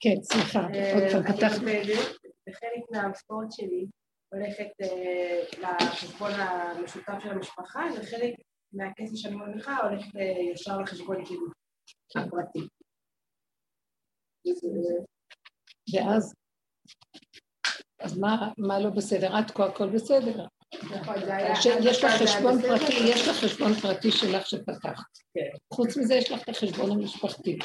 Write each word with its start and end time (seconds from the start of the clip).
כן, 0.00 0.22
סליחה, 0.22 0.60
אה, 0.74 0.94
עוד 0.94 1.12
פעם 1.12 1.36
פתחת. 1.36 1.62
וחלק 2.48 2.82
מהמשכורת 2.90 3.52
שלי 3.52 3.86
הולכת 4.32 4.68
אה, 4.82 5.42
לחשבון 5.80 6.30
המשותף 6.32 7.18
של 7.22 7.30
המשפחה, 7.30 7.80
וחלק 7.96 8.34
מהכסף 8.72 9.14
שאני 9.14 9.36
מרוויחה 9.36 9.76
הולך 9.76 10.04
אה, 10.16 10.52
ישר 10.52 10.78
לחשבון 10.80 11.26
שלי, 11.26 11.36
הפרטי. 12.16 12.68
ואז, 15.94 16.34
אז 18.00 18.18
מה, 18.18 18.52
מה 18.58 18.80
לא 18.80 18.90
בסדר? 18.90 19.36
עד 19.36 19.50
כה 19.50 19.66
הכל 19.66 19.88
בסדר. 19.88 20.46
נכון. 20.74 21.14
יש 21.82 22.04
לך 22.04 22.12
חשבון? 22.22 22.62
פרטי, 22.62 22.92
יש 22.92 23.28
לך 23.28 23.36
חשבון 23.36 23.74
פרטי 23.74 24.10
שלך 24.10 24.46
שפתחת. 24.46 25.04
כן. 25.34 25.74
חוץ 25.74 25.96
מזה 25.96 26.14
יש 26.14 26.32
לך 26.32 26.42
את 26.42 26.48
החשבון 26.48 26.90
המשפחתי. 26.90 27.58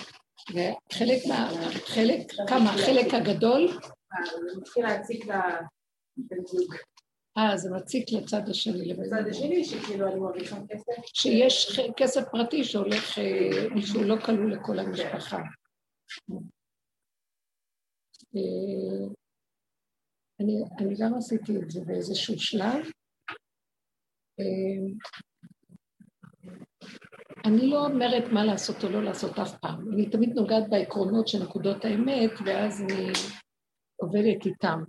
וחלק 0.50 1.26
מה... 1.28 1.52
חלק, 1.86 2.32
כמה? 2.48 2.74
החלק 2.74 3.14
הגדול, 3.14 3.70
אה, 4.14 4.26
זה 4.26 4.60
מתחיל 4.62 4.86
להציק 4.86 5.26
לבן 5.26 6.46
זוג. 6.46 6.76
אה, 7.38 7.58
זה 7.58 7.70
מציק 7.72 8.12
לצד 8.12 8.50
השני. 8.50 8.96
זוג. 8.96 9.14
השני, 9.30 9.66
שכאילו 9.66 10.08
אני 10.08 10.20
מרוויחה 10.20 10.56
כסף. 10.70 10.92
שיש 11.14 11.80
כסף 11.98 12.22
פרטי 12.32 12.64
שהולך, 12.64 13.20
אה, 13.20 13.82
שהוא 13.82 14.06
לא 14.06 14.16
כלול 14.26 14.54
לכל 14.54 14.80
המשפחה. 14.80 15.38
אה, 18.36 19.08
אני, 20.40 20.64
אני 20.80 20.96
גם 21.00 21.14
עשיתי 21.18 21.58
את 21.58 21.72
זה 21.72 21.82
באיזשהו 21.86 22.40
שלב. 22.40 22.86
אני 27.46 27.68
לא 27.68 27.86
אומרת 27.86 28.24
מה 28.32 28.46
לעשות 28.46 28.84
או 28.84 28.90
לא 28.90 29.04
לעשות 29.04 29.40
אף 29.40 29.60
פעם. 29.60 29.94
אני 29.94 30.10
תמיד 30.10 30.30
נוגעת 30.36 30.70
בעקרונות 30.70 31.28
של 31.28 31.44
נקודות 31.44 31.86
האמת, 31.86 32.32
ואז 32.46 32.82
אני 32.82 33.12
עובדת 33.96 34.46
איתם. 34.46 34.80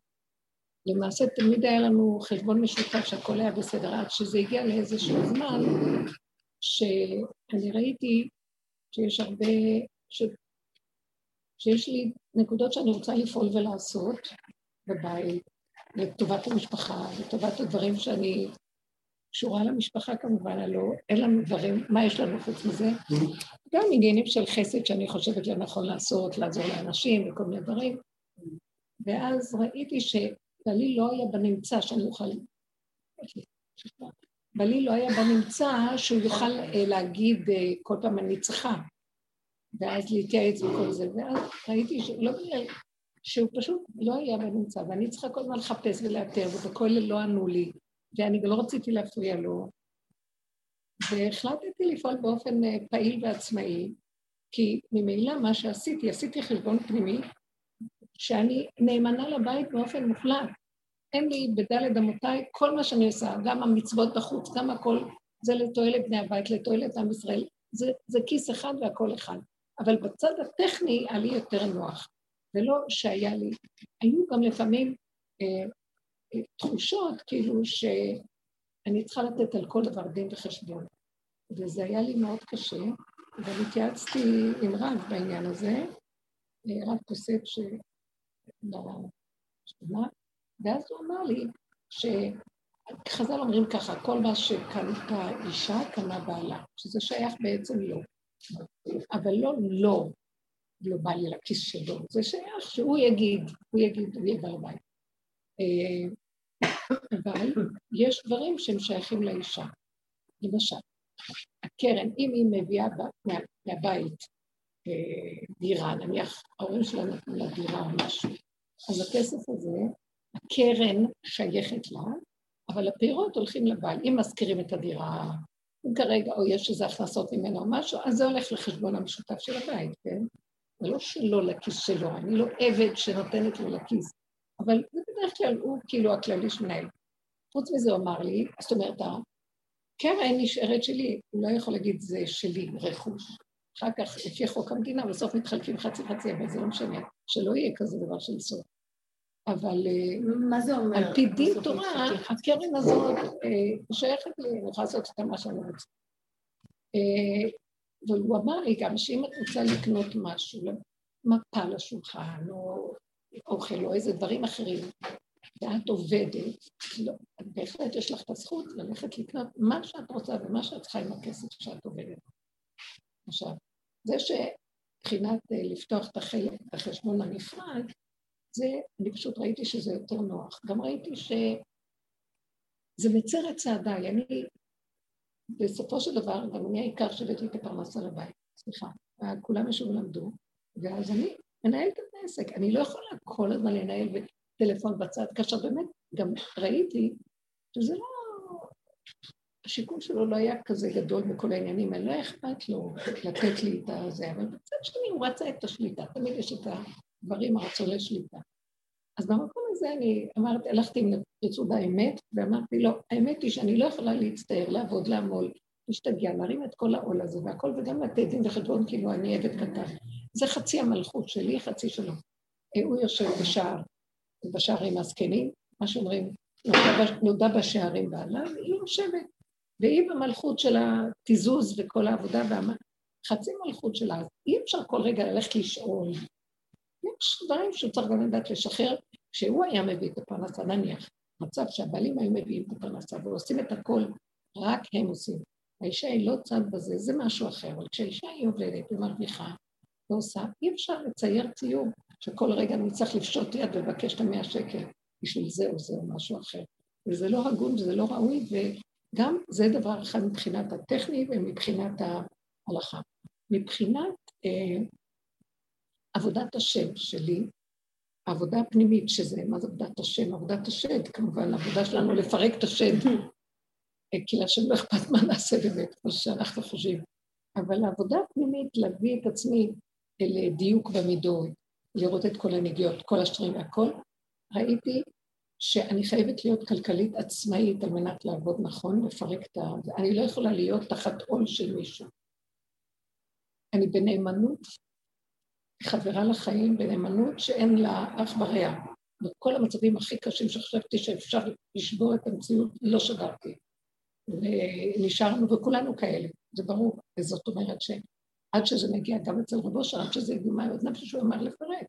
למעשה 0.86 1.24
תמיד 1.36 1.64
היה 1.64 1.80
לנו 1.80 2.18
חשבון 2.20 2.60
משותף 2.60 3.04
שהכל 3.04 3.40
היה 3.40 3.52
בסדר, 3.52 3.94
עד 3.94 4.10
שזה 4.10 4.38
הגיע 4.38 4.66
לאיזשהו 4.66 5.26
זמן 5.26 5.60
שאני 6.60 7.72
ראיתי 7.72 8.28
שיש 8.94 9.20
הרבה, 9.20 9.46
ש... 10.08 10.22
שיש 11.58 11.88
לי 11.88 12.12
נקודות 12.34 12.72
שאני 12.72 12.90
רוצה 12.90 13.14
לפעול 13.14 13.46
ולעשות 13.56 14.28
בבית, 14.86 15.42
לטובת 15.96 16.46
המשפחה, 16.46 17.06
לטובת 17.20 17.60
הדברים 17.60 17.96
שאני 17.96 18.48
קשורה 19.34 19.64
למשפחה 19.64 20.16
כמובן, 20.16 20.58
הלא 20.58 20.82
אין 21.08 21.20
לנו 21.20 21.42
דברים, 21.42 21.84
מה 21.88 22.04
יש 22.04 22.20
לנו 22.20 22.40
חוץ 22.40 22.64
מזה? 22.64 22.88
גם 23.74 23.82
עניינים 23.92 24.26
של 24.26 24.46
חסד 24.46 24.86
שאני 24.86 25.08
חושבת 25.08 25.46
לנכון 25.46 25.86
לעשות, 25.86 26.38
לעזור 26.38 26.64
לאנשים 26.66 27.32
וכל 27.32 27.44
מיני 27.44 27.62
דברים. 27.62 27.98
ואז 29.06 29.54
ראיתי 29.54 30.00
שבעלי 30.00 30.96
לא 30.96 31.10
היה 31.12 31.26
בנמצא 31.32 31.80
שאני 31.80 32.02
אוכל... 32.02 32.24
בעלי 34.54 34.84
לא 34.84 34.92
היה 34.92 35.10
בנמצא 35.10 35.96
שהוא 35.96 36.20
יוכל 36.20 36.50
אה, 36.58 36.86
להגיד 36.86 37.50
אה, 37.50 37.72
כל 37.82 37.96
פעם 38.02 38.18
אני 38.18 38.40
צריכה, 38.40 38.74
ואז 39.80 40.12
להתייעץ 40.12 40.62
וכל 40.62 40.92
זה, 40.92 41.08
ואז 41.14 41.38
ראיתי 41.68 42.00
שלא 42.00 42.32
בגלל, 42.32 42.66
שהוא 43.22 43.48
פשוט 43.56 43.82
לא 43.94 44.14
היה 44.14 44.38
בנמצא, 44.38 44.80
ואני 44.88 45.10
צריכה 45.10 45.28
כל 45.28 45.40
הזמן 45.40 45.56
לחפש 45.56 46.02
ולאתר, 46.02 46.46
ובכולל 46.46 47.06
לא 47.06 47.18
ענו 47.18 47.46
לי, 47.46 47.72
ואני 48.18 48.40
לא 48.42 48.60
רציתי 48.60 48.92
להפריע 48.92 49.36
לו, 49.36 49.70
והחלטתי 51.10 51.84
לפעול 51.84 52.16
באופן 52.16 52.64
אה, 52.64 52.76
פעיל 52.90 53.24
ועצמאי, 53.24 53.94
כי 54.52 54.80
ממילא 54.92 55.40
מה 55.40 55.54
שעשיתי, 55.54 56.10
עשיתי 56.10 56.42
חשבון 56.42 56.78
פנימי, 56.78 57.20
שאני 58.18 58.66
נאמנה 58.80 59.28
לבית 59.28 59.66
באופן 59.72 60.04
מוחלט. 60.04 60.50
אין 61.12 61.28
לי 61.28 61.48
בדלת 61.54 61.96
אמותיי, 61.96 62.44
כל 62.50 62.76
מה 62.76 62.84
שאני 62.84 63.06
עושה, 63.06 63.36
גם 63.44 63.62
המצוות 63.62 64.14
בחוץ, 64.16 64.48
גם 64.56 64.70
הכל, 64.70 64.98
זה 65.44 65.54
לתועלת 65.54 66.04
בני 66.06 66.18
הבית, 66.18 66.50
לתועלת 66.50 66.96
עם 66.96 67.10
ישראל. 67.10 67.44
זה, 67.72 67.90
זה 68.06 68.18
כיס 68.26 68.50
אחד 68.50 68.74
והכל 68.80 69.14
אחד. 69.14 69.38
אבל 69.78 69.96
בצד 69.96 70.32
הטכני 70.40 71.06
היה 71.08 71.18
לי 71.18 71.28
יותר 71.28 71.66
נוח. 71.66 72.08
ולא 72.54 72.74
שהיה 72.88 73.36
לי, 73.36 73.50
היו 74.02 74.26
גם 74.32 74.42
לפעמים 74.42 74.94
אה, 75.42 75.70
תחושות 76.56 77.22
כאילו 77.26 77.64
שאני 77.64 79.04
צריכה 79.04 79.22
לתת 79.22 79.54
על 79.54 79.66
כל 79.68 79.82
דבר 79.82 80.06
דין 80.08 80.28
וחשבון. 80.32 80.86
וזה 81.50 81.84
היה 81.84 82.00
לי 82.00 82.14
מאוד 82.14 82.38
קשה, 82.44 82.76
אבל 83.38 83.52
התייעצתי 83.68 84.22
עם 84.62 84.74
רב 84.74 85.02
בעניין 85.10 85.46
הזה, 85.46 85.86
אה, 86.68 86.92
רב 86.92 86.98
קוסט 87.04 87.30
ש... 87.44 87.58
לשכונה, 89.66 90.06
ואז 90.60 90.84
הוא 90.90 90.98
אמר 91.06 91.22
לי 91.22 91.44
שחז"ל 91.90 93.40
אומרים 93.40 93.64
ככה, 93.72 94.00
כל 94.04 94.20
מה 94.20 94.34
שקנתה 94.34 95.46
אישה 95.46 95.78
קנה 95.94 96.20
בעלה, 96.20 96.64
שזה 96.76 97.00
שייך 97.00 97.34
בעצם 97.40 97.80
לו. 97.80 98.00
אבל 99.12 99.32
לא 99.34 99.52
לא, 99.60 100.08
לא 100.80 100.96
בא 100.96 101.10
לי 101.10 101.30
לכיס 101.30 101.60
שלו, 101.60 101.98
זה 102.10 102.22
שייך 102.22 102.60
שהוא 102.60 102.98
יגיד, 102.98 103.40
הוא 103.70 103.80
יגיד, 103.80 104.16
הוא 104.16 104.26
יהיה 104.26 104.40
בעל 104.40 104.56
בית. 104.62 104.80
אבל 106.92 107.52
יש 107.92 108.22
דברים 108.26 108.58
שהם 108.58 108.78
שייכים 108.78 109.22
לאישה. 109.22 109.64
למשל, 110.42 110.76
הקרן, 111.64 112.08
אם 112.18 112.30
היא 112.34 112.46
מביאה 112.50 112.86
מה, 113.24 113.34
מהבית 113.66 114.24
אה, 114.88 115.46
דירה, 115.60 115.94
נניח 115.94 116.42
ההורים 116.60 116.84
שלה 116.84 117.04
נתנו 117.04 117.36
לה 117.36 117.46
דירה 117.54 117.80
או 117.80 117.90
משהו, 118.04 118.30
אז 118.90 119.00
הכסף 119.00 119.48
הזה, 119.48 119.78
הקרן 120.34 121.04
שייכת 121.26 121.92
לה, 121.92 122.00
אבל 122.68 122.88
הפירות 122.88 123.36
הולכים 123.36 123.66
לבעל. 123.66 123.98
אם 124.04 124.16
מזכירים 124.18 124.60
את 124.60 124.72
הדירה, 124.72 125.30
אם 125.86 125.94
כרגע, 125.94 126.32
או 126.32 126.46
יש 126.46 126.70
איזה 126.70 126.86
הכנסות 126.86 127.32
ממנו 127.32 127.58
או 127.58 127.66
משהו, 127.70 127.98
אז 128.04 128.16
זה 128.16 128.24
הולך 128.24 128.52
לחשבון 128.52 128.96
המשותף 128.96 129.38
של 129.38 129.56
הבית, 129.56 129.90
כן? 130.04 130.22
זה 130.82 130.88
לא 130.88 130.98
שלו 130.98 131.40
לכיס 131.40 131.78
שלו, 131.86 132.16
אני 132.16 132.36
לא 132.36 132.46
עבד 132.60 132.96
שנותנת 132.96 133.60
לו 133.60 133.68
לכיס, 133.70 134.12
אבל 134.60 134.82
זה 134.92 135.00
בדרך 135.08 135.36
כלל 135.36 135.58
הוא 135.58 135.78
כאילו 135.88 136.12
הכללי 136.12 136.50
שמנהל. 136.50 136.88
חוץ 137.52 137.70
מזה 137.74 137.92
הוא 137.92 138.00
אמר 138.00 138.18
לי, 138.18 138.46
זאת 138.60 138.72
אומרת, 138.72 138.94
הקרן 139.00 140.34
נשארת 140.38 140.84
שלי, 140.84 141.20
הוא 141.30 141.42
לא 141.42 141.56
יכול 141.56 141.74
להגיד 141.74 142.00
זה 142.00 142.26
שלי, 142.26 142.68
רכוש. 142.80 143.38
אחר 143.78 143.88
כך, 143.98 144.16
לפי 144.26 144.46
חוק 144.46 144.72
המדינה, 144.72 145.06
בסוף 145.06 145.34
מתחלקים 145.34 145.78
חצי 145.78 146.02
חצי, 146.04 146.32
אבל 146.32 146.48
זה 146.48 146.60
לא 146.60 146.66
משנה, 146.66 147.00
שלא 147.26 147.56
יהיה 147.56 147.72
כזה 147.76 147.98
דבר 148.06 148.18
של 148.18 148.40
סוף. 148.40 148.66
אבל 149.46 149.86
אה, 149.86 150.20
מה 150.48 150.60
זה 150.60 150.76
אומר? 150.76 150.96
על 150.96 151.14
פי 151.14 151.26
דין 151.26 151.54
תורה? 151.62 152.06
הקרן 152.30 152.76
הזאת 152.76 153.16
אה, 153.16 153.94
שייכת 153.94 154.30
לי, 154.38 154.48
אני 154.48 154.70
יכולה 154.70 154.84
לעשות 154.84 155.06
איתה 155.08 155.24
מה 155.24 155.38
שאני 155.38 155.58
רוצה. 155.58 155.86
אה, 156.94 157.50
והוא 158.08 158.36
אמר 158.36 158.60
לי 158.60 158.76
גם 158.80 158.96
שאם 158.96 159.24
את 159.24 159.30
רוצה 159.38 159.60
לקנות 159.64 160.06
משהו, 160.14 160.62
מפה 161.24 161.64
לשולחן, 161.64 162.46
או 162.50 162.94
אוכל, 163.46 163.84
או 163.84 163.94
איזה 163.94 164.12
דברים 164.12 164.44
אחרים, 164.44 164.84
ואת 165.62 165.88
עובדת, 165.88 166.56
לא, 167.04 167.12
בהחלט 167.40 167.94
יש 167.94 168.10
לך 168.10 168.22
את 168.22 168.30
הזכות 168.30 168.64
ללכת 168.76 169.18
לקנות 169.18 169.46
מה 169.56 169.84
שאת 169.84 170.10
רוצה 170.10 170.32
ומה 170.44 170.62
שאת 170.62 170.82
צריכה 170.82 170.98
עם 170.98 171.12
הכסף 171.12 171.48
שאת 171.50 171.84
עובדת. 171.84 172.18
עכשיו, 173.28 173.52
זה 174.04 174.14
שבחינת 174.18 175.40
אה, 175.52 175.62
לפתוח 175.72 176.10
את 176.10 176.16
החשבון 176.72 177.22
הנפרד, 177.22 177.84
זה, 178.56 178.66
אני 179.00 179.12
פשוט 179.12 179.38
ראיתי 179.38 179.64
שזה 179.64 179.92
יותר 179.92 180.16
נוח. 180.16 180.60
גם 180.66 180.82
ראיתי 180.82 181.16
שזה 181.16 183.08
מצר 183.14 183.50
את 183.50 183.56
צעדיי. 183.56 184.08
אני, 184.08 184.44
בסופו 185.48 186.00
של 186.00 186.14
דבר, 186.14 186.46
גם 186.54 186.66
אני 186.66 186.80
העיקר 186.80 187.12
שהבאתי 187.12 187.46
את 187.46 187.54
הפרנסה 187.54 188.00
לבית, 188.00 188.36
סליחה. 188.56 188.86
כולם 189.42 189.68
ישבו 189.68 189.90
ולמדו, 189.90 190.32
ואז 190.76 191.10
אני 191.10 191.36
מנהלת 191.64 191.98
את 191.98 192.14
העסק. 192.22 192.52
אני 192.52 192.72
לא 192.72 192.80
יכולה 192.80 193.06
כל 193.24 193.52
הזמן 193.52 193.74
לנהל 193.74 194.08
טלפון 194.58 194.98
בצד, 194.98 195.26
כאשר 195.34 195.56
באמת 195.62 195.86
גם 196.14 196.32
ראיתי 196.58 197.14
שזה 197.76 197.94
לא... 197.94 198.04
השיקול 199.66 200.00
שלו 200.00 200.26
לא 200.26 200.36
היה 200.36 200.62
כזה 200.62 200.90
גדול 200.94 201.22
בכל 201.22 201.52
העניינים 201.52 201.92
האלה, 201.92 202.04
לא 202.16 202.20
אכפת 202.20 202.68
לו 202.68 202.94
לתת 203.24 203.62
לי 203.64 203.80
את 203.80 203.88
הזה, 203.88 204.30
אבל 204.30 204.46
בצד 204.46 204.76
שני 204.82 205.08
הוא 205.10 205.26
רצה 205.26 205.48
את 205.48 205.64
השליטה, 205.64 206.04
תמיד 206.14 206.32
יש 206.38 206.52
את 206.52 206.66
הדברים 207.22 207.56
הרצוני 207.56 208.00
שליטה. 208.00 208.38
אז 209.18 209.26
במקום 209.26 209.62
הזה 209.70 209.92
אני 209.92 210.28
אמרתי, 210.38 210.68
הלכתי 210.68 211.00
עם 211.00 211.10
יצאו 211.42 211.68
באמת, 211.68 212.20
ואמרתי 212.32 212.78
לו, 212.78 212.90
האמת 213.10 213.42
היא 213.42 213.50
שאני 213.50 213.76
לא 213.76 213.84
יכולה 213.84 214.14
להצטער, 214.14 214.68
לעבוד, 214.68 215.08
לעמול, 215.08 215.52
להשתגע, 215.88 216.32
להרים 216.32 216.64
את 216.64 216.74
כל 216.74 216.94
העול 216.94 217.20
הזה 217.20 217.38
והכל, 217.44 217.72
וגם 217.76 218.02
לתת 218.02 218.28
דין 218.30 218.46
וחשבון 218.46 218.84
כאילו 218.88 219.12
אני 219.12 219.36
עבד 219.36 219.56
קטן. 219.56 219.94
זה 220.32 220.46
חצי 220.46 220.80
המלכות 220.80 221.28
שלי, 221.28 221.60
חצי 221.60 221.88
שלו. 221.88 222.12
הוא 222.84 222.96
יושב 222.96 223.28
בשער, 223.40 223.82
בשערים 224.52 224.98
הזקנים, 224.98 225.50
מה 225.80 225.86
שאומרים, 225.86 226.30
נודע 227.22 227.48
בשערים 227.48 228.10
בעלה, 228.10 228.42
והיא 228.54 228.74
יושבת. 228.74 229.26
והיא 229.80 230.10
במלכות 230.10 230.58
של 230.58 230.76
התיזוז 230.76 231.80
וכל 231.80 232.06
העבודה, 232.06 232.42
חצי 233.26 233.50
מלכות 233.66 233.96
שלה, 233.96 234.22
אי 234.46 234.58
אפשר 234.62 234.78
כל 234.86 235.00
רגע 235.00 235.24
ללכת 235.24 235.54
לשאול. 235.54 236.08
יש 237.04 237.42
דברים 237.44 237.72
שהוא 237.72 237.92
צריך 237.92 238.08
גם 238.08 238.26
לדעת 238.26 238.50
לשחרר. 238.50 238.96
כשהוא 239.32 239.64
היה 239.64 239.82
מביא 239.82 240.10
את 240.10 240.18
הפרנסה, 240.18 240.64
נניח, 240.64 241.08
מצב 241.40 241.64
שהבעלים 241.68 242.18
היו 242.18 242.30
מביאים 242.30 242.64
את 242.68 242.76
הפרנסה 242.76 243.16
ועושים 243.24 243.60
את 243.60 243.72
הכל, 243.72 244.02
רק 244.56 244.80
הם 244.92 245.06
עושים. 245.06 245.53
האישה 245.80 246.08
היא 246.08 246.26
לא 246.26 246.36
צד 246.44 246.60
בזה, 246.70 246.98
זה 246.98 247.12
משהו 247.18 247.48
אחר, 247.48 247.72
אבל 247.72 247.86
כשהאישה 247.92 248.28
היא 248.28 248.48
עובדת 248.48 248.84
ומרוויחה 248.90 249.50
ועושה, 250.10 250.44
אי 250.62 250.72
אפשר 250.74 251.02
לצייר 251.02 251.50
ציור 251.50 251.86
שכל 252.20 252.52
רגע 252.52 252.74
אני 252.74 252.90
צריך 252.90 253.14
לפשוט 253.14 253.54
יד 253.54 253.76
ולבקש 253.76 254.14
את 254.14 254.20
המאה 254.20 254.44
שקל 254.44 254.84
בשביל 255.22 255.48
זה 255.48 255.66
או 255.70 255.78
זה 255.78 255.94
או 255.94 256.06
משהו 256.16 256.40
אחר. 256.40 256.62
וזה 257.08 257.28
לא 257.28 257.48
הגון 257.48 257.74
וזה 257.74 257.96
לא 257.96 258.04
ראוי, 258.04 258.46
וגם 258.50 259.38
זה 259.50 259.68
דבר 259.68 260.02
אחד 260.02 260.18
מבחינת 260.24 260.72
הטכני 260.72 261.26
ומבחינת 261.30 262.00
ההלכה. 262.00 263.00
מבחינת 263.50 264.14
אה, 264.44 264.86
עבודת 266.14 266.54
השם 266.54 266.96
שלי, 266.96 267.48
העבודה 268.26 268.60
הפנימית 268.60 269.08
שזה, 269.08 269.42
מה 269.48 269.60
זה 269.60 269.66
עבודת 269.66 269.98
השם? 269.98 270.34
עבודת 270.34 270.68
השד, 270.68 271.08
כמובן, 271.08 271.54
העבודה 271.54 271.84
שלנו 271.84 272.14
לפרק 272.14 272.52
את 272.58 272.64
השד. 272.64 272.94
כי 274.26 274.36
להשם 274.36 274.62
לא 274.68 274.74
אכפת 274.74 275.10
מה 275.10 275.22
נעשה 275.22 275.56
באמת, 275.56 275.94
כמו 275.94 276.10
שאנחנו 276.10 276.62
חושבים. 276.62 277.02
אבל 277.56 277.84
העבודה 277.84 278.16
הפנימית, 278.18 278.68
להביא 278.76 279.20
את 279.20 279.26
עצמי 279.26 279.70
לדיוק 280.20 280.90
במידות, 280.90 281.48
לראות 281.94 282.26
את 282.26 282.36
כל 282.36 282.54
הנגיעות, 282.54 283.02
כל 283.02 283.20
השטרים 283.20 283.54
והכל, 283.54 283.90
ראיתי 284.54 285.02
שאני 285.58 286.04
חייבת 286.04 286.44
להיות 286.44 286.68
כלכלית 286.68 287.14
עצמאית 287.14 287.84
על 287.84 287.90
מנת 287.90 288.24
לעבוד 288.24 288.56
נכון, 288.62 289.06
לפרק 289.06 289.46
את 289.46 289.56
ה... 289.56 289.60
אני 289.98 290.14
לא 290.14 290.22
יכולה 290.22 290.52
להיות 290.52 290.82
תחת 290.88 291.22
עול 291.28 291.46
של 291.46 291.76
מישהו. 291.76 292.06
אני 293.74 293.86
בנאמנות, 293.86 294.60
חברה 295.82 296.24
לחיים, 296.24 296.78
בנאמנות 296.78 297.38
שאין 297.38 297.78
לה 297.78 298.14
אח 298.22 298.40
ורע. 298.40 298.94
בכל 299.22 299.56
המצבים 299.56 299.96
הכי 299.96 300.18
קשים 300.18 300.48
שחשבתי 300.48 300.98
שאפשר 300.98 301.38
לשבור 301.74 302.14
את 302.14 302.26
המציאות, 302.26 302.68
לא 302.82 302.98
שברתי. 302.98 303.54
ונשארנו, 304.28 305.50
וכולנו 305.50 305.96
כאלה, 305.96 306.28
זה 306.52 306.62
ברור. 306.62 306.98
וזאת 307.18 307.48
אומרת 307.48 307.80
שעד 307.80 308.64
שזה 308.66 308.88
מגיע 308.92 309.18
גם 309.24 309.40
אצל 309.40 309.56
רבו 309.56 309.78
אושר, 309.78 310.00
עד 310.00 310.12
שזה 310.12 310.34
הגיע 310.34 310.52
מהאוזניים 310.52 310.94
שהוא 310.94 311.22
אמר 311.22 311.42
לפרק. 311.42 311.86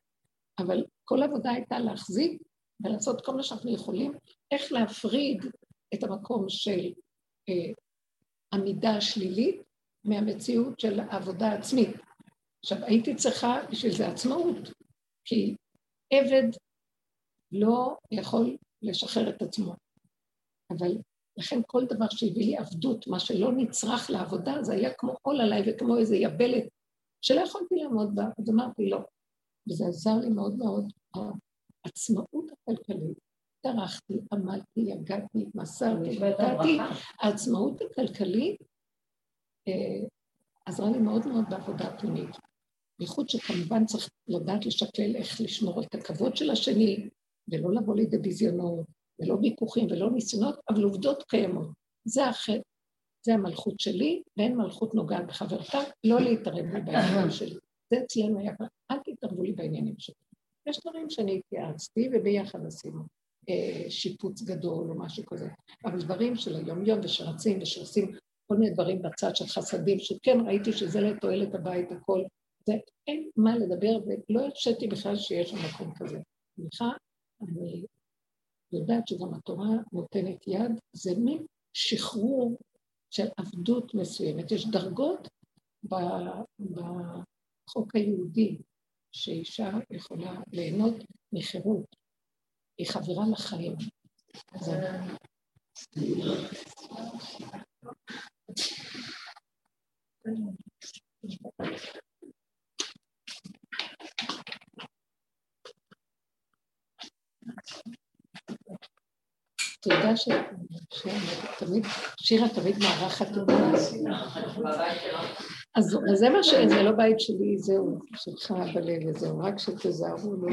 אבל 0.60 0.86
כל 1.04 1.22
העבודה 1.22 1.52
הייתה 1.52 1.80
להחזיק 1.80 2.42
ולעשות 2.84 3.26
כל 3.26 3.36
מה 3.36 3.44
שאנחנו 3.44 3.74
יכולים, 3.74 4.12
איך 4.52 4.72
להפריד 4.72 5.46
את 5.94 6.04
המקום 6.04 6.50
של 6.50 6.94
אה, 7.50 7.74
עמידה 8.54 9.02
שלילית 9.02 9.62
מהמציאות 10.04 10.80
של 10.80 11.00
העבודה 11.00 11.52
עצמית. 11.52 11.90
עכשיו, 12.64 12.78
הייתי 12.84 13.16
צריכה 13.16 13.58
בשביל 13.72 13.92
זה 13.92 14.08
עצמאות, 14.08 14.72
כי 15.26 15.56
עבד 16.14 16.50
לא 17.52 17.98
יכול 18.12 18.58
לשחרר 18.82 19.30
את 19.30 19.42
עצמו. 19.42 19.76
אבל 20.72 20.98
לכן 21.38 21.62
כל 21.68 21.86
דבר 21.86 22.06
שהביא 22.10 22.46
לי 22.46 22.58
עבדות, 22.58 23.08
מה 23.08 23.20
שלא 23.20 23.52
נצרך 23.52 24.10
לעבודה, 24.10 24.64
זה 24.64 24.74
היה 24.74 24.94
כמו 24.94 25.16
עול 25.22 25.42
עליי 25.42 25.62
וכמו 25.68 25.98
איזה 25.98 26.16
יבלת 26.16 26.64
שלא 27.22 27.42
יכולתי 27.42 27.76
לעמוד 27.76 28.16
בה, 28.16 28.24
אז 28.40 28.50
אמרתי 28.50 28.90
לא. 28.90 29.00
וזה 29.70 29.86
עזר 29.88 30.18
לי 30.18 30.30
מאוד 30.30 30.56
מאוד, 30.58 30.92
העצמאות 31.86 32.52
הכלכלית. 32.52 33.18
טרחתי, 33.62 34.20
עמלתי, 34.34 34.80
יגעתי, 34.80 35.42
התמסרתי, 35.42 36.20
נתתי. 36.20 36.78
העצמאות 37.20 37.82
הכלכלית 37.82 38.62
אה, 39.68 40.08
עזרה 40.66 40.90
לי 40.92 40.98
מאוד 40.98 41.28
מאוד 41.28 41.46
בעבודה 41.50 41.88
הפנימית. 41.88 42.36
בייחוד 43.00 43.30
שכמובן 43.30 43.86
צריך 43.86 44.10
לדעת 44.28 44.66
לשקלל 44.66 45.16
איך 45.16 45.42
לשמור 45.42 45.84
את 45.84 45.96
הכבוד 45.96 46.36
של 46.36 46.50
השני, 46.50 47.10
ולא 47.48 47.74
לבוא 47.74 47.96
לידי 47.96 48.18
ביזיונות, 48.18 48.86
ולא 49.20 49.38
ויכוחים 49.42 49.88
ולא 49.92 50.12
ניסיונות, 50.12 50.60
אבל 50.70 50.84
עובדות 50.84 51.24
קיימות. 51.24 51.68
זה 52.06 52.26
החטא, 52.26 52.60
זה 53.26 53.34
המלכות 53.34 53.80
שלי, 53.80 54.22
ואין 54.38 54.58
מלכות 54.58 54.96
נוגעת 54.96 55.28
בחברתה, 55.28 55.80
לא 56.04 56.22
להתערב 56.22 56.66
לי 56.66 56.82
בעניינים 56.82 57.32
שלי. 57.38 57.56
זה 57.94 58.00
אצלנו 58.04 58.40
היה 58.40 58.56
כבר, 58.56 58.66
אל 58.92 58.98
תתערבו 59.06 59.44
לי 59.44 59.52
בעניינים 59.52 59.96
שלי. 59.98 60.16
יש 60.68 60.80
דברים 60.80 61.10
שאני 61.10 61.40
התייעצתי 61.40 62.10
וביחד 62.14 62.66
עשינו 62.66 63.02
אה, 63.50 63.90
שיפוץ 63.90 64.42
גדול 64.42 64.90
או 64.90 64.96
משהו 64.98 65.26
כזה, 65.26 65.50
אבל 65.86 66.02
דברים 66.02 66.36
של 66.36 66.56
היום-יום 66.56 67.00
ושרצים 67.04 67.62
ושעושים 67.62 68.12
כל 68.48 68.58
מיני 68.58 68.74
דברים 68.74 69.02
בצד 69.02 69.36
של 69.36 69.46
חסדים, 69.46 70.00
שכן 70.00 70.38
ראיתי 70.46 70.74
שזה 70.74 71.02
לתועלת 71.02 71.56
הבית 71.56 71.92
הכל, 71.92 72.24
זה 72.66 72.74
אין 73.08 73.30
מה 73.36 73.58
לדבר 73.58 73.98
ולא 74.06 74.46
הרשיתי 74.46 74.88
בכלל 74.88 75.16
שיש 75.16 75.50
שם 75.50 75.58
מקום 75.58 75.94
כזה. 75.96 76.20
סליחה, 76.56 76.90
אני 77.42 77.86
יודעת 78.72 79.08
שגם 79.08 79.34
התורה 79.34 79.70
נותנת 79.94 80.48
יד, 80.48 80.72
זה 80.94 81.12
מין 81.18 81.46
שחרור 81.74 82.58
של 83.12 83.28
עבדות 83.38 83.94
מסוימת. 83.94 84.52
יש 84.52 84.68
דרגות 84.68 85.28
בחוק 86.60 87.96
היהודי 87.96 88.58
שאישה 89.12 89.70
יכולה 89.92 90.42
ליהנות 90.52 90.96
מחירות, 91.34 91.96
היא 92.78 92.88
חברה 92.88 93.26
לחיים. 93.32 93.76
אתה 109.88 109.94
יודע 109.94 110.16
שתמיד, 111.56 111.86
שירה 112.20 112.50
תמיד 112.50 112.76
מארחת 112.80 113.38
אותה. 113.38 113.54
אז 115.76 115.98
זה 116.14 116.30
מה 116.30 116.44
ש... 116.44 116.54
זה 116.54 116.84
לא 116.84 116.92
בית 116.92 117.20
שלי, 117.20 117.58
זהו, 117.58 118.00
שלך 118.16 118.54
בלב 118.74 119.08
וזהו, 119.08 119.40
רק 119.40 119.60
שתזהרו, 119.60 120.36
לא... 120.36 120.48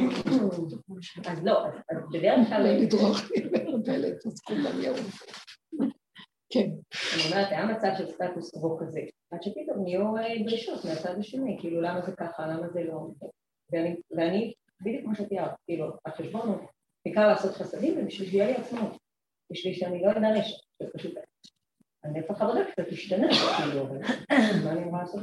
אז 1.27 1.45
לא, 1.45 1.65
בדרך 2.13 2.49
כלל... 2.49 2.63
לא 2.63 2.73
לדרוך 2.73 3.19
לי 3.31 3.49
בדלת, 3.49 4.27
אז 4.27 4.41
כולם 4.41 4.81
יעוף. 4.81 5.23
כן. 6.53 6.71
אני 7.15 7.33
אומרת, 7.33 7.49
היה 7.51 7.67
מצב 7.67 7.89
של 7.99 8.07
סטטוס 8.07 8.51
קוו 8.51 8.79
כזה, 8.81 9.01
עד 9.33 9.43
שפתאום 9.43 9.85
נהיו 9.85 10.17
אה, 10.17 10.45
דרישות 10.45 10.85
מהצד 10.85 11.19
השני, 11.19 11.57
כאילו 11.61 11.81
למה 11.81 12.01
זה 12.07 12.13
ככה, 12.13 12.47
למה 12.47 12.69
זה 12.69 12.85
לא... 12.85 13.09
ואני, 14.17 14.53
בדיוק 14.83 15.05
כמו 15.05 15.15
שתיארת, 15.15 15.51
כאילו, 15.67 15.93
החשבון 16.07 16.49
הוא 16.49 16.57
בעיקר 17.05 17.29
לעשות 17.29 17.55
חסדים 17.55 17.99
ובשביל 17.99 18.31
שיהיה 18.31 18.47
לי 18.47 18.55
עצמאות. 18.55 19.02
בשביל 19.51 19.75
שאני 19.75 20.03
לא 20.03 20.11
אדרש, 20.11 20.67
פשוט 20.97 21.15
הנפח 22.05 22.43
עבודה 22.43 22.61
קצת 22.73 22.85
השתנה, 22.93 23.27
כאילו, 23.57 23.87
מה 24.65 24.73
אני 24.73 24.83
אמורה 24.83 25.01
לעשות? 25.03 25.23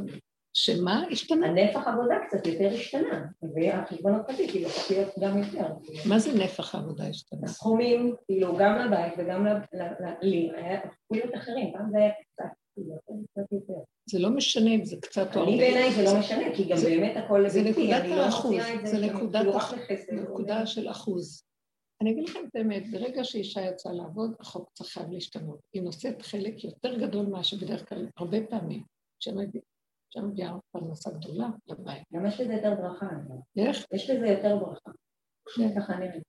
שמה 0.54 1.04
השתנה? 1.12 1.48
הנפח 1.48 1.88
עבודה 1.88 2.16
קצת 2.28 2.48
יותר 2.48 2.70
השתנה, 2.74 3.26
והחשבון 3.56 4.16
הפרטי 4.16 4.48
כאילו 4.48 4.66
הופך 4.66 4.92
להיות 4.92 5.10
גם 5.20 5.38
יותר. 5.38 5.68
מה 6.06 6.20
זה 6.20 6.44
נפח 6.44 6.76
עבודה 6.76 7.08
השתנה? 7.08 7.40
הסכומים, 7.44 8.16
כאילו, 8.26 8.58
גם 8.58 8.76
לבית 8.76 9.14
וגם 9.18 9.46
לי, 10.22 10.50
הפכו 10.84 11.14
להיות 11.14 11.36
אחרים, 11.36 11.74
פעם 11.74 11.90
זה 11.92 11.98
היה 11.98 12.12
כאילו, 12.76 12.96
קצת 13.32 13.52
יותר. 13.52 13.80
זה 14.10 14.20
לא 14.20 14.30
משנה 14.30 14.70
אם 14.70 14.86
זה 14.86 14.96
קצת 15.02 15.36
או 15.36 15.40
הרבה. 15.40 15.52
אני 15.52 15.58
בעיניי 15.58 15.92
זה 15.92 16.04
לא 16.04 16.20
משנה, 16.20 16.56
כי 16.56 16.64
גם 16.64 16.78
באמת 16.84 17.18
הכל 17.18 17.50
זה 17.50 17.62
נקודת 17.62 18.04
לא 18.06 18.26
האחוז, 18.26 18.62
זה 20.06 20.16
נקודה 20.16 20.66
של 20.66 20.90
אחוז. 20.90 21.49
אני 22.01 22.12
אגיד 22.12 22.29
לכם 22.29 22.39
את 22.50 22.56
האמת, 22.56 22.84
ברגע 22.91 23.24
שאישה 23.24 23.62
יצאה 23.62 23.94
לעבוד, 23.94 24.36
החוק 24.39 24.70
צריך 24.74 24.89
חייב 24.89 25.12
להשתנות. 25.12 25.60
היא 25.74 25.82
נושאת 25.82 26.22
חלק 26.22 26.63
יותר 26.63 27.00
גדול 27.00 27.25
מאשר 27.25 27.58
בדרך 27.62 27.89
כלל, 27.89 28.08
הרבה 28.18 28.38
פעמים, 28.50 28.84
שמביאה 30.10 30.51
פרנסה 30.72 31.12
גדולה 31.12 31.50
לבית. 31.68 32.03
גם 32.13 32.25
יש 32.25 32.39
לזה 32.39 32.53
יותר 32.53 32.75
ברכה. 32.75 33.08
איך? 33.58 33.86
יש 33.94 34.10
לזה 34.10 34.27
יותר 34.27 34.56
ברכה. 34.56 34.91
ככה 35.75 35.96
נראה. 35.96 36.20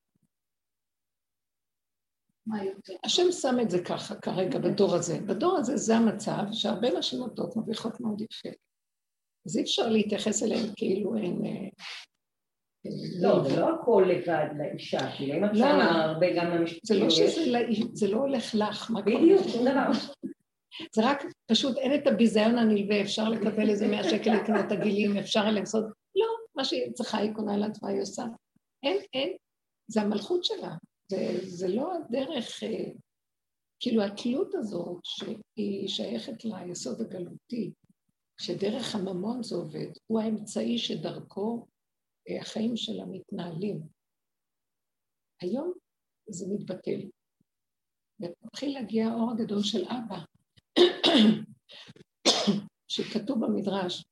השם 3.04 3.32
שם 3.32 3.56
את 3.62 3.70
זה 3.70 3.78
ככה 3.84 4.14
כרגע 4.14 4.58
בדור 4.58 4.94
הזה. 4.94 5.20
בדור 5.20 5.56
הזה 5.56 5.76
זה 5.76 5.96
המצב 5.96 6.42
שהרבה 6.52 6.98
נשים 6.98 7.20
עובדות 7.20 7.56
מרוויחות 7.56 8.00
מאוד 8.00 8.20
יפה. 8.20 8.48
אז 9.46 9.56
אי 9.56 9.62
אפשר 9.62 9.88
להתייחס 9.88 10.42
אליהן 10.42 10.66
כאילו 10.76 11.16
הן 11.16 11.42
לא, 13.20 13.49
זה 13.49 13.60
לא 13.60 13.75
הכל 13.75 14.06
לבד 14.08 14.46
לאישה, 14.58 15.16
כאילו 15.16 15.34
אם 15.34 15.44
את. 15.44 15.50
שמה 15.54 16.04
הרבה 16.04 16.26
גם 16.37 16.50
למשפטים. 16.50 16.80
זה 16.82 17.46
לא 17.46 17.60
זה 17.92 18.08
לא 18.08 18.16
הולך 18.16 18.54
לך. 18.54 18.90
בדיוק, 19.06 19.49
שום 19.49 19.68
דבר. 19.68 19.90
זה 20.94 21.02
רק, 21.04 21.25
פשוט 21.46 21.76
אין 21.78 21.94
את 21.94 22.06
הביזיון 22.06 22.58
הנלווה, 22.58 23.02
אפשר 23.02 23.28
לקבל 23.28 23.70
איזה 23.70 23.88
מאה 23.88 24.04
שקל 24.04 24.34
לקנות 24.34 24.72
עגילים, 24.72 25.16
אפשר 25.16 25.50
לעשות, 25.50 25.84
לא, 26.16 26.26
מה 26.54 26.64
שהיא 26.64 26.92
צריכה 26.92 27.18
היא 27.18 27.32
קונה 27.32 27.56
לעצמה, 27.56 27.88
היא 27.88 28.02
עושה. 28.02 28.25
אין, 28.82 28.96
אין, 29.14 29.32
זה 29.90 30.02
המלכות 30.02 30.44
שלה, 30.44 30.75
זה, 31.10 31.38
זה 31.42 31.68
לא 31.68 31.92
הדרך, 31.94 32.62
אה, 32.62 32.84
כאילו 33.80 34.02
התלות 34.02 34.54
הזאת 34.54 35.00
שהיא 35.02 35.88
שייכת 35.88 36.44
ליסוד 36.44 37.00
הגלותי, 37.00 37.72
שדרך 38.40 38.94
הממון 38.94 39.42
זה 39.42 39.56
עובד, 39.56 39.88
הוא 40.06 40.20
האמצעי 40.20 40.78
שדרכו 40.78 41.66
החיים 42.40 42.76
שלה 42.76 43.04
מתנהלים. 43.06 43.80
היום 45.40 45.72
זה 46.28 46.46
מתבטל. 46.54 47.00
ומתחיל 48.20 48.74
להגיע 48.74 49.06
האור 49.06 49.30
הגדול 49.30 49.62
של 49.62 49.84
אבא, 49.84 50.18
שכתוב 52.88 53.44
במדרש, 53.44 54.04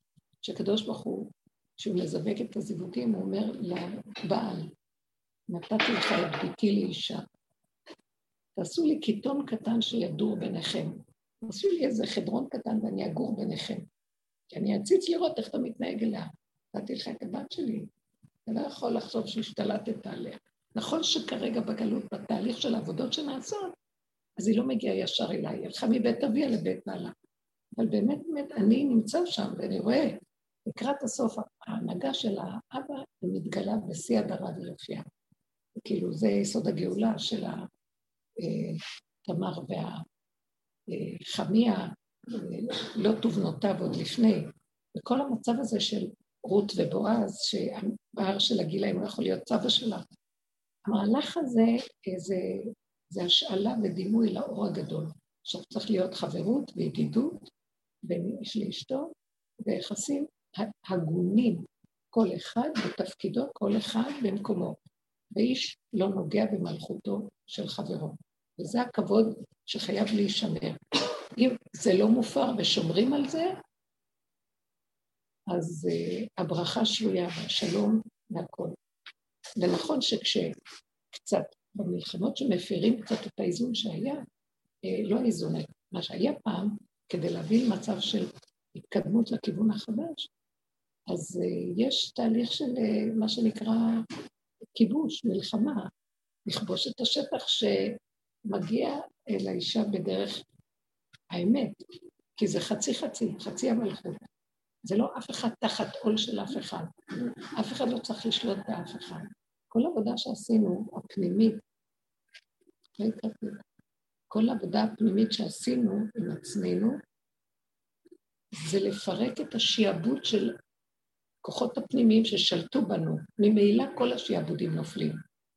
שקדוש 0.43 0.83
ברוך 0.83 1.03
הוא, 1.03 1.31
כשהוא 1.77 1.97
מזווג 1.97 2.43
את 2.43 2.57
הזיווגים, 2.57 3.15
הוא 3.15 3.23
אומר 3.23 3.53
לבעל, 3.61 4.69
נתתי 5.49 5.93
לך 5.99 6.13
את 6.13 6.43
ביתי 6.43 6.73
לאישה. 6.73 7.19
תעשו 8.55 8.87
לי 8.87 9.01
קיטון 9.01 9.47
קטן 9.47 9.81
שידור 9.81 10.37
ביניכם. 10.37 10.91
תעשו 11.41 11.69
לי 11.69 11.87
איזה 11.87 12.07
חדרון 12.07 12.49
קטן 12.51 12.79
ואני 12.83 13.07
אגור 13.07 13.37
ביניכם. 13.37 13.79
כי 14.49 14.59
אני 14.59 14.77
אציץ 14.77 15.09
לראות 15.09 15.39
איך 15.39 15.49
אתה 15.49 15.59
מתנהג 15.59 16.05
אליה. 16.05 16.27
נתתי 16.75 16.95
לך 16.95 17.09
את 17.09 17.23
הבת 17.23 17.53
שלי. 17.53 17.87
אתה 18.51 18.61
לא 18.61 18.67
יכול 18.67 18.97
לחשוב 18.97 19.27
שהשתלטת 19.27 20.07
עליה. 20.07 20.39
נכון 20.77 21.03
שכרגע 21.03 21.61
בגלות, 21.61 22.05
בתהליך 22.15 22.59
של 22.59 22.75
העבודות 22.75 23.13
שנעשות, 23.13 23.75
אז 24.39 24.49
היא 24.49 24.59
לא 24.59 24.67
מגיעה 24.67 24.95
ישר 24.95 25.31
אליי, 25.31 25.57
היא 25.57 25.65
הלכה 25.67 25.87
מבית 25.87 26.25
אביה 26.25 26.49
לבית 26.49 26.79
בעלה. 26.87 27.11
אבל 27.77 27.87
באמת, 27.87 28.19
באמת, 28.27 28.53
אני 28.53 28.85
נמצא 28.85 29.27
שם 29.27 29.53
ואני 29.59 29.81
רואה, 29.81 30.17
לקראת 30.67 31.03
הסוף, 31.03 31.37
ההנהגה 31.67 32.15
של 32.15 32.39
האבא 32.39 32.95
היא 33.23 33.31
מתגלה 33.33 33.73
בשיא 33.89 34.19
הדרה 34.19 34.51
ויופייה. 34.57 35.03
כאילו, 35.85 36.13
זה 36.13 36.29
יסוד 36.29 36.69
הגאולה 36.69 37.19
של 37.19 37.45
התמר 39.29 39.53
והחמיה, 40.89 41.89
לא 42.97 43.13
תובנותיו 43.23 43.75
עוד 43.81 43.97
לפני. 43.97 44.45
וכל 44.99 45.21
המצב 45.21 45.53
הזה 45.61 45.81
של 45.81 46.07
רות 46.45 46.73
ובועז, 46.77 47.39
שהפער 47.43 48.39
של 48.39 48.61
הגילאים 48.61 48.99
הוא 48.99 49.07
יכול 49.07 49.25
להיות 49.25 49.49
סבא 49.49 49.69
שלה, 49.69 50.01
המהלך 50.87 51.37
הזה 51.37 51.67
זה, 52.19 52.37
זה 53.13 53.23
השאלה 53.23 53.75
ודימוי 53.83 54.35
לאור 54.35 54.67
הגדול. 54.67 55.07
עכשיו 55.41 55.61
צריך 55.73 55.91
להיות 55.91 56.15
חברות 56.15 56.73
וידידות 56.77 57.51
בין 58.03 58.37
איש 58.41 58.57
לאשתו, 58.57 59.13
ויחסים 59.67 60.27
הגונים, 60.89 61.65
כל 62.11 62.27
אחד 62.37 62.69
בתפקידו, 62.87 63.47
כל 63.53 63.77
אחד 63.77 64.11
במקומו. 64.23 64.75
ואיש 65.37 65.77
לא 65.93 66.09
נוגע 66.09 66.47
במלכותו 66.47 67.29
של 67.47 67.69
חברו. 67.69 68.15
וזה 68.61 68.83
הכבוד 68.83 69.27
שחייב 69.67 70.07
להישמר. 70.15 70.71
אם 71.39 71.51
זה 71.77 71.95
לא 71.95 72.09
מופר 72.09 72.53
ושומרים 72.59 73.13
על 73.13 73.29
זה, 73.29 73.45
אז 75.51 75.89
uh, 75.91 76.27
הברכה 76.39 76.85
שבויה 76.85 77.27
והשלום 77.27 78.01
והכל. 78.31 78.69
ונכון 79.57 80.01
שכשקצת 80.01 81.45
במלחמות 81.75 82.37
שמפירים 82.37 83.03
קצת 83.03 83.27
את 83.27 83.41
האיזון 83.41 83.75
שהיה, 83.75 84.15
uh, 84.15 85.09
לא 85.09 85.21
האיזון, 85.21 85.55
מה 85.93 86.03
שהיה 86.03 86.33
פעם, 86.45 86.69
כדי 87.09 87.33
להבין 87.33 87.73
מצב 87.73 88.01
של 88.01 88.27
התקדמות 88.77 89.31
לכיוון 89.31 89.71
החדש, 89.71 90.29
אז 91.09 91.41
uh, 91.43 91.75
יש 91.77 92.11
תהליך 92.11 92.53
של 92.53 92.65
uh, 92.65 93.13
מה 93.19 93.29
שנקרא 93.29 93.75
כיבוש, 94.75 95.25
מלחמה, 95.25 95.89
לכבוש 96.47 96.89
את 96.89 97.01
השטח 97.01 97.47
שמגיע 97.49 98.89
אל 99.29 99.49
האישה 99.49 99.85
בדרך 99.93 100.43
האמת, 101.31 101.73
כי 102.37 102.47
זה 102.47 102.61
חצי 102.61 102.95
חצי, 102.95 103.33
חצי 103.41 103.71
המלכות. 103.71 104.17
זה 104.83 104.97
לא 104.97 105.19
אף 105.19 105.31
אחד 105.31 105.49
תחת 105.61 105.97
עול 106.03 106.17
של 106.17 106.41
אף 106.41 106.57
אחד. 106.59 106.85
אף 107.61 107.73
אחד 107.73 107.89
לא 107.89 107.99
צריך 107.99 108.27
לשלוט 108.27 108.59
באף 108.69 108.97
אחד. 108.97 109.21
כל 109.69 109.81
עבודה 109.87 110.13
שעשינו, 110.17 110.91
הפנימית, 110.97 111.55
לא 112.99 113.31
כל 114.29 114.49
העבודה 114.49 114.83
הפנימית 114.83 115.33
שעשינו 115.33 115.93
עם 116.17 116.31
עצמנו, 116.31 116.93
זה 118.71 118.79
לפרק 118.81 119.41
את 119.41 119.55
השיעבוד 119.55 120.25
של 120.25 120.57
הכוחות 121.41 121.79
הפנימיים 121.79 122.25
ששלטו 122.25 122.83
בנו, 122.87 123.17
ממילא 123.39 123.85
כל 123.97 124.13
השיעבודים 124.13 124.75
נופלים. 124.75 125.13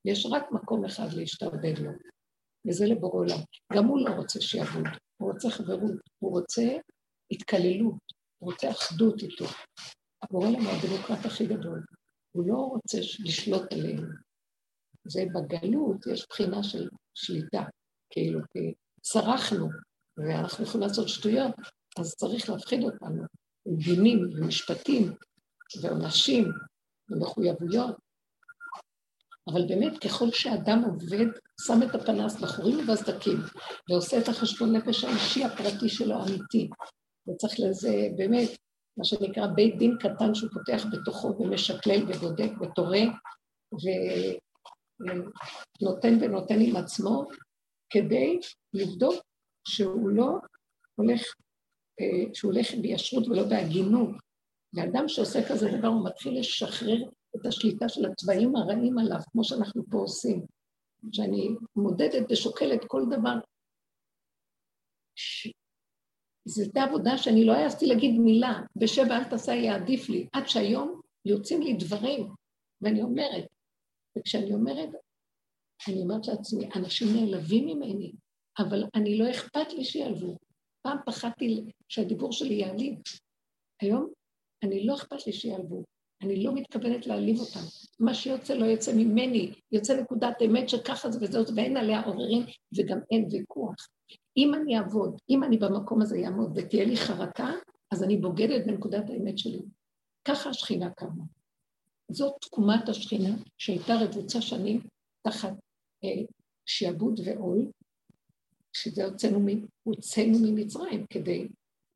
יש 0.06 0.26
רק 0.32 0.52
מקום 0.52 0.86
אחד 0.86 1.14
להשתעבד 1.14 1.78
לו, 1.80 1.92
וזה 2.68 2.86
לבורא 2.86 3.20
עולם. 3.20 3.40
גם 3.74 3.86
הוא 3.86 4.00
לא 4.10 4.14
רוצה 4.14 4.42
שיעבוד, 4.42 4.86
הוא 5.18 5.32
רוצה 5.32 5.50
חברות, 5.50 5.96
הוא 6.20 6.32
רוצה 6.32 6.64
התקללות, 7.32 8.11
הוא 8.42 8.52
רוצה 8.52 8.72
אחדות 8.72 9.24
איתו. 9.24 9.46
עולם 10.30 10.66
הוא 10.66 10.72
הדמוקרט 10.72 11.26
הכי 11.26 11.48
גדול, 11.48 11.84
הוא 12.32 12.48
לא 12.48 12.56
רוצה 12.56 12.98
לשלוט 13.20 13.74
עלינו. 13.74 14.08
זה 15.08 15.24
בגלות, 15.34 16.08
יש 16.08 16.28
בחינה 16.30 16.64
של 16.64 16.90
שליטה, 17.14 17.64
כאילו, 18.10 18.40
כי 18.54 18.74
סרחנו, 19.04 19.70
ואנחנו 20.18 20.64
יכולים 20.64 20.88
לעשות 20.88 21.10
שטויות, 21.10 21.52
אז 22.00 22.16
צריך 22.16 22.50
להפחיד 22.50 22.84
אותנו 22.84 23.24
דינים 23.68 24.20
ומשפטים 24.34 25.16
ועונשים 25.82 26.52
ומחויבויות. 27.10 27.96
אבל 29.48 29.62
באמת, 29.68 30.04
ככל 30.04 30.32
שאדם 30.32 30.84
עובד, 30.84 31.28
שם 31.68 31.90
את 31.90 31.96
הפנס 31.96 32.42
בחורים 32.42 32.80
ובסדקים, 32.80 33.38
ועושה 33.90 34.20
את 34.20 34.28
החשבון 34.28 34.76
נפש 34.76 35.04
האישי 35.04 35.44
הפרטי 35.44 35.90
שלו 35.90 36.16
אמיתי, 36.24 36.70
וצריך 37.28 37.54
לזה 37.60 38.08
באמת, 38.16 38.50
מה 38.98 39.04
שנקרא 39.04 39.48
בית 39.48 39.78
דין 39.78 39.98
קטן 40.00 40.36
שהוא 40.36 40.50
פותח 40.54 40.86
בתוכו 40.92 41.28
ומשקלל 41.28 42.04
ובודק 42.04 42.52
ותורה, 42.62 43.02
ונותן 45.00 46.14
ונותן 46.22 46.62
עם 46.62 46.76
עצמו, 46.76 47.26
כדי 47.90 48.40
לבדוק 48.74 49.16
שהוא 49.68 50.10
לא 50.10 50.38
הולך, 50.96 51.22
אה, 52.02 52.34
שהוא 52.34 52.54
הולך 52.54 52.68
בישרות 52.82 53.28
ולא 53.28 53.44
בהגינות, 53.50 54.10
ואדם 54.74 55.08
שעושה 55.08 55.40
כזה 55.50 55.68
דבר, 55.78 55.88
הוא 55.88 56.06
מתחיל 56.06 56.40
לשחרר 56.40 56.98
את 57.36 57.46
השליטה 57.46 57.90
של 57.90 58.06
הצבעים 58.06 58.56
הרעים 58.56 58.98
עליו, 58.98 59.20
כמו 59.32 59.44
שאנחנו 59.44 59.84
פה 59.92 59.98
עושים. 59.98 60.46
שאני 61.12 61.50
מודדת 61.76 62.32
ושוקלת 62.32 62.82
כל 62.88 63.02
דבר. 63.10 63.36
זו 66.46 66.62
הייתה 66.62 66.84
עבודה 66.84 67.18
שאני 67.18 67.46
לא 67.46 67.54
העזתי 67.54 67.86
להגיד 67.86 68.20
מילה, 68.20 68.62
בשבע 68.76 69.18
אל 69.18 69.24
תעשה 69.24 69.52
יהיה 69.52 69.76
עדיף 69.76 70.10
לי, 70.10 70.28
עד 70.34 70.48
שהיום 70.48 71.02
יוצאים 71.26 71.62
לי 71.62 71.74
דברים, 71.74 72.28
ואני 72.82 73.02
אומרת, 73.02 73.46
וכשאני 74.18 74.54
אומרת, 74.54 74.90
אני 75.88 76.02
אומרת 76.02 76.28
לעצמי, 76.28 76.70
אנשים 76.76 77.08
נעלבים 77.16 77.66
ממני, 77.66 78.12
אבל 78.60 78.84
אני 78.96 79.18
לא 79.18 79.32
אכפת 79.32 79.74
לי 79.74 79.84
שיעלבו. 79.84 80.38
פעם 80.82 80.98
פחדתי 81.06 81.66
שהדיבור 81.90 82.32
שלי 82.32 82.54
יעליב. 82.54 82.96
היום 83.82 84.12
אני 84.64 84.86
לא 84.86 84.96
אכפת 84.96 85.28
לי 85.28 85.34
שיעלבו, 85.34 85.84
אני 86.22 86.44
לא 86.44 86.54
מתכוונת 86.54 87.08
להעליב 87.08 87.40
אותם. 87.40 87.60
מה 88.00 88.14
שיוצא 88.14 88.54
לא 88.54 88.66
יוצא 88.66 88.94
ממני, 88.96 89.54
יוצא 89.72 90.02
נקודת 90.02 90.42
אמת 90.46 90.70
שככה 90.70 91.12
זה 91.12 91.20
וזאת, 91.22 91.48
ואין 91.56 91.78
עליה 91.78 92.02
עוררין 92.02 92.44
וגם 92.78 93.00
אין 93.12 93.28
ויכוח. 93.32 93.76
אם 94.38 94.54
אני 94.54 94.78
אעבוד, 94.78 95.18
אם 95.30 95.44
אני 95.44 95.58
במקום 95.58 96.02
הזה 96.02 96.22
אעמוד 96.26 96.58
ותהיה 96.58 96.86
לי 96.86 96.98
חרטה, 96.98 97.52
אז 97.92 98.04
אני 98.04 98.18
בוגדת 98.18 98.66
בנקודת 98.66 99.10
האמת 99.10 99.38
שלי. 99.38 99.62
ככה 100.26 100.50
השכינה 100.50 100.90
קמה. 100.90 101.24
זאת 102.12 102.34
תקומת 102.42 102.90
השכינה 102.90 103.36
שהייתה 103.58 103.94
רבוצה 104.02 104.42
שנים 104.42 104.82
תחת 105.22 105.54
אה, 106.04 106.24
שיעבוד 106.66 107.20
ועול, 107.26 107.72
שזה 108.74 109.06
הוצאנו, 109.06 109.48
הוצאנו 109.84 110.38
ממצרים 110.42 111.06
כדי 111.10 111.48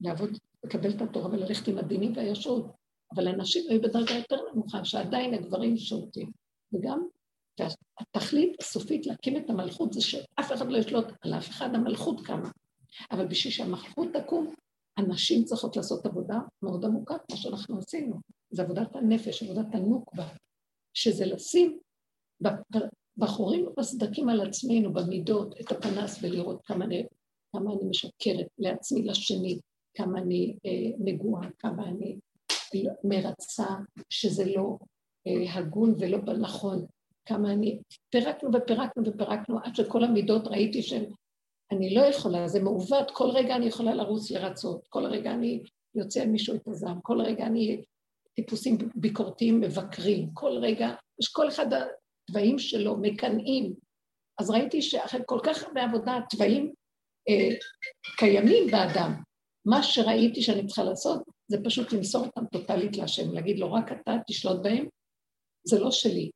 לעבוד 0.02 0.30
לקבל 0.64 0.90
את 0.90 1.02
התורה 1.02 1.30
וללכת 1.30 1.68
עם 1.68 1.78
הדינים 1.78 2.14
והישרות. 2.16 2.85
אבל 3.16 3.28
הנשים 3.28 3.64
היו 3.70 3.82
בדרגה 3.82 4.14
יותר 4.14 4.38
נמוכה, 4.54 4.86
שעדיין 4.86 5.34
הגברים 5.34 5.78
שולטים. 5.78 6.32
וגם 6.74 7.08
התכלית 8.00 8.62
הסופית 8.62 9.06
להקים 9.06 9.38
את 9.38 9.50
המלכות 9.50 9.94
זה 9.94 10.02
שאף 10.02 10.52
אחד 10.54 10.72
לא 10.72 10.78
ישלוט 10.78 11.06
על 11.22 11.34
אף 11.34 11.50
אחד, 11.50 11.76
המלכות 11.76 12.26
קמה. 12.26 12.50
אבל 13.12 13.28
בשביל 13.28 13.54
שהמלכות 13.54 14.08
תקום, 14.14 14.54
הנשים 14.98 15.44
צריכות 15.44 15.78
לעשות 15.78 16.06
עבודה 16.06 16.40
מאוד 16.64 16.86
עמוקה, 16.86 17.18
כמו 17.28 17.38
שאנחנו 17.38 17.80
עשינו. 17.80 18.16
זה 18.52 18.64
עבודת 18.64 18.96
הנפש, 18.96 19.44
עבודת 19.44 19.76
הנוקבה, 19.76 20.28
שזה 20.94 21.26
לשים 21.26 21.80
בחורים 23.18 23.68
ובסדקים 23.68 24.30
על 24.30 24.42
עצמנו, 24.42 24.94
במידות, 24.94 25.62
את 25.62 25.72
הפנס 25.72 26.20
ולראות 26.22 26.62
כמה 26.66 26.86
אני, 26.86 27.06
כמה 27.52 27.74
אני 27.74 27.90
משקרת 27.90 28.48
לעצמי, 28.58 29.02
לשני, 29.02 29.60
כמה 29.94 30.20
אני 30.20 30.56
אה, 30.66 30.92
נגועה, 31.00 31.50
כמה 31.60 31.88
אני 31.88 32.18
מרצה, 33.04 33.68
שזה 34.10 34.46
לא 34.56 34.78
אה, 35.28 35.54
הגון 35.54 35.96
ולא 36.00 36.18
נכון, 36.18 36.86
כמה 37.26 37.52
אני... 37.52 37.80
פירקנו 38.10 38.50
ופירקנו 38.54 39.04
ופירקנו 39.06 39.60
עד 39.64 39.76
שכל 39.76 40.04
המידות 40.04 40.48
ראיתי 40.48 40.82
שהן... 40.82 41.06
אני 41.72 41.96
לא 41.96 42.02
יכולה, 42.02 42.48
זה 42.48 42.64
מעוות, 42.64 43.12
כל 43.12 43.30
רגע 43.30 43.56
אני 43.56 43.66
יכולה 43.66 43.94
לרוץ 43.96 44.32
לרצות, 44.32 44.88
כל 44.90 45.06
רגע 45.06 45.32
אני 45.32 45.64
יוצא 45.96 46.22
על 46.22 46.28
מישהו 46.28 46.56
את 46.56 46.68
הזעם. 46.68 47.00
כל 47.02 47.22
רגע 47.22 47.46
אני 47.46 47.84
טיפוסים 48.36 48.78
ביקורתיים 48.96 49.62
מבקרים, 49.62 50.30
כל 50.34 50.52
רגע, 50.62 50.90
יש 51.22 51.28
כל 51.32 51.48
אחד 51.48 51.66
התוואים 51.74 52.60
שלו, 52.60 52.98
מקנאים. 53.02 53.74
אז 54.40 54.50
ראיתי 54.50 54.82
שאחרי 54.82 55.22
כל 55.26 55.40
כך 55.44 55.64
הרבה 55.64 55.84
עבודה, 55.84 56.18
התוואים 56.18 56.74
אה, 57.30 57.56
קיימים 58.18 58.68
באדם. 58.72 59.12
מה 59.66 59.84
שראיתי 59.84 60.42
שאני 60.42 60.68
צריכה 60.68 60.84
לעשות, 60.84 61.24
זה 61.48 61.58
פשוט 61.64 61.94
למסור 61.94 62.26
אותם 62.26 62.46
טוטלית 62.46 62.98
להשם, 62.98 63.34
להגיד 63.34 63.60
לו, 63.60 63.74
רק 63.74 63.92
אתה 63.92 64.16
תשלוט 64.28 64.64
בהם, 64.64 64.86
זה 65.68 65.80
לא 65.80 65.92
שלי. 65.92 66.30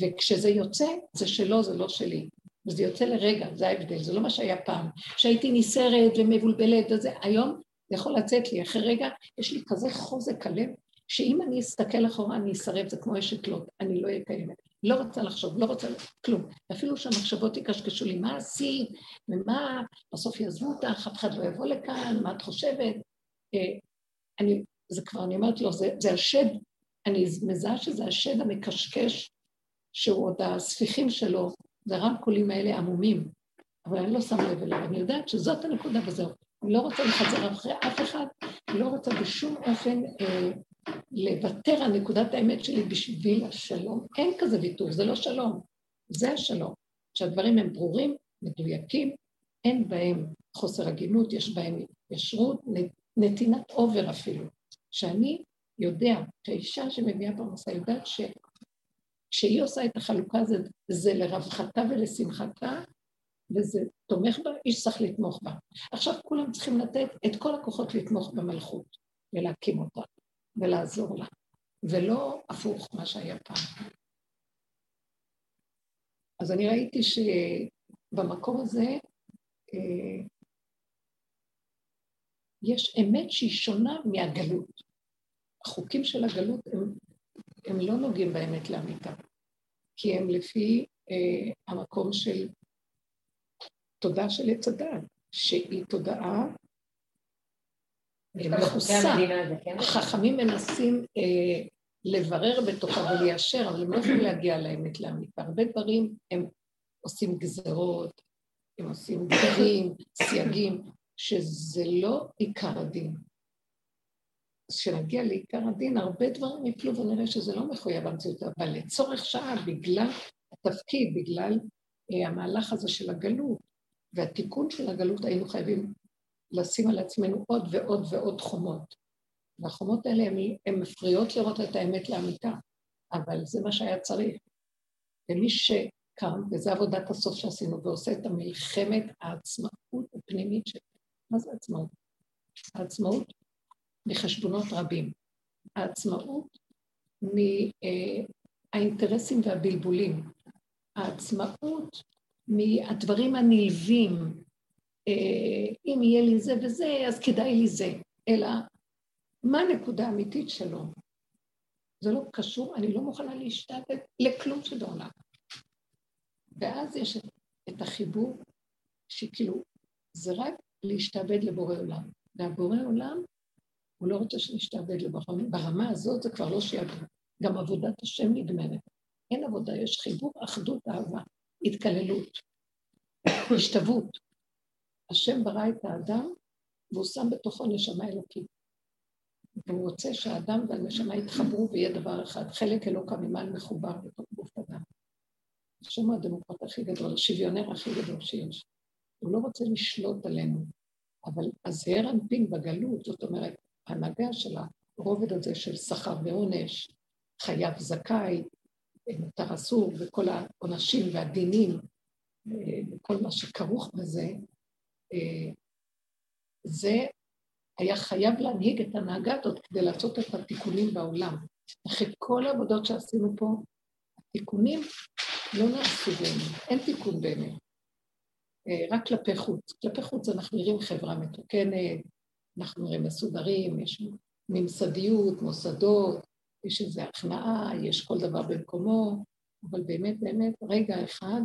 וכשזה 0.00 0.50
יוצא, 0.50 0.86
זה 1.12 1.28
שלו, 1.28 1.62
זה 1.62 1.76
לא 1.76 1.88
שלי. 1.88 2.28
וזה 2.66 2.82
יוצא 2.82 3.04
לרגע, 3.04 3.54
זה 3.54 3.68
ההבדל, 3.68 4.02
זה 4.02 4.12
לא 4.12 4.20
מה 4.20 4.30
שהיה 4.30 4.56
פעם. 4.56 4.86
שהייתי 5.16 5.52
נסערת 5.52 6.12
ומבולבלת 6.18 6.86
וזה, 6.90 7.10
היום 7.22 7.60
זה 7.88 7.96
יכול 7.96 8.16
לצאת 8.16 8.52
לי, 8.52 8.62
אחרי 8.62 8.82
רגע 8.82 9.08
יש 9.38 9.52
לי 9.52 9.62
כזה 9.66 9.90
חוזק 9.90 10.46
הלב, 10.46 10.68
שאם 11.08 11.42
אני 11.42 11.60
אסתכל 11.60 12.06
אחורה 12.06 12.36
אני 12.36 12.52
אסרב, 12.52 12.88
זה 12.88 12.96
כמו 12.96 13.18
אשת 13.18 13.48
לוט, 13.48 13.68
אני 13.80 14.00
לא 14.00 14.08
אהיה 14.08 14.24
קיימת. 14.24 14.56
לא 14.82 14.94
רוצה 14.94 15.22
לחשוב, 15.22 15.58
לא 15.58 15.64
רוצה 15.64 15.88
כלום. 16.24 16.46
אפילו 16.72 16.96
שהמחשבות 16.96 17.56
יקשקשו 17.56 18.04
לי, 18.04 18.18
מה 18.18 18.36
עשית, 18.36 18.88
ומה, 19.28 19.82
בסוף 20.12 20.40
יעזבו 20.40 20.66
אותך, 20.66 21.06
אף 21.06 21.16
אחד 21.16 21.34
לא 21.34 21.44
יבוא 21.44 21.66
לכאן, 21.66 22.20
מה 22.22 22.32
את 22.32 22.42
חושבת? 22.42 22.96
אני, 24.40 24.64
זה 24.92 25.02
כבר, 25.02 25.24
אני 25.24 25.36
אומרת 25.36 25.60
לו, 25.60 25.72
זה, 25.72 25.90
זה 26.00 26.12
השד, 26.12 26.46
אני 27.06 27.24
מזהה 27.42 27.78
שזה 27.78 28.04
השד 28.04 28.40
המקשקש, 28.40 29.30
שהוא 29.92 30.26
עוד 30.26 30.36
הספיחים 30.42 31.10
שלו, 31.10 31.52
זה 31.84 31.96
הרמקולים 31.96 32.50
האלה 32.50 32.78
עמומים, 32.78 33.28
אבל 33.86 33.98
אני 33.98 34.12
לא 34.12 34.20
שם 34.20 34.40
לב 34.40 34.62
אליו, 34.62 34.84
אני 34.84 34.98
יודעת 34.98 35.28
שזאת 35.28 35.64
הנקודה 35.64 36.00
וזהו. 36.06 36.30
אני 36.64 36.72
לא 36.72 36.80
רוצה 36.80 37.04
לחזר 37.04 37.52
אחרי 37.52 37.72
אף 37.72 38.00
אחד, 38.00 38.26
אני 38.70 38.78
לא 38.78 38.88
רוצה 38.88 39.10
בשום 39.20 39.56
אופן 39.56 40.02
אה, 40.20 40.50
לוותר 41.12 41.72
על 41.72 41.92
נקודת 41.92 42.34
האמת 42.34 42.64
שלי 42.64 42.82
בשביל 42.82 43.44
השלום. 43.44 44.06
אין 44.18 44.34
כזה 44.38 44.60
ויתור, 44.60 44.92
זה 44.92 45.04
לא 45.04 45.14
שלום, 45.14 45.60
זה 46.08 46.32
השלום. 46.32 46.74
שהדברים 47.14 47.58
הם 47.58 47.72
ברורים, 47.72 48.16
מדויקים, 48.42 49.14
אין 49.64 49.88
בהם 49.88 50.26
חוסר 50.56 50.88
הגינות, 50.88 51.32
יש 51.32 51.54
בהם 51.54 51.84
ישרות, 52.10 52.60
נתינת 53.16 53.70
אובר 53.70 54.10
אפילו. 54.10 54.44
שאני 54.90 55.42
יודע 55.78 56.14
שהאישה 56.46 56.90
שמביאה 56.90 57.36
פרנסה 57.36 57.72
יודעת 57.72 58.06
שכשהיא 58.06 59.62
עושה 59.62 59.84
את 59.84 59.96
החלוקה 59.96 60.44
זה, 60.44 60.56
זה 60.90 61.14
לרווחתה 61.14 61.80
ולשמחתה, 61.90 62.84
וזה 63.56 63.80
תומך 64.06 64.38
בה, 64.44 64.50
איש 64.66 64.82
צריך 64.82 65.00
לתמוך 65.00 65.40
בה. 65.42 65.50
עכשיו 65.92 66.14
כולם 66.24 66.52
צריכים 66.52 66.78
לתת 66.78 67.08
את 67.26 67.36
כל 67.38 67.54
הכוחות 67.54 67.94
לתמוך 67.94 68.34
במלכות 68.34 68.96
ולהקים 69.32 69.78
אותה 69.78 70.00
ולעזור 70.56 71.18
לה, 71.18 71.26
ולא 71.82 72.42
הפוך 72.50 72.88
מה 72.94 73.06
שהיה 73.06 73.38
פעם. 73.38 73.88
אז 76.42 76.52
אני 76.52 76.68
ראיתי 76.68 77.00
שבמקום 77.02 78.60
הזה 78.60 78.86
אה, 79.74 80.26
יש 82.66 82.96
אמת 82.98 83.30
שהיא 83.30 83.50
שונה 83.50 83.98
מהגלות. 84.04 84.82
החוקים 85.66 86.04
של 86.04 86.24
הגלות 86.24 86.60
הם, 86.72 86.94
הם 87.66 87.80
לא 87.80 87.94
נוגעים 87.94 88.32
באמת 88.32 88.70
לאמיתה, 88.70 89.14
כי 89.96 90.14
הם 90.18 90.28
לפי 90.28 90.86
אה, 91.10 91.52
המקום 91.68 92.12
של 92.12 92.48
תודעה 93.98 94.30
של 94.30 94.50
עץ 94.50 94.68
הדעת, 94.68 95.02
שהיא 95.32 95.84
תודעה 95.84 96.46
מכוסה. 98.34 98.94
כן? 99.64 99.76
חכמים 99.80 100.36
מנסים 100.36 101.04
אה, 101.16 101.68
לברר 102.04 102.60
בתוכה 102.68 103.00
וליישר, 103.00 103.68
אבל 103.68 103.82
הם 103.82 103.92
לא 103.92 103.96
יכולים 103.98 104.20
להגיע 104.20 104.58
לאמת 104.58 105.00
לאמיתה. 105.00 105.42
הרבה 105.42 105.64
דברים 105.64 106.14
הם 106.30 106.46
עושים 107.00 107.38
גזרות, 107.38 108.22
הם 108.78 108.88
עושים 108.88 109.26
דברים, 109.28 109.94
סייגים, 110.14 110.90
שזה 111.16 111.82
לא 112.02 112.28
עיקר 112.38 112.78
הדין. 112.78 113.16
אז 114.70 114.76
כשנגיע 114.78 115.22
לעיקר 115.22 115.60
הדין, 115.68 115.96
הרבה 115.96 116.30
דברים 116.30 116.66
יפלו 116.66 116.96
ונראה 116.96 117.26
שזה 117.26 117.54
לא 117.56 117.68
מחויב 117.68 118.06
המציאות, 118.06 118.42
אבל 118.42 118.68
לצורך 118.68 119.24
שעה, 119.24 119.54
בגלל 119.66 120.08
התפקיד, 120.52 121.14
בגלל 121.16 121.58
אה, 122.12 122.28
המהלך 122.28 122.72
הזה 122.72 122.88
של 122.88 123.10
הגלות, 123.10 123.58
והתיקון 124.12 124.70
של 124.70 124.88
הגלות 124.88 125.24
היינו 125.24 125.48
חייבים 125.48 125.92
לשים 126.50 126.88
על 126.90 126.98
עצמנו 126.98 127.44
עוד 127.48 127.68
ועוד 127.70 128.06
ועוד 128.10 128.40
חומות. 128.40 128.94
והחומות 129.58 130.06
האלה 130.06 130.24
הן 130.66 130.74
מפריעות 130.80 131.36
לראות 131.36 131.60
את 131.60 131.76
האמת 131.76 132.08
לאמיתה, 132.08 132.50
אבל 133.12 133.44
זה 133.44 133.60
מה 133.60 133.72
שהיה 133.72 134.00
צריך. 134.00 134.36
ומי 135.30 135.50
שקם, 135.50 136.40
וזו 136.50 136.70
עבודת 136.70 137.10
הסוף 137.10 137.34
שעשינו, 137.34 137.82
ועושה 137.82 138.12
את 138.12 138.26
המלחמת 138.26 139.04
העצמאות 139.20 140.06
הפנימית 140.14 140.66
שלו. 140.66 140.95
מה 141.30 141.38
זה 141.38 141.50
עצמאות? 141.52 141.90
העצמאות 142.74 143.32
מחשבונות 144.06 144.64
רבים. 144.72 145.12
העצמאות 145.76 146.58
מהאינטרסים 148.72 149.40
והבלבולים. 149.44 150.30
העצמאות 150.96 152.02
מהדברים 152.48 153.34
הנלווים, 153.34 154.42
אה, 155.08 155.74
אם 155.86 156.02
יהיה 156.02 156.22
לי 156.22 156.40
זה 156.40 156.52
וזה, 156.62 157.04
אז 157.08 157.18
כדאי 157.20 157.54
לי 157.54 157.68
זה. 157.68 157.92
אלא, 158.28 158.48
מה 159.42 159.60
הנקודה 159.60 160.06
האמיתית 160.06 160.48
שלו? 160.50 160.84
זה 162.00 162.12
לא 162.12 162.22
קשור, 162.32 162.76
אני 162.76 162.92
לא 162.92 163.00
מוכנה 163.00 163.34
להשתתף 163.34 163.98
לכלום 164.20 164.64
שבעולם. 164.64 165.08
ואז 166.60 166.96
יש 166.96 167.16
את 167.68 167.82
החיבור, 167.82 168.42
שכאילו, 169.08 169.64
זה 170.12 170.32
רק 170.36 170.54
להשתעבד 170.82 171.44
לבורא 171.44 171.74
עולם. 171.78 172.10
והבורא 172.34 172.76
עולם, 172.86 173.22
הוא 173.98 174.08
לא 174.08 174.16
רוצה 174.16 174.38
שנשתעבד 174.38 175.02
לבורא 175.02 175.24
עולם. 175.26 175.50
ברמה 175.50 175.88
הזאת 175.88 176.22
זה 176.22 176.30
כבר 176.30 176.48
לא 176.50 176.60
שיעבוד. 176.60 177.08
גם 177.42 177.58
עבודת 177.58 178.02
השם 178.02 178.32
נגמרת. 178.34 178.80
אין 179.30 179.44
עבודה, 179.44 179.76
יש 179.76 180.00
חיבור, 180.00 180.32
אחדות, 180.44 180.88
אהבה. 180.88 181.20
התקללות, 181.64 182.28
השתוות. 183.56 184.18
השם 185.10 185.44
ברא 185.44 185.68
את 185.68 185.84
האדם 185.84 186.32
והוא 186.92 187.04
שם 187.04 187.26
בתוכו 187.30 187.66
נשמה 187.66 188.08
אלוקית. 188.08 188.46
והוא 189.66 189.90
רוצה 189.90 190.14
שהאדם 190.14 190.60
והנשמה 190.68 191.16
יתחברו 191.16 191.68
ויהיה 191.70 192.00
דבר 192.00 192.22
אחד, 192.22 192.50
חלק 192.50 192.88
אלוקא 192.88 193.14
ממעל 193.14 193.50
מחובר 193.50 193.92
בתוך 194.04 194.26
גוף 194.32 194.58
אדם. 194.58 194.80
השם 195.86 196.10
הדמוקרט 196.10 196.62
הכי 196.62 196.84
גדול, 196.84 197.14
השוויונר 197.14 197.72
הכי 197.72 197.90
גדול 198.02 198.20
שיש. 198.20 198.64
הוא 199.18 199.32
לא 199.32 199.38
רוצה 199.38 199.64
לשלוט 199.72 200.26
עלינו, 200.26 200.66
אבל 201.26 201.44
הזעיר 201.64 202.10
אנפין 202.10 202.50
בגלות, 202.50 203.04
זאת 203.04 203.22
אומרת, 203.22 203.54
ההנהגה 203.86 204.32
של 204.32 204.54
הרובד 204.98 205.32
הזה 205.32 205.54
של 205.54 205.76
שכר 205.76 206.16
ועונש, 206.24 206.90
חייב 207.42 207.78
זכאי, 207.78 208.42
מותר 209.18 209.54
אסור, 209.54 209.92
וכל 209.98 210.24
העונשים 210.28 211.06
והדינים, 211.14 211.80
אה, 212.50 212.80
וכל 212.90 213.16
מה 213.22 213.30
שכרוך 213.30 213.90
בזה, 213.94 214.26
אה, 215.12 215.52
זה 216.64 217.06
היה 217.78 217.96
חייב 217.96 218.40
להנהיג 218.40 218.80
את 218.80 218.94
ההנהגה 218.94 219.34
הזאת 219.40 219.58
כדי 219.58 219.82
לעשות 219.82 220.18
את 220.18 220.34
התיקונים 220.34 220.94
בעולם. 220.94 221.36
אחרי 221.86 222.12
כל 222.18 222.46
העבודות 222.46 222.86
שעשינו 222.86 223.36
פה, 223.36 223.62
התיקונים 224.18 224.80
לא 225.58 225.68
נעשו 225.68 226.10
באמת, 226.10 226.68
אין 226.68 226.78
תיקון 226.84 227.20
באמת. 227.20 227.65
אה, 228.68 228.86
רק 228.96 229.06
כלפי 229.06 229.36
חוץ. 229.36 229.72
כלפי 229.82 230.02
חוץ 230.02 230.28
אנחנו 230.28 230.58
נראים 230.58 230.78
חברה 230.78 231.18
מתוקנת, 231.18 232.00
אנחנו 232.58 232.84
נראים 232.84 233.02
מסודרים, 233.02 233.80
יש 233.80 234.02
ממסדיות, 234.48 235.42
מוסדות, 235.42 236.26
יש 236.64 236.80
איזו 236.80 237.02
הכנעה, 237.02 237.70
יש 237.82 238.04
כל 238.04 238.18
דבר 238.18 238.42
במקומו, 238.42 239.24
אבל 239.70 239.82
באמת 239.82 240.20
באמת 240.20 240.54
רגע 240.68 241.04
אחד 241.04 241.40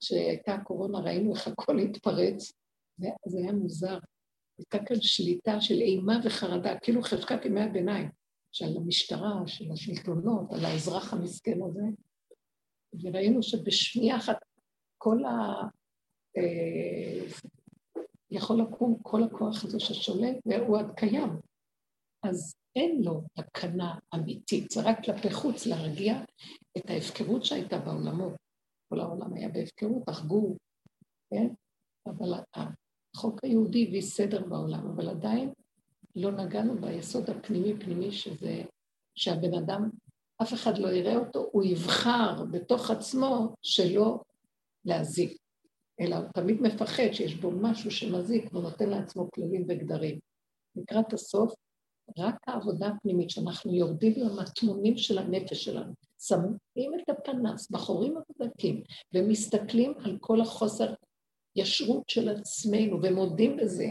שהייתה 0.00 0.54
הקורונה 0.54 0.98
ראינו 0.98 1.34
איך 1.34 1.48
הכל 1.48 1.78
התפרץ, 1.78 2.52
זה 2.98 3.38
היה 3.38 3.52
מוזר. 3.52 3.98
הייתה 4.58 4.78
כאן 4.86 4.96
שליטה 5.00 5.60
של 5.60 5.74
אימה 5.74 6.20
וחרדה, 6.24 6.78
כאילו 6.78 7.02
חשקת 7.02 7.44
ימי 7.44 7.62
הביניים, 7.62 8.08
של 8.52 8.76
המשטרה, 8.76 9.42
של 9.46 9.72
השלטונות, 9.72 10.52
על 10.52 10.64
האזרח 10.64 11.12
המסכן 11.12 11.58
הזה, 11.68 11.82
וראינו 13.02 13.42
שבשנייה 13.42 14.16
אחת 14.16 14.36
כל 14.98 15.24
ה... 15.24 15.62
יכול 18.30 18.60
לקום 18.60 18.98
כל 19.02 19.22
הכוח 19.22 19.64
הזה 19.64 19.80
ששולט, 19.80 20.36
והוא 20.46 20.78
עד 20.78 20.90
קיים. 20.96 21.30
אז 22.22 22.54
אין 22.76 23.02
לו 23.04 23.22
תקנה 23.32 23.98
אמיתית, 24.14 24.70
זה 24.70 24.80
רק 24.82 25.04
כלפי 25.04 25.30
חוץ 25.30 25.66
להרגיע 25.66 26.22
את 26.78 26.90
ההפקרות 26.90 27.44
שהייתה 27.44 27.78
בעולמות. 27.78 28.32
כל 28.88 29.00
העולם 29.00 29.34
היה 29.34 29.48
בהפקרות, 29.48 30.08
החגו, 30.08 30.56
כן? 31.30 31.46
אבל 32.06 32.32
החוק 32.54 33.44
היהודי 33.44 33.86
הביא 33.88 34.02
סדר 34.02 34.44
בעולם, 34.48 34.86
אבל 34.86 35.08
עדיין 35.08 35.52
לא 36.16 36.30
נגענו 36.30 36.80
ביסוד 36.80 37.30
הפנימי-פנימי 37.30 38.12
שזה, 38.12 38.62
שהבן 39.14 39.54
אדם, 39.54 39.90
אף 40.42 40.54
אחד 40.54 40.78
לא 40.78 40.88
יראה 40.88 41.16
אותו, 41.16 41.48
הוא 41.52 41.64
יבחר 41.64 42.44
בתוך 42.50 42.90
עצמו 42.90 43.54
שלא 43.62 44.20
להזיק, 44.84 45.36
אלא 46.00 46.16
הוא 46.16 46.28
תמיד 46.34 46.60
מפחד 46.60 47.12
שיש 47.12 47.34
בו 47.34 47.50
משהו 47.50 47.90
שמזיק 47.90 48.52
והוא 48.52 48.62
נותן 48.62 48.88
לעצמו 48.88 49.30
כללים 49.30 49.64
וגדרים. 49.68 50.18
לקראת 50.76 51.12
הסוף, 51.12 51.54
רק 52.18 52.34
העבודה 52.46 52.86
הפנימית 52.86 53.30
שאנחנו 53.30 53.74
יורדים 53.74 54.12
למטמונים 54.16 54.96
של 54.98 55.18
הנפש 55.18 55.64
שלנו, 55.64 55.92
שמים 56.18 57.00
את 57.00 57.08
הפנס 57.08 57.70
בחורים 57.70 58.14
הבדקים 58.16 58.82
ומסתכלים 59.14 59.94
על 60.04 60.18
כל 60.20 60.40
החוסר 60.40 60.94
ישרות 61.56 62.08
של 62.08 62.28
עצמנו 62.28 63.02
ומודים 63.02 63.56
בזה 63.56 63.86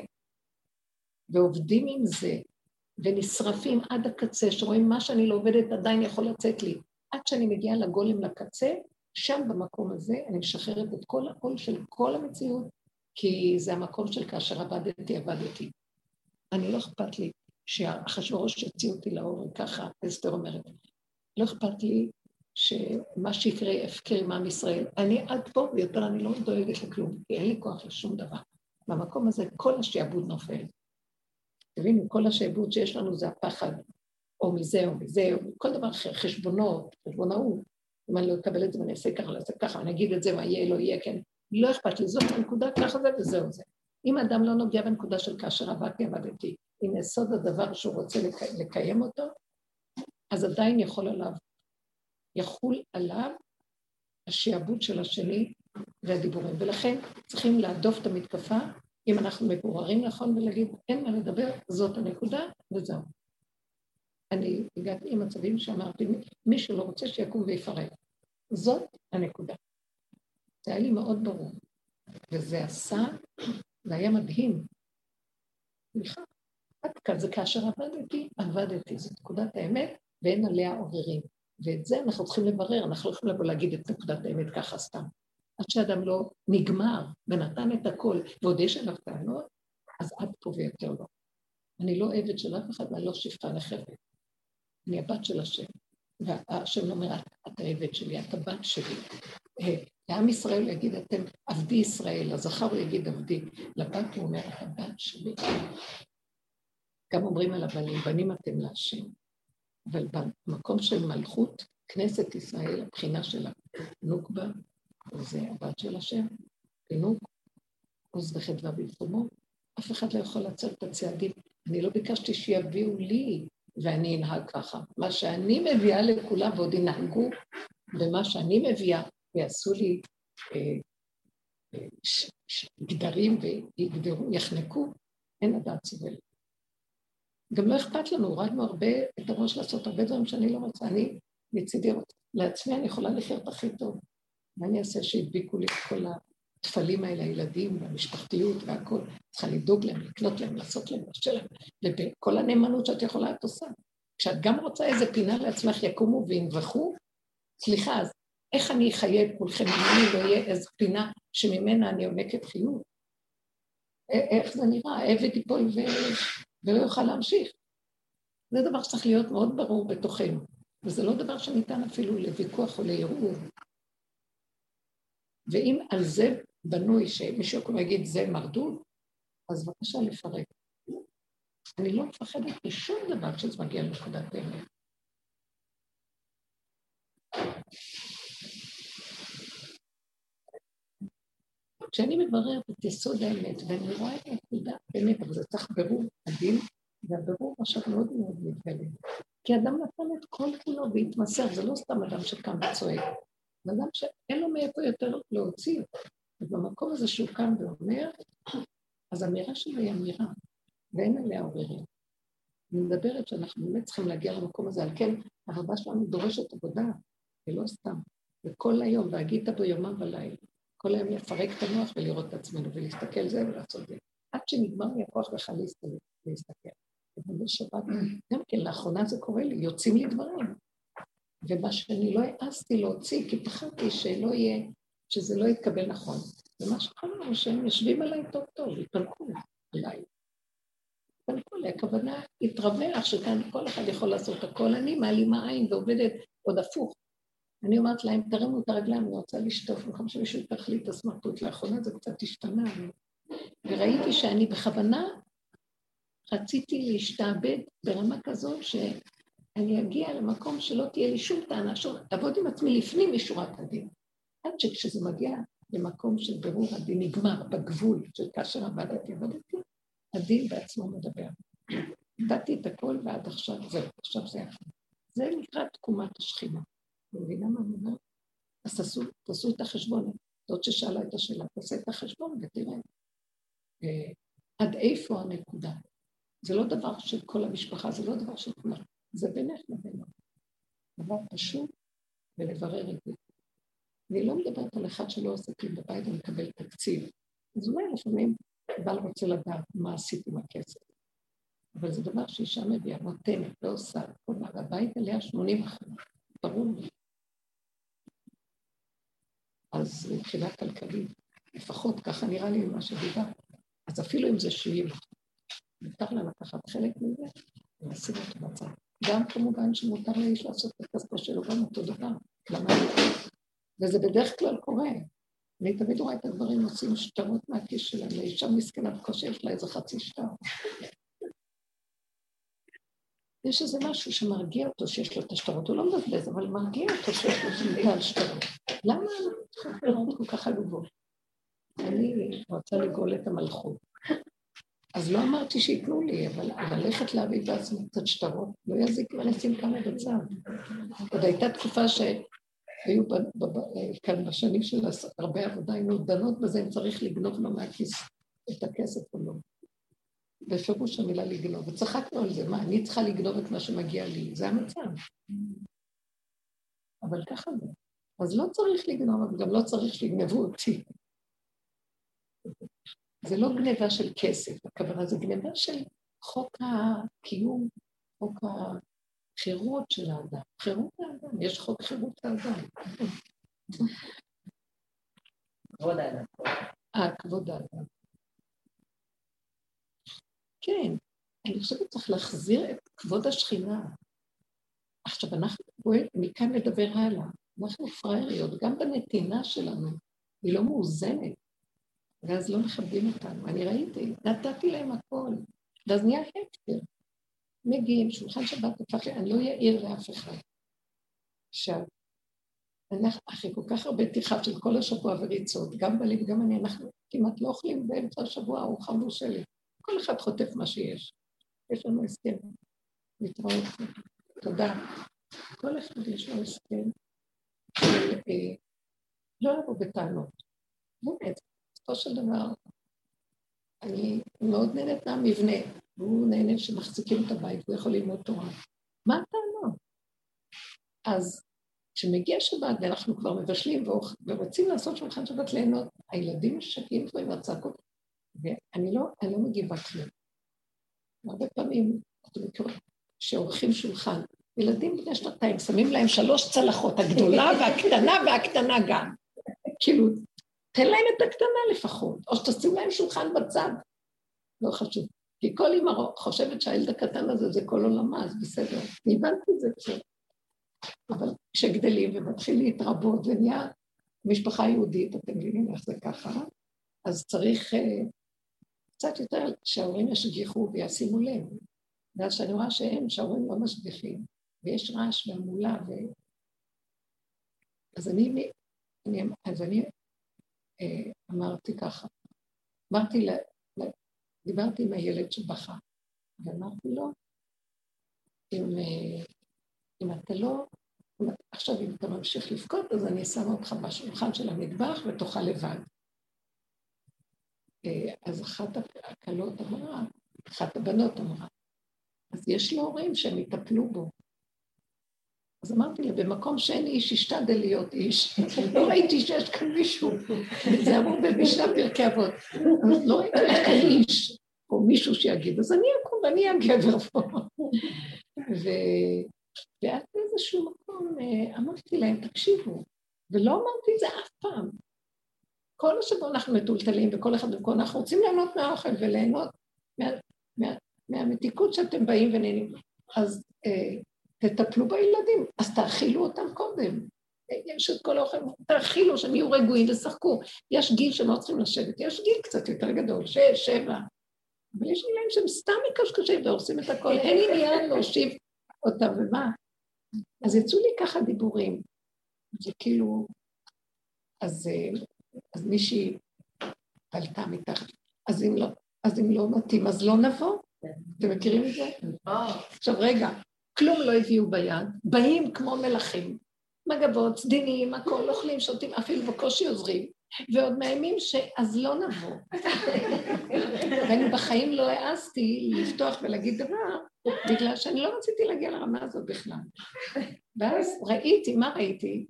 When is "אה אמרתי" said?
490.81-491.77, 531.19-531.97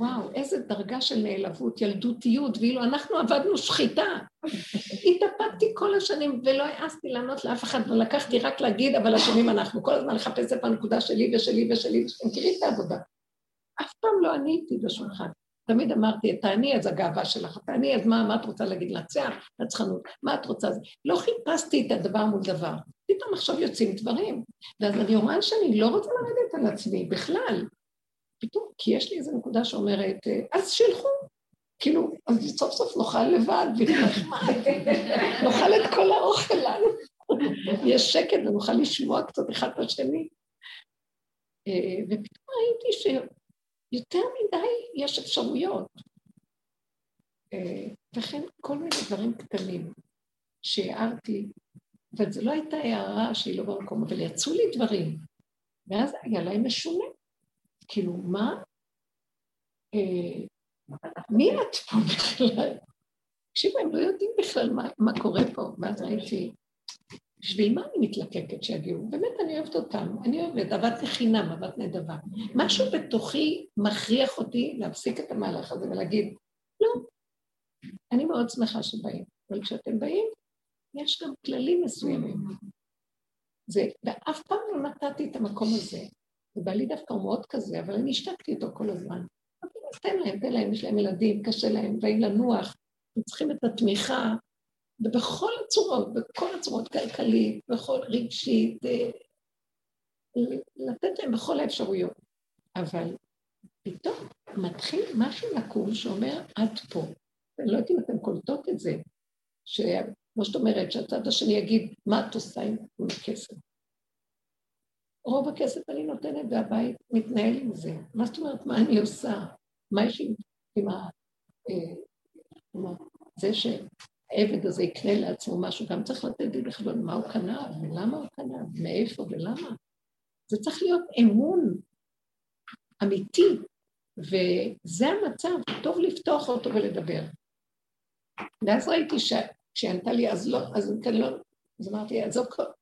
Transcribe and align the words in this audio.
וואו, 0.00 0.32
איזה 0.34 0.58
דרגה 0.58 1.00
של 1.00 1.22
נעלבות, 1.22 1.80
ילדותיות, 1.80 2.58
ואילו 2.58 2.82
אנחנו 2.82 3.16
עבדנו 3.16 3.58
שחיטה. 3.58 4.04
התאפקתי 5.04 5.72
כל 5.74 5.94
השנים 5.94 6.42
ולא 6.44 6.62
העזתי 6.62 7.08
לענות 7.08 7.44
לאף 7.44 7.64
אחד, 7.64 7.80
ולקחתי 7.90 8.38
רק 8.38 8.60
להגיד, 8.60 8.94
אבל 8.94 9.14
אשמים 9.14 9.48
אנחנו. 9.48 9.82
כל 9.82 9.94
הזמן 9.94 10.14
לחפש 10.14 10.52
את 10.52 10.64
הנקודה 10.64 11.00
שלי 11.00 11.36
ושלי 11.36 11.72
ושלי, 11.72 12.06
אתם 12.18 12.28
מכירים 12.28 12.54
את 12.58 12.62
העבודה. 12.62 12.96
אף 13.80 13.92
פעם 14.00 14.22
לא 14.22 14.34
עניתי 14.34 14.78
בשולחן. 14.82 15.28
תמיד 15.66 15.92
אמרתי, 15.92 16.32
את 16.32 16.44
האני 16.44 16.76
אז 16.76 16.86
הגאווה 16.86 17.24
שלך, 17.24 17.58
את 17.64 17.68
האני 17.68 17.94
אז 17.96 18.06
מה, 18.06 18.24
מה 18.28 18.34
את 18.34 18.44
רוצה 18.44 18.64
להגיד? 18.64 18.90
לנצח? 18.90 19.48
נצחנות. 19.58 20.02
מה 20.22 20.34
את 20.34 20.46
רוצה? 20.46 20.68
לא 21.04 21.16
חיפשתי 21.16 21.86
את 21.86 21.92
הדבר 21.92 22.24
מול 22.24 22.40
דבר. 22.42 22.74
פתאום 23.08 23.34
עכשיו 23.34 23.60
יוצאים 23.60 23.94
דברים. 23.96 24.42
ואז 24.80 24.94
אני 24.94 25.16
רואה 25.16 25.42
שאני 25.42 25.80
לא 25.80 25.86
רוצה 25.86 26.10
לרדת 26.10 26.54
על 26.54 26.72
עצמי 26.72 27.04
בכלל. 27.04 27.64
פתאום, 28.46 28.68
כי 28.78 28.96
יש 28.96 29.10
לי 29.10 29.18
איזו 29.18 29.32
נקודה 29.38 29.64
שאומרת, 29.64 30.18
אז 30.52 30.70
שילכו. 30.70 31.08
כאילו, 31.78 32.12
אז 32.26 32.56
סוף 32.58 32.72
סוף 32.72 32.96
נאכל 32.96 33.28
לבד, 33.28 33.66
נאכל 35.44 35.72
את 35.72 35.94
כל 35.94 36.12
האוכל 36.12 36.54
לנו. 36.54 36.86
יש 37.84 38.12
שקט 38.12 38.38
ונוכל 38.46 38.72
לשמוע 38.72 39.22
קצת 39.22 39.50
אחד 39.50 39.68
את 39.68 39.78
השני. 39.78 40.28
אה, 41.68 42.04
ופתאום 42.04 42.46
ראיתי 42.56 42.92
שיותר 42.92 44.18
מדי 44.18 45.02
יש 45.04 45.18
אפשרויות. 45.18 45.86
אה, 47.52 47.86
וכן 48.16 48.42
כל 48.60 48.78
מיני 48.78 48.96
דברים 49.06 49.34
קטנים 49.34 49.92
שהערתי, 50.62 51.46
אבל 52.16 52.32
זו 52.32 52.42
לא 52.42 52.50
הייתה 52.50 52.76
הערה 52.76 53.34
שהיא 53.34 53.58
לא 53.58 53.64
במקום, 53.64 54.04
אבל 54.04 54.20
יצאו 54.20 54.52
לי 54.52 54.62
דברים, 54.76 55.18
ואז 55.86 56.12
היה 56.22 56.42
להם 56.42 56.66
משונה. 56.66 57.03
כאילו, 57.88 58.12
מה? 58.16 58.62
אה, 59.94 60.46
מי 61.30 61.50
את 61.54 61.74
פה 61.74 61.96
בכלל? 62.06 62.78
תקשיבו, 63.52 63.78
הם 63.78 63.94
לא 63.94 63.98
יודעים 63.98 64.30
בכלל 64.38 64.70
מה, 64.70 64.88
מה 64.98 65.12
קורה 65.22 65.42
פה. 65.54 65.62
ואז 65.78 66.02
ראיתי, 66.02 66.52
בשביל 67.38 67.74
מה 67.74 67.80
אני 67.80 68.08
מתלקקת 68.08 68.62
שיגיעו? 68.62 69.08
באמת, 69.10 69.32
אני 69.44 69.58
אוהבת 69.58 69.74
אותם. 69.74 70.16
אני 70.24 70.40
אוהבת, 70.40 70.72
עבדתי 70.72 71.06
חינם, 71.06 71.52
עבדת 71.52 71.78
נדבה. 71.78 72.16
משהו 72.54 72.84
בתוכי 72.92 73.66
מכריח 73.76 74.38
אותי 74.38 74.76
להפסיק 74.78 75.20
את 75.20 75.30
המהלך 75.30 75.72
הזה 75.72 75.86
ולהגיד, 75.90 76.34
לא, 76.80 76.88
אני 78.12 78.24
מאוד 78.24 78.50
שמחה 78.50 78.82
שבאים. 78.82 79.24
אבל 79.50 79.62
כשאתם 79.62 79.98
באים, 79.98 80.26
יש 80.94 81.22
גם 81.22 81.32
כללים 81.46 81.82
מסוימים. 81.84 82.36
זה, 83.66 83.86
ואף 84.04 84.42
פעם 84.42 84.58
לא 84.72 84.82
נתתי 84.82 85.30
את 85.30 85.36
המקום 85.36 85.68
הזה. 85.68 85.98
ובעלי 86.56 86.86
דווקא 86.86 87.12
הוא 87.12 87.22
מאוד 87.22 87.46
כזה, 87.46 87.80
אבל 87.80 87.94
אני 87.94 88.10
השתקתי 88.10 88.52
איתו 88.52 88.66
כל 88.74 88.90
הזמן. 88.90 89.26
תן 90.02 90.16
להם, 90.18 90.38
תן 90.38 90.52
להם, 90.52 90.72
יש 90.72 90.84
להם 90.84 90.98
ילדים, 90.98 91.42
קשה 91.42 91.68
להם, 91.68 91.98
באים 92.00 92.20
לנוח, 92.20 92.76
הם 93.16 93.22
צריכים 93.22 93.50
את 93.50 93.64
התמיכה, 93.64 94.34
ובכל 95.00 95.50
הצורות, 95.64 96.14
בכל 96.14 96.54
הצורות, 96.58 96.88
כלכלית, 96.88 97.64
בכל 97.68 98.00
רגשית, 98.08 98.84
אה, 98.84 99.10
לתת 100.76 101.18
להם 101.18 101.32
בכל 101.32 101.60
האפשרויות. 101.60 102.12
אבל 102.76 103.16
פתאום 103.82 104.14
מתחיל 104.56 105.04
משהו 105.18 105.48
לקום 105.56 105.94
שאומר, 105.94 106.40
עד 106.56 106.78
פה. 106.92 107.00
אני 107.58 107.72
לא 107.72 107.72
יודעת 107.72 107.90
אם 107.90 107.96
אתן 108.04 108.18
קולטות 108.18 108.68
את 108.68 108.78
זה, 108.78 108.96
שכמו 109.64 110.44
שאת 110.44 110.56
אומרת, 110.56 110.92
שהצד 110.92 111.26
השני 111.26 111.52
יגיד, 111.52 111.94
מה 112.06 112.28
את 112.28 112.34
עושה 112.34 112.60
עם 112.62 112.76
הכסף? 113.10 113.54
רוב 115.24 115.48
הכסף 115.48 115.90
אני 115.90 116.02
נותנת 116.02 116.46
והבית 116.50 116.96
מתנהל 117.10 117.56
עם 117.56 117.74
זה. 117.74 117.96
מה 118.14 118.24
זאת 118.26 118.38
אומרת, 118.38 118.66
מה 118.66 118.76
אני 118.76 118.98
עושה? 118.98 119.44
מה 119.92 120.04
יש 120.04 120.20
עם, 120.20 120.34
עם 120.76 120.88
ה... 120.88 121.08
אה, 121.70 121.94
זה 123.40 123.54
שהעבד 123.54 124.66
הזה 124.66 124.82
יקנה 124.82 125.20
לעצמו 125.20 125.60
משהו, 125.60 125.86
גם 125.90 126.04
צריך 126.04 126.24
לתת 126.24 126.54
לי 126.54 126.62
בחשבון 126.62 127.02
מה 127.02 127.14
הוא 127.14 127.32
קנה, 127.32 127.70
ולמה 127.80 128.16
הוא 128.16 128.26
קנה, 128.26 128.58
מאיפה 128.74 129.22
ולמה. 129.22 129.70
זה 130.50 130.56
צריך 130.60 130.82
להיות 130.82 131.02
אמון 131.20 131.74
אמיתי, 133.02 133.58
וזה 134.18 135.06
המצב, 135.06 135.48
טוב 135.82 135.98
לפתוח 135.98 136.48
אותו 136.48 136.70
ולדבר. 136.70 137.20
ואז 138.66 138.88
ראיתי 138.88 139.18
שכשהיא 139.18 139.90
ענתה 139.90 140.12
לי, 140.12 140.32
אז 140.32 140.48
לא, 140.48 140.58
אז 140.76 140.94
כאן 141.02 141.14
לא, 141.14 141.28
אז 141.80 141.88
אמרתי, 141.88 142.24
אז, 142.24 142.38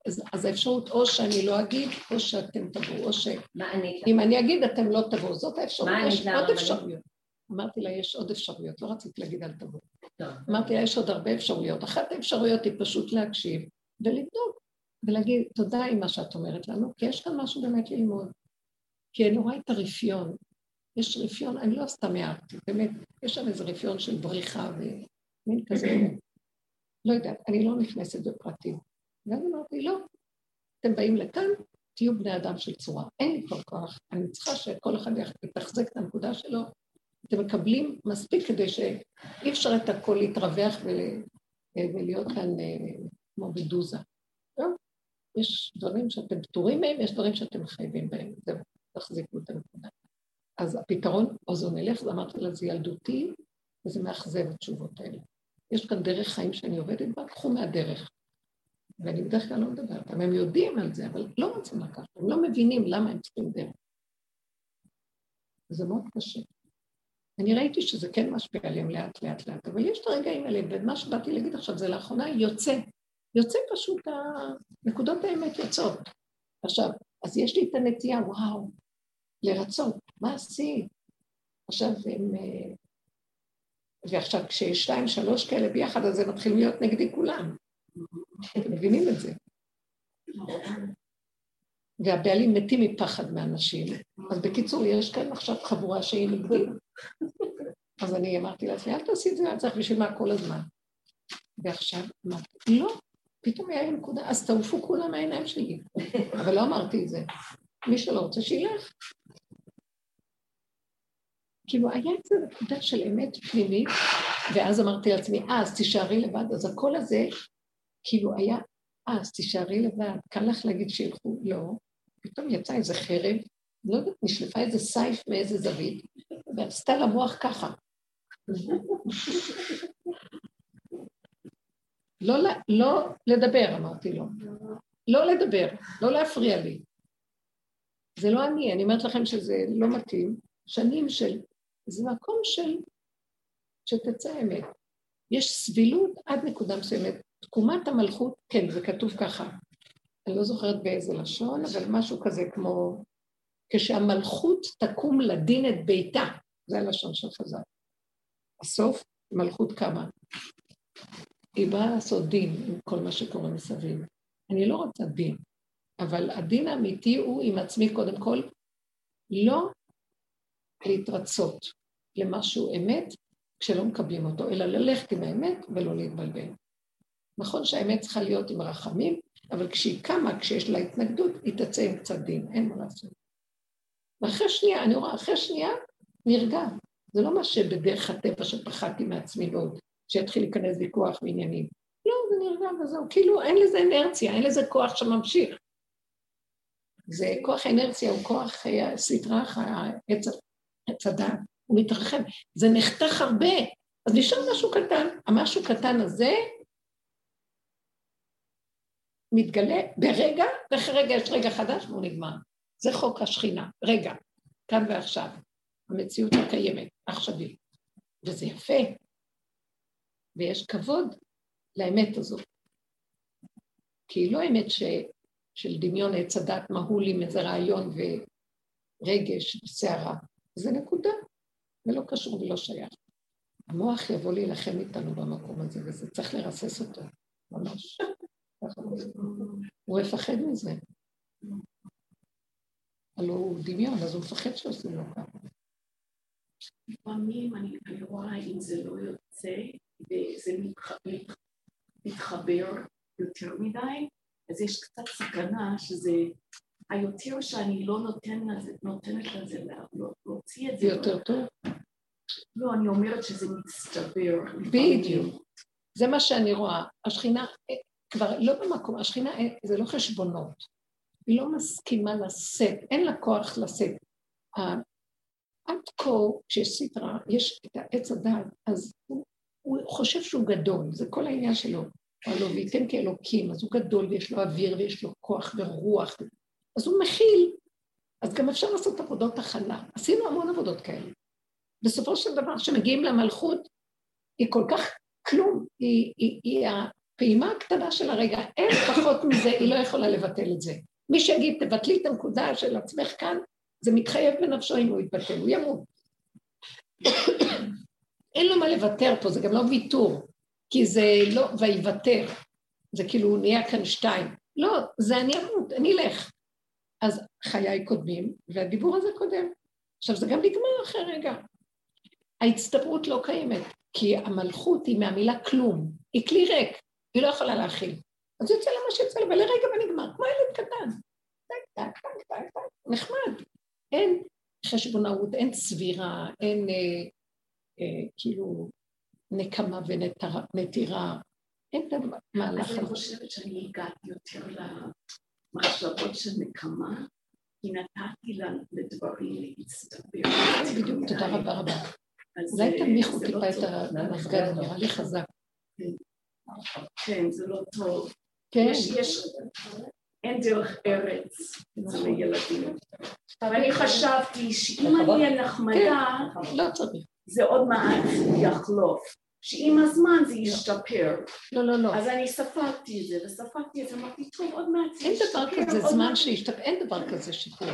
אז, 0.07 0.22
אז 0.33 0.44
האפשרות 0.44 0.90
או 0.90 1.07
שאני 1.07 1.46
לא 1.46 1.61
אגיד, 1.61 1.88
או 2.11 2.20
שאתם 2.20 2.68
תבואו, 2.68 3.05
או 3.05 3.12
ש... 3.12 3.28
מה 3.55 3.72
אני? 3.72 4.02
אם 4.07 4.20
אני 4.20 4.40
אגיד, 4.40 4.62
אתם 4.62 4.90
לא 4.90 5.00
תבואו, 5.11 5.35
זאת 5.35 5.59
האפשרות. 5.59 5.88
יש 6.07 6.26
עוד 6.26 6.50
אפשרויות. 6.50 7.02
אמרתי 7.52 7.81
לה, 7.81 7.90
יש 7.90 8.16
עוד 8.16 8.31
אפשרויות, 8.31 8.83
לא 8.83 8.87
רציתי 8.87 9.20
להגיד 9.20 9.42
אל 9.42 9.52
תבואו. 9.52 9.81
אמרתי 10.50 10.74
לה, 10.74 10.81
יש 10.81 10.96
עוד 10.96 11.11
הרבה 11.11 11.35
אפשרויות. 11.35 11.85
אחת 11.85 12.12
האפשרויות 12.12 12.64
היא 12.64 12.72
פשוט 12.78 13.12
להקשיב 13.12 13.62
ולבדוק, 14.00 14.62
ולהגיד, 15.07 15.42
תודה 15.55 15.85
עם 15.85 16.00
מה 16.00 16.09
שאת 16.09 16.35
אומרת 16.35 16.68
לנו, 16.68 16.92
כי 16.96 17.07
יש 17.07 17.20
כאן 17.20 17.37
משהו 17.37 17.62
באמת 17.62 17.90
ללמוד. 17.90 18.31
כי 19.12 19.28
אני 19.28 19.38
רואה 19.38 19.57
את 19.57 19.70
הרפיון. 19.70 20.37
יש 20.96 21.16
רפיון, 21.16 21.59
אני 21.59 21.76
לא 21.76 21.87
סתם 21.87 22.16
הערתי, 22.16 22.57
באמת, 22.66 22.90
יש 23.22 23.35
שם 23.35 23.48
איזה 23.48 23.64
רפיון 23.64 23.98
של 23.98 24.16
בריחה 24.16 24.70
ומין 24.76 25.64
כזה 25.66 25.87
לא 27.05 27.12
יודעת, 27.12 27.41
אני 27.49 27.65
לא 27.65 27.77
נכנסת 27.77 28.27
בפרטים. 28.27 28.79
ואז 29.27 29.41
אמרתי, 29.47 29.83
לא, 29.83 29.99
אתם 30.81 30.95
באים 30.95 31.17
לכאן, 31.17 31.47
תהיו 31.95 32.19
בני 32.19 32.37
אדם 32.37 32.59
של 32.59 32.75
צורה. 32.75 33.05
אין 33.21 33.33
לי 33.33 33.47
כבר 33.47 33.62
כוח, 33.62 33.99
אני 34.12 34.31
צריכה 34.31 34.57
שכל 34.57 34.97
אחד 34.97 35.11
יתחזק 35.45 35.88
את 35.88 35.97
הנקודה 35.97 36.35
שלו. 36.35 36.61
אתם 37.27 37.41
מקבלים 37.41 38.01
מספיק 38.05 38.47
כדי 38.47 38.69
שאי 38.69 39.51
אפשר 39.51 39.71
את 39.85 39.88
הכל 39.88 40.15
להתרווח 40.15 40.75
ול... 40.85 41.23
ולהיות 41.95 42.27
כאן 42.27 42.61
אה, 42.61 43.07
כמו 43.35 43.53
בדוזה. 43.53 43.97
לא, 44.59 44.67
יש 45.37 45.73
דברים 45.77 46.11
שאתם 46.11 46.43
פטורים 46.43 46.81
מהם, 46.81 47.01
יש 47.01 47.12
דברים 47.12 47.35
שאתם 47.35 47.67
חייבים 47.67 48.11
בהם. 48.11 48.35
זהו, 48.47 48.57
תחזיקו 48.93 49.38
את 49.38 49.51
הנקודה. 49.51 49.88
אז 50.59 50.75
הפתרון, 50.75 51.37
או 51.49 51.55
זו 51.57 51.71
נלך, 51.71 52.03
ואמרתי 52.03 52.41
לה, 52.41 52.55
זה 52.55 52.67
ילדותי, 52.67 53.31
וזה 53.87 54.03
מאכזב 54.03 54.47
התשובות 54.51 55.01
האלה. 55.01 55.19
יש 55.72 55.87
כאן 55.87 56.02
דרך 56.02 56.28
חיים 56.28 56.52
שאני 56.52 56.78
עובדת 56.78 57.08
בה, 57.16 57.28
קחו 57.28 57.48
מהדרך. 57.48 58.11
ואני 58.98 59.22
בדרך 59.22 59.48
כלל 59.48 59.61
לא 59.61 59.70
מדברת, 59.70 60.11
הם 60.11 60.32
יודעים 60.32 60.78
על 60.78 60.94
זה, 60.94 61.06
אבל 61.06 61.28
לא 61.38 61.54
רוצים 61.56 61.80
לקחת, 61.80 62.06
הם 62.16 62.30
לא 62.30 62.42
מבינים 62.42 62.82
למה 62.87 63.11
הם 63.11 63.20
צריכים 63.20 63.50
דרך. 63.50 63.74
זה 65.68 65.85
מאוד 65.85 66.02
קשה. 66.14 66.40
אני 67.40 67.54
ראיתי 67.54 67.82
שזה 67.82 68.08
כן 68.12 68.30
משפיע 68.30 68.61
עליהם 68.64 68.90
לאט 68.90 69.22
לאט 69.22 69.46
לאט, 69.46 69.68
אבל 69.68 69.87
יש 69.87 70.00
את 70.00 70.06
הרגעים 70.06 70.44
האלה, 70.44 70.61
ומה 70.70 70.96
שבאתי 70.96 71.32
להגיד 71.32 71.54
עכשיו 71.54 71.78
זה 71.78 71.88
לאחרונה 71.88 72.28
יוצא. 72.28 72.78
יוצא 73.35 73.58
פשוט, 73.72 74.00
נקודות 74.85 75.24
האמת 75.24 75.58
יוצאות. 75.58 75.98
עכשיו, 76.64 76.88
אז 77.24 77.38
יש 77.38 77.56
לי 77.56 77.68
את 77.68 77.74
הנטייה, 77.74 78.18
וואו, 78.18 78.70
לרצות, 79.42 79.96
מה 80.20 80.35
עשית? 80.35 80.87
עכשיו 81.68 81.88
הם 81.88 82.35
אה, 82.35 82.74
ועכשיו 84.11 84.41
כשיש 84.49 84.83
שתיים, 84.83 85.09
שלוש 85.09 85.51
כאלה 85.51 85.69
ביחד, 85.69 86.05
אז 86.05 86.19
הם 86.19 86.29
מתחילים 86.29 86.59
להיות 86.59 86.81
נגדי 86.81 87.12
כולם. 87.15 87.57
אתם 88.59 88.73
מבינים 88.73 89.09
את 89.09 89.21
זה. 89.21 89.33
והבעלים 92.05 92.55
מתים 92.55 92.81
מפחד 92.81 93.33
מאנשים. 93.33 93.87
אז 94.31 94.38
בקיצור, 94.38 94.85
יש 94.85 95.13
כאן 95.13 95.33
עכשיו 95.33 95.57
חבורה 95.63 96.03
שהיא 96.03 96.29
נגדי. 96.29 96.65
אז 98.00 98.15
אני 98.15 98.38
אמרתי 98.38 98.67
לעצמי, 98.67 98.94
אל 98.94 99.00
תעשי 99.00 99.31
את 99.31 99.37
זה, 99.37 99.50
אני 99.50 99.59
צריך 99.59 99.77
בשביל 99.77 99.98
מה 99.98 100.19
כל 100.19 100.31
הזמן. 100.31 100.61
ועכשיו 101.59 102.00
אמרתי, 102.27 102.79
לא, 102.79 102.96
פתאום 103.40 103.71
היה 103.71 103.83
לי 103.83 103.90
נקודה, 103.90 104.23
אז 104.25 104.46
תעופו 104.46 104.83
כולם 104.83 105.11
מהעיניים 105.11 105.46
שלי. 105.46 105.83
אבל 106.40 106.55
לא 106.55 106.63
אמרתי 106.63 107.03
את 107.05 107.09
זה. 107.09 107.25
מי 107.88 107.98
שלא 107.98 108.21
רוצה, 108.21 108.42
שילך. 108.42 108.92
כאילו 111.73 111.90
היה 111.90 112.12
איזו 112.25 112.46
נקודה 112.46 112.83
של 112.83 113.02
אמת 113.06 113.37
פנימית, 113.37 113.88
ואז 114.54 114.81
אמרתי 114.81 115.10
לעצמי, 115.10 115.38
אה, 115.38 115.60
אז 115.60 115.77
תישארי 115.77 116.20
לבד. 116.20 116.44
אז 116.54 116.73
הקול 116.73 116.96
הזה, 116.96 117.27
כאילו 118.04 118.37
היה, 118.37 118.56
אה, 119.08 119.20
אז 119.20 119.33
תישארי 119.33 119.81
לבד, 119.81 120.18
קל 120.31 120.40
לך 120.40 120.64
להגיד 120.64 120.90
שילכו, 120.90 121.40
לא. 121.44 121.62
פתאום 122.23 122.50
יצא 122.50 122.75
איזה 122.75 122.94
חרב, 122.94 123.37
לא 123.85 123.96
יודעת, 123.96 124.14
נשלפה 124.23 124.60
איזה 124.60 124.79
סייף 124.79 125.23
מאיזה 125.29 125.58
זווית, 125.58 126.04
ועשתה 126.56 126.96
למוח 126.96 127.38
ככה. 127.40 127.70
לא, 132.20 132.35
לא 132.68 133.08
לדבר, 133.27 133.77
אמרתי 133.77 134.12
לו. 134.12 134.25
לא 135.08 135.25
לדבר, 135.25 135.68
לא 136.02 136.12
להפריע 136.12 136.60
לי. 136.60 136.81
זה 138.18 138.31
לא 138.31 138.46
אני, 138.46 138.73
אני 138.73 138.83
אומרת 138.83 139.04
לכם 139.04 139.27
שזה 139.27 139.64
לא 139.68 139.88
מתאים. 139.88 140.37
שנים 140.66 141.08
של... 141.08 141.40
זה 141.87 142.04
מקום 142.12 142.40
של... 142.42 142.76
שתצא 143.87 144.40
אמת. 144.42 144.64
יש 145.30 145.52
סבילות 145.52 146.10
עד 146.26 146.40
נקודה 146.44 146.76
מסוימת. 146.76 147.14
תקומת 147.44 147.88
המלכות, 147.88 148.35
כן, 148.48 148.70
זה 148.70 148.80
כתוב 148.80 149.10
ככה. 149.16 149.50
אני 150.26 150.37
לא 150.37 150.44
זוכרת 150.44 150.83
באיזה 150.83 151.12
לשון, 151.14 151.64
אבל 151.64 151.85
משהו 151.88 152.20
כזה 152.20 152.42
כמו... 152.54 153.04
כשהמלכות 153.72 154.66
תקום 154.78 155.20
לדין 155.20 155.64
את 155.68 155.87
ביתה, 155.87 156.24
זה 156.66 156.78
הלשון 156.78 157.14
של 157.14 157.28
חז"ל. 157.30 157.62
הסוף, 158.62 159.04
מלכות 159.33 159.72
קמה. 159.72 160.08
היא 161.56 161.72
באה 161.72 161.90
לעשות 161.90 162.28
דין 162.28 162.50
עם 162.68 162.78
כל 162.85 163.00
מה 163.00 163.12
שקורה 163.12 163.50
מסביב. 163.50 164.00
אני 164.50 164.68
לא 164.68 164.76
רוצה 164.76 165.04
דין, 165.04 165.37
אבל 166.00 166.30
הדין 166.30 166.68
האמיתי 166.68 167.16
הוא 167.16 167.42
עם 167.42 167.58
עצמי 167.58 167.94
קודם 167.94 168.20
כל, 168.20 168.42
לא 169.30 169.70
להתרצות 170.87 171.66
למשהו 172.16 172.74
אמת 172.76 173.14
כשלא 173.60 173.85
מקבלים 173.85 174.26
אותו, 174.26 174.48
אלא 174.48 174.64
ללכת 174.64 175.12
עם 175.12 175.22
האמת 175.22 175.66
ולא 175.74 175.96
להתבלבל. 175.96 176.48
נכון 177.38 177.64
שהאמת 177.64 178.00
צריכה 178.00 178.22
להיות 178.22 178.50
עם 178.50 178.62
רחמים, 178.62 179.20
אבל 179.52 179.70
כשהיא 179.70 180.02
קמה, 180.02 180.38
כשיש 180.40 180.70
לה 180.70 180.78
התנגדות, 180.78 181.33
היא 181.44 181.54
תצא 181.58 181.83
עם 181.83 181.98
קצת 181.98 182.18
דין, 182.18 182.48
אין 182.52 182.68
מה 182.68 182.76
לעשות. 182.76 183.10
ואחרי 184.20 184.48
שנייה, 184.48 184.85
אני 184.85 184.94
רואה, 184.94 185.14
אחרי 185.14 185.37
שנייה, 185.37 185.68
נרגע. 186.26 186.60
זה 187.12 187.22
לא 187.22 187.35
מה 187.35 187.44
שבדרך 187.44 188.10
הטבע 188.10 188.44
שפחדתי 188.44 189.04
מעצמי 189.04 189.50
ועוד, 189.50 189.78
שיתחיל 190.08 190.42
להיכנס 190.42 190.76
ויכוח 190.78 191.22
ועניינים. 191.22 191.66
לא, 192.06 192.14
זה 192.30 192.44
נרגע 192.44 192.83
וזהו. 192.83 193.06
כאילו, 193.10 193.42
אין 193.42 193.56
לזה 193.56 193.78
אנרציה, 193.83 194.33
אין 194.33 194.42
לזה 194.42 194.66
כוח 194.66 194.96
שממשיך. 194.96 195.56
זה 197.06 197.35
כוח 197.42 197.66
אנרציה, 197.66 198.10
הוא 198.10 198.24
כוח 198.24 198.66
אה, 198.66 198.96
סדרה, 198.96 199.44
עץ 200.90 201.06
הדעת, 201.06 201.38
הוא 201.66 201.80
מתרחב. 201.80 202.18
זה 202.54 202.66
נחתך 202.74 203.20
הרבה, 203.20 203.56
אז 204.08 204.14
נשאר 204.14 204.38
משהו 204.52 204.70
קטן. 204.70 205.06
המשהו 205.26 205.62
קטן 205.64 206.00
הזה 206.00 206.33
מתגלה 209.33 209.80
ברגע, 209.96 210.44
ואחרי 210.70 211.02
רגע 211.02 211.14
יש 211.14 211.30
רגע 211.30 211.50
חדש 211.50 211.85
והוא 211.87 212.02
נגמר. 212.02 212.37
זה 212.78 212.90
חוק 212.92 213.22
השכינה, 213.22 213.70
רגע, 213.85 214.12
כאן 214.68 214.85
ועכשיו. 214.88 215.28
המציאות 215.90 216.33
הקיימת, 216.46 216.88
עכשווית. 217.06 217.58
וזה 218.26 218.46
יפה, 218.46 218.83
ויש 220.37 220.66
כבוד 220.66 221.14
לאמת 221.76 222.16
הזאת. 222.16 222.42
כי 224.08 224.20
היא 224.20 224.33
לא 224.33 224.40
אמת 224.48 224.70
ש... 224.70 224.83
של 225.54 225.68
דמיון 225.80 226.12
עץ 226.14 226.37
הדת 226.37 226.70
מהול 226.70 227.04
עם 227.06 227.22
איזה 227.22 227.42
רעיון 227.42 227.94
ורגש 229.02 229.62
וסערה. 229.64 230.14
זה 230.55 230.71
נקודה, 230.73 231.11
זה 231.85 231.92
לא 231.94 232.03
קשור 232.09 232.42
ולא 232.42 232.57
שייך. 232.57 232.88
המוח 233.69 234.11
יבוא 234.11 234.33
להילחם 234.33 234.79
איתנו 234.79 235.15
במקום 235.15 235.61
הזה, 235.61 235.81
וזה 235.87 236.11
צריך 236.11 236.35
לרסס 236.35 236.81
אותו, 236.81 237.00
ממש. 237.53 237.98
הוא 239.85 240.00
יפחד 240.00 240.37
מזה. 240.50 240.71
הלוא 243.17 243.37
הוא 243.37 243.59
דמיון, 243.65 243.94
אז 243.94 244.15
הוא 244.15 244.23
מפחד 244.23 244.50
שעושים 244.55 244.94
לו 244.94 245.03
ככה. 245.17 245.38
לפעמים 246.88 247.57
אני 247.57 248.03
רואה 248.03 248.37
אם 248.37 248.61
זה 248.61 248.85
לא 248.85 248.98
יוצא 248.98 249.57
וזה 250.00 250.53
מתחבר 252.05 252.73
יותר 253.19 253.59
מדי, 253.59 254.09
אז 254.50 254.61
יש 254.61 254.81
קצת 254.85 255.09
סכנה 255.09 255.79
שזה 255.79 256.11
היותר 256.93 257.40
שאני 257.40 257.85
לא 257.85 257.99
נותן 258.01 258.40
לזה, 258.49 258.73
נותנת 258.83 259.35
לזה 259.35 259.65
להוציא 260.27 260.73
את 260.73 260.79
זה. 260.79 260.87
זה 260.87 260.95
יותר 260.95 261.19
טוב? 261.19 261.47
לא, 262.57 262.75
אני 262.75 262.88
אומרת 262.88 263.25
שזה 263.25 263.47
מצטבר. 263.59 264.38
בדיוק. 264.73 265.43
זה 265.99 266.07
מה 266.07 266.21
שאני 266.21 266.53
רואה. 266.53 266.85
השכינה 267.05 267.47
כבר 268.11 268.38
לא 268.38 268.53
במקום, 268.61 268.97
השכינה 268.97 269.31
זה 269.65 269.77
לא 269.77 269.85
חשבונות. 269.85 270.65
היא 271.27 271.40
לא 271.40 271.53
מסכימה 271.53 272.15
לשאת, 272.15 272.79
אין 272.90 273.05
לה 273.05 273.17
כוח 273.17 273.59
לשאת. 273.59 273.97
עד 275.67 275.79
כה, 275.97 276.11
כשיש 276.49 276.69
סדרה, 276.69 277.19
יש 277.29 277.61
את 277.67 277.77
העץ 277.77 278.13
הדל, 278.13 278.43
אז 278.67 278.95
הוא, 279.07 279.25
הוא 279.63 279.79
חושב 279.88 280.23
שהוא 280.23 280.47
גדול, 280.47 280.87
זה 280.90 281.07
כל 281.11 281.27
העניין 281.27 281.55
שלו. 281.55 281.83
הלוא 282.27 282.49
וייתן 282.49 282.88
כאלוקים, 282.88 283.51
אז 283.51 283.63
הוא 283.63 283.71
גדול 283.71 284.07
ויש 284.07 284.33
לו 284.33 284.43
אוויר 284.43 284.77
ויש 284.79 285.05
לו 285.05 285.15
כוח 285.21 285.55
ורוח, 285.59 286.17
אז 286.77 286.87
הוא 286.87 287.00
מכיל, 287.00 287.52
אז 288.23 288.35
גם 288.35 288.48
אפשר 288.48 288.70
לעשות 288.70 289.00
עבודות 289.00 289.38
הכלה. 289.38 289.83
עשינו 289.94 290.27
המון 290.27 290.48
עבודות 290.48 290.81
כאלה. 290.81 291.10
בסופו 291.85 292.16
של 292.16 292.35
דבר, 292.35 292.58
כשמגיעים 292.58 293.04
למלכות, 293.04 293.68
היא 294.38 294.46
כל 294.50 294.64
כך 294.70 294.94
כלום, 295.27 295.66
היא, 295.79 296.12
היא, 296.16 296.40
היא 296.44 296.68
הפעימה 296.68 297.50
הקטנה 297.50 297.92
של 297.92 298.10
הרגע, 298.10 298.38
אין 298.56 298.70
פחות 298.70 299.25
מזה, 299.25 299.50
היא 299.50 299.68
לא 299.68 299.75
יכולה 299.75 300.08
לבטל 300.08 300.52
את 300.54 300.60
זה. 300.60 300.73
מי 301.08 301.20
שיגיד, 301.20 301.56
תבטלי 301.60 301.96
את 301.96 302.06
הנקודה 302.06 302.54
של 302.54 302.77
עצמך 302.77 303.14
כאן, 303.18 303.37
זה 303.81 303.92
מתחייב 303.92 304.35
בנפשו 304.40 304.77
אם 304.77 304.88
הוא 304.88 305.00
יתבטל, 305.00 305.38
הוא 305.38 305.48
ימות. 305.48 305.85
אין 308.35 308.46
לו 308.46 308.56
מה 308.56 308.68
לוותר 308.68 309.14
פה, 309.20 309.31
זה 309.31 309.40
גם 309.40 309.52
לא 309.52 309.60
ויתור, 309.70 310.29
כי 310.70 310.87
זה 310.87 311.04
לא 311.35 311.48
ויוותר, 311.58 312.27
זה 312.92 313.04
כאילו 313.08 313.37
נהיה 313.37 313.70
כאן 313.70 313.85
שתיים. 313.85 314.27
לא, 314.56 314.79
זה 314.98 315.16
אני 315.16 315.33
אמות, 315.35 315.73
אני 315.73 315.92
אלך. 315.92 316.31
אז 317.03 317.21
חיי 317.44 317.85
קודמים, 317.85 318.35
והדיבור 318.48 318.96
הזה 318.96 319.09
קודם. 319.19 319.46
עכשיו, 319.98 320.17
זה 320.17 320.27
גם 320.31 320.38
נגמר 320.38 320.83
אחרי 320.85 321.05
רגע. 321.05 321.33
ההצטברות 322.40 323.07
לא 323.07 323.21
קיימת, 323.25 323.63
כי 323.92 324.17
המלכות 324.17 324.87
היא 324.87 324.98
מהמילה 324.98 325.44
כלום, 325.44 325.92
היא 326.13 326.27
כלי 326.27 326.44
ריק, 326.44 326.81
היא 327.15 327.23
לא 327.23 327.27
יכולה 327.27 327.55
להכיל. 327.55 328.00
אז 328.40 328.50
יוצא 328.50 328.71
לה 328.71 328.77
מה 328.87 328.90
שיוצא 328.90 329.21
לה, 329.21 329.27
ולרגע 329.27 329.67
ונגמר, 329.75 330.15
כמו 330.17 330.25
ילד 330.27 330.55
קטן. 330.55 330.98
נחמד. 332.87 333.42
אין 333.92 334.23
חשבונאות, 334.67 335.35
אין 335.35 335.50
צבירה, 335.50 336.31
אין 336.40 336.69
אה, 336.69 336.75
אה, 337.81 338.09
כאילו 338.17 338.71
נקמה 339.31 339.81
ונטירה, 340.55 341.19
אין 341.73 341.88
את 341.88 341.92
המהלך 341.92 342.71
הזה. 342.71 342.81
אני 342.81 342.87
חושבת 342.87 343.31
שאני 343.31 343.67
הגעתי 343.69 344.09
יותר 344.09 344.46
למחשבות 345.55 346.15
של 346.15 346.31
נקמה, 346.38 347.07
כי 347.61 347.73
נתתי 347.73 348.38
לדברים 348.73 349.55
להצטבר. 349.59 350.21
בדיוק, 350.77 351.09
תודה 351.09 351.27
רבה 351.27 351.53
רבה. 351.53 351.73
אולי 352.53 352.79
תנמיכו 352.79 353.19
לא 353.23 353.27
טיפה 353.27 353.48
את 353.48 353.94
המסגד, 353.96 354.53
נראה 354.57 354.77
לי 354.77 354.88
חזק. 354.88 355.25
כן, 357.07 357.31
זה 357.31 357.46
לא 357.46 357.63
טוב. 357.77 358.13
כן. 358.50 358.67
יש... 358.71 359.25
אין 360.25 360.40
דרך 360.40 360.79
ארץ 360.87 361.37
אצל 361.81 362.07
הילדים. 362.07 362.77
ואני 363.42 363.73
חשבתי 363.73 364.53
שאם 364.53 364.96
אני 364.96 365.11
אהיה 365.11 365.44
נחמדה, 365.44 366.19
כן, 366.42 366.57
לא 366.57 366.65
זה 367.27 367.44
עוד 367.44 367.69
מעט 367.69 368.05
יחלוף. 368.42 369.17
שעם 369.43 369.79
הזמן 369.79 370.23
זה 370.27 370.35
ישתפר. 370.35 371.17
לא, 371.53 371.65
לא, 371.65 371.77
לא. 371.77 371.95
אז 371.95 372.09
אני 372.09 372.29
ספגתי 372.29 373.01
את 373.01 373.07
זה, 373.07 373.19
וספגתי 373.27 373.83
את 373.83 373.88
זה, 373.88 373.97
אמרתי, 373.97 374.31
טוב, 374.31 374.53
עוד 374.53 374.69
מעט 374.69 374.95
זה 374.95 375.09
ישתפר. 375.09 375.38
אין 375.38 375.65
דבר 375.65 375.67
כזה 375.67 375.81
זמן 375.81 376.17
שישתפר, 376.17 376.63
אין 376.63 376.87
דבר 376.87 377.09
כזה 377.09 377.33
שיפור. 377.33 377.69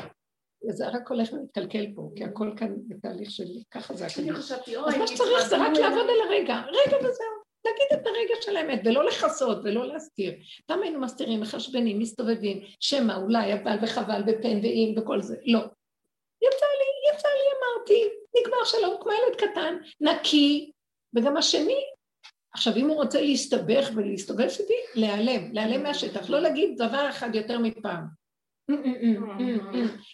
זה 0.69 0.89
רק 0.89 1.11
הולך 1.11 1.33
ומתקלקל 1.33 1.87
פה, 1.95 2.11
כי 2.17 2.25
הכל 2.25 2.53
כאן 2.57 2.75
בתהליך 2.89 3.31
של 3.31 3.45
ככה 3.71 3.95
זה 3.95 4.07
הכי. 4.07 4.23
אני 4.23 4.33
חשבתי, 4.33 4.77
אוי, 4.77 4.89
אז 4.89 4.97
מה 4.97 5.07
שצריך 5.07 5.49
זה 5.49 5.57
רק 5.57 5.73
לעבוד 5.77 6.07
על 6.09 6.29
הרגע, 6.29 6.63
רגע 6.69 6.97
וזהו. 6.97 7.39
להגיד 7.65 7.87
את 7.93 8.07
הרגע 8.07 8.35
של 8.41 8.57
האמת, 8.57 8.81
ולא 8.85 9.05
לכסות 9.05 9.59
ולא 9.65 9.87
להסתיר. 9.87 10.33
פעם 10.67 10.83
היינו 10.83 11.01
מסתירים, 11.01 11.41
מחשבנים, 11.41 11.99
מסתובבים, 11.99 12.61
שמא, 12.81 13.13
אולי, 13.13 13.55
אבל 13.55 13.77
וחבל, 13.83 14.23
ופן 14.27 14.59
ואם 14.63 14.95
וכל 14.97 15.23
זה. 15.23 15.37
לא. 15.47 15.61
יצא 16.43 16.67
לי, 16.67 17.15
יצא 17.15 17.29
לי, 17.29 17.49
אמרתי, 17.59 18.09
נגמר 18.39 18.65
שלום, 18.65 18.97
כמו 19.01 19.13
ילד 19.13 19.37
קטן, 19.37 19.77
נקי, 20.01 20.73
וגם 21.17 21.37
השני, 21.37 21.85
עכשיו 22.55 22.77
אם 22.77 22.89
הוא 22.89 22.97
רוצה 22.97 23.21
להסתבך 23.21 23.89
ולהסתובב 23.95 24.49
איתי, 24.61 24.75
להיעלם, 24.95 25.53
להיעלם 25.53 25.83
מהשטח, 25.83 26.31
לא 26.31 26.41
להגיד 26.41 26.79
דבר 26.79 27.11
אחד 27.11 27.35
יותר 27.35 27.59
מפעם. 27.59 28.05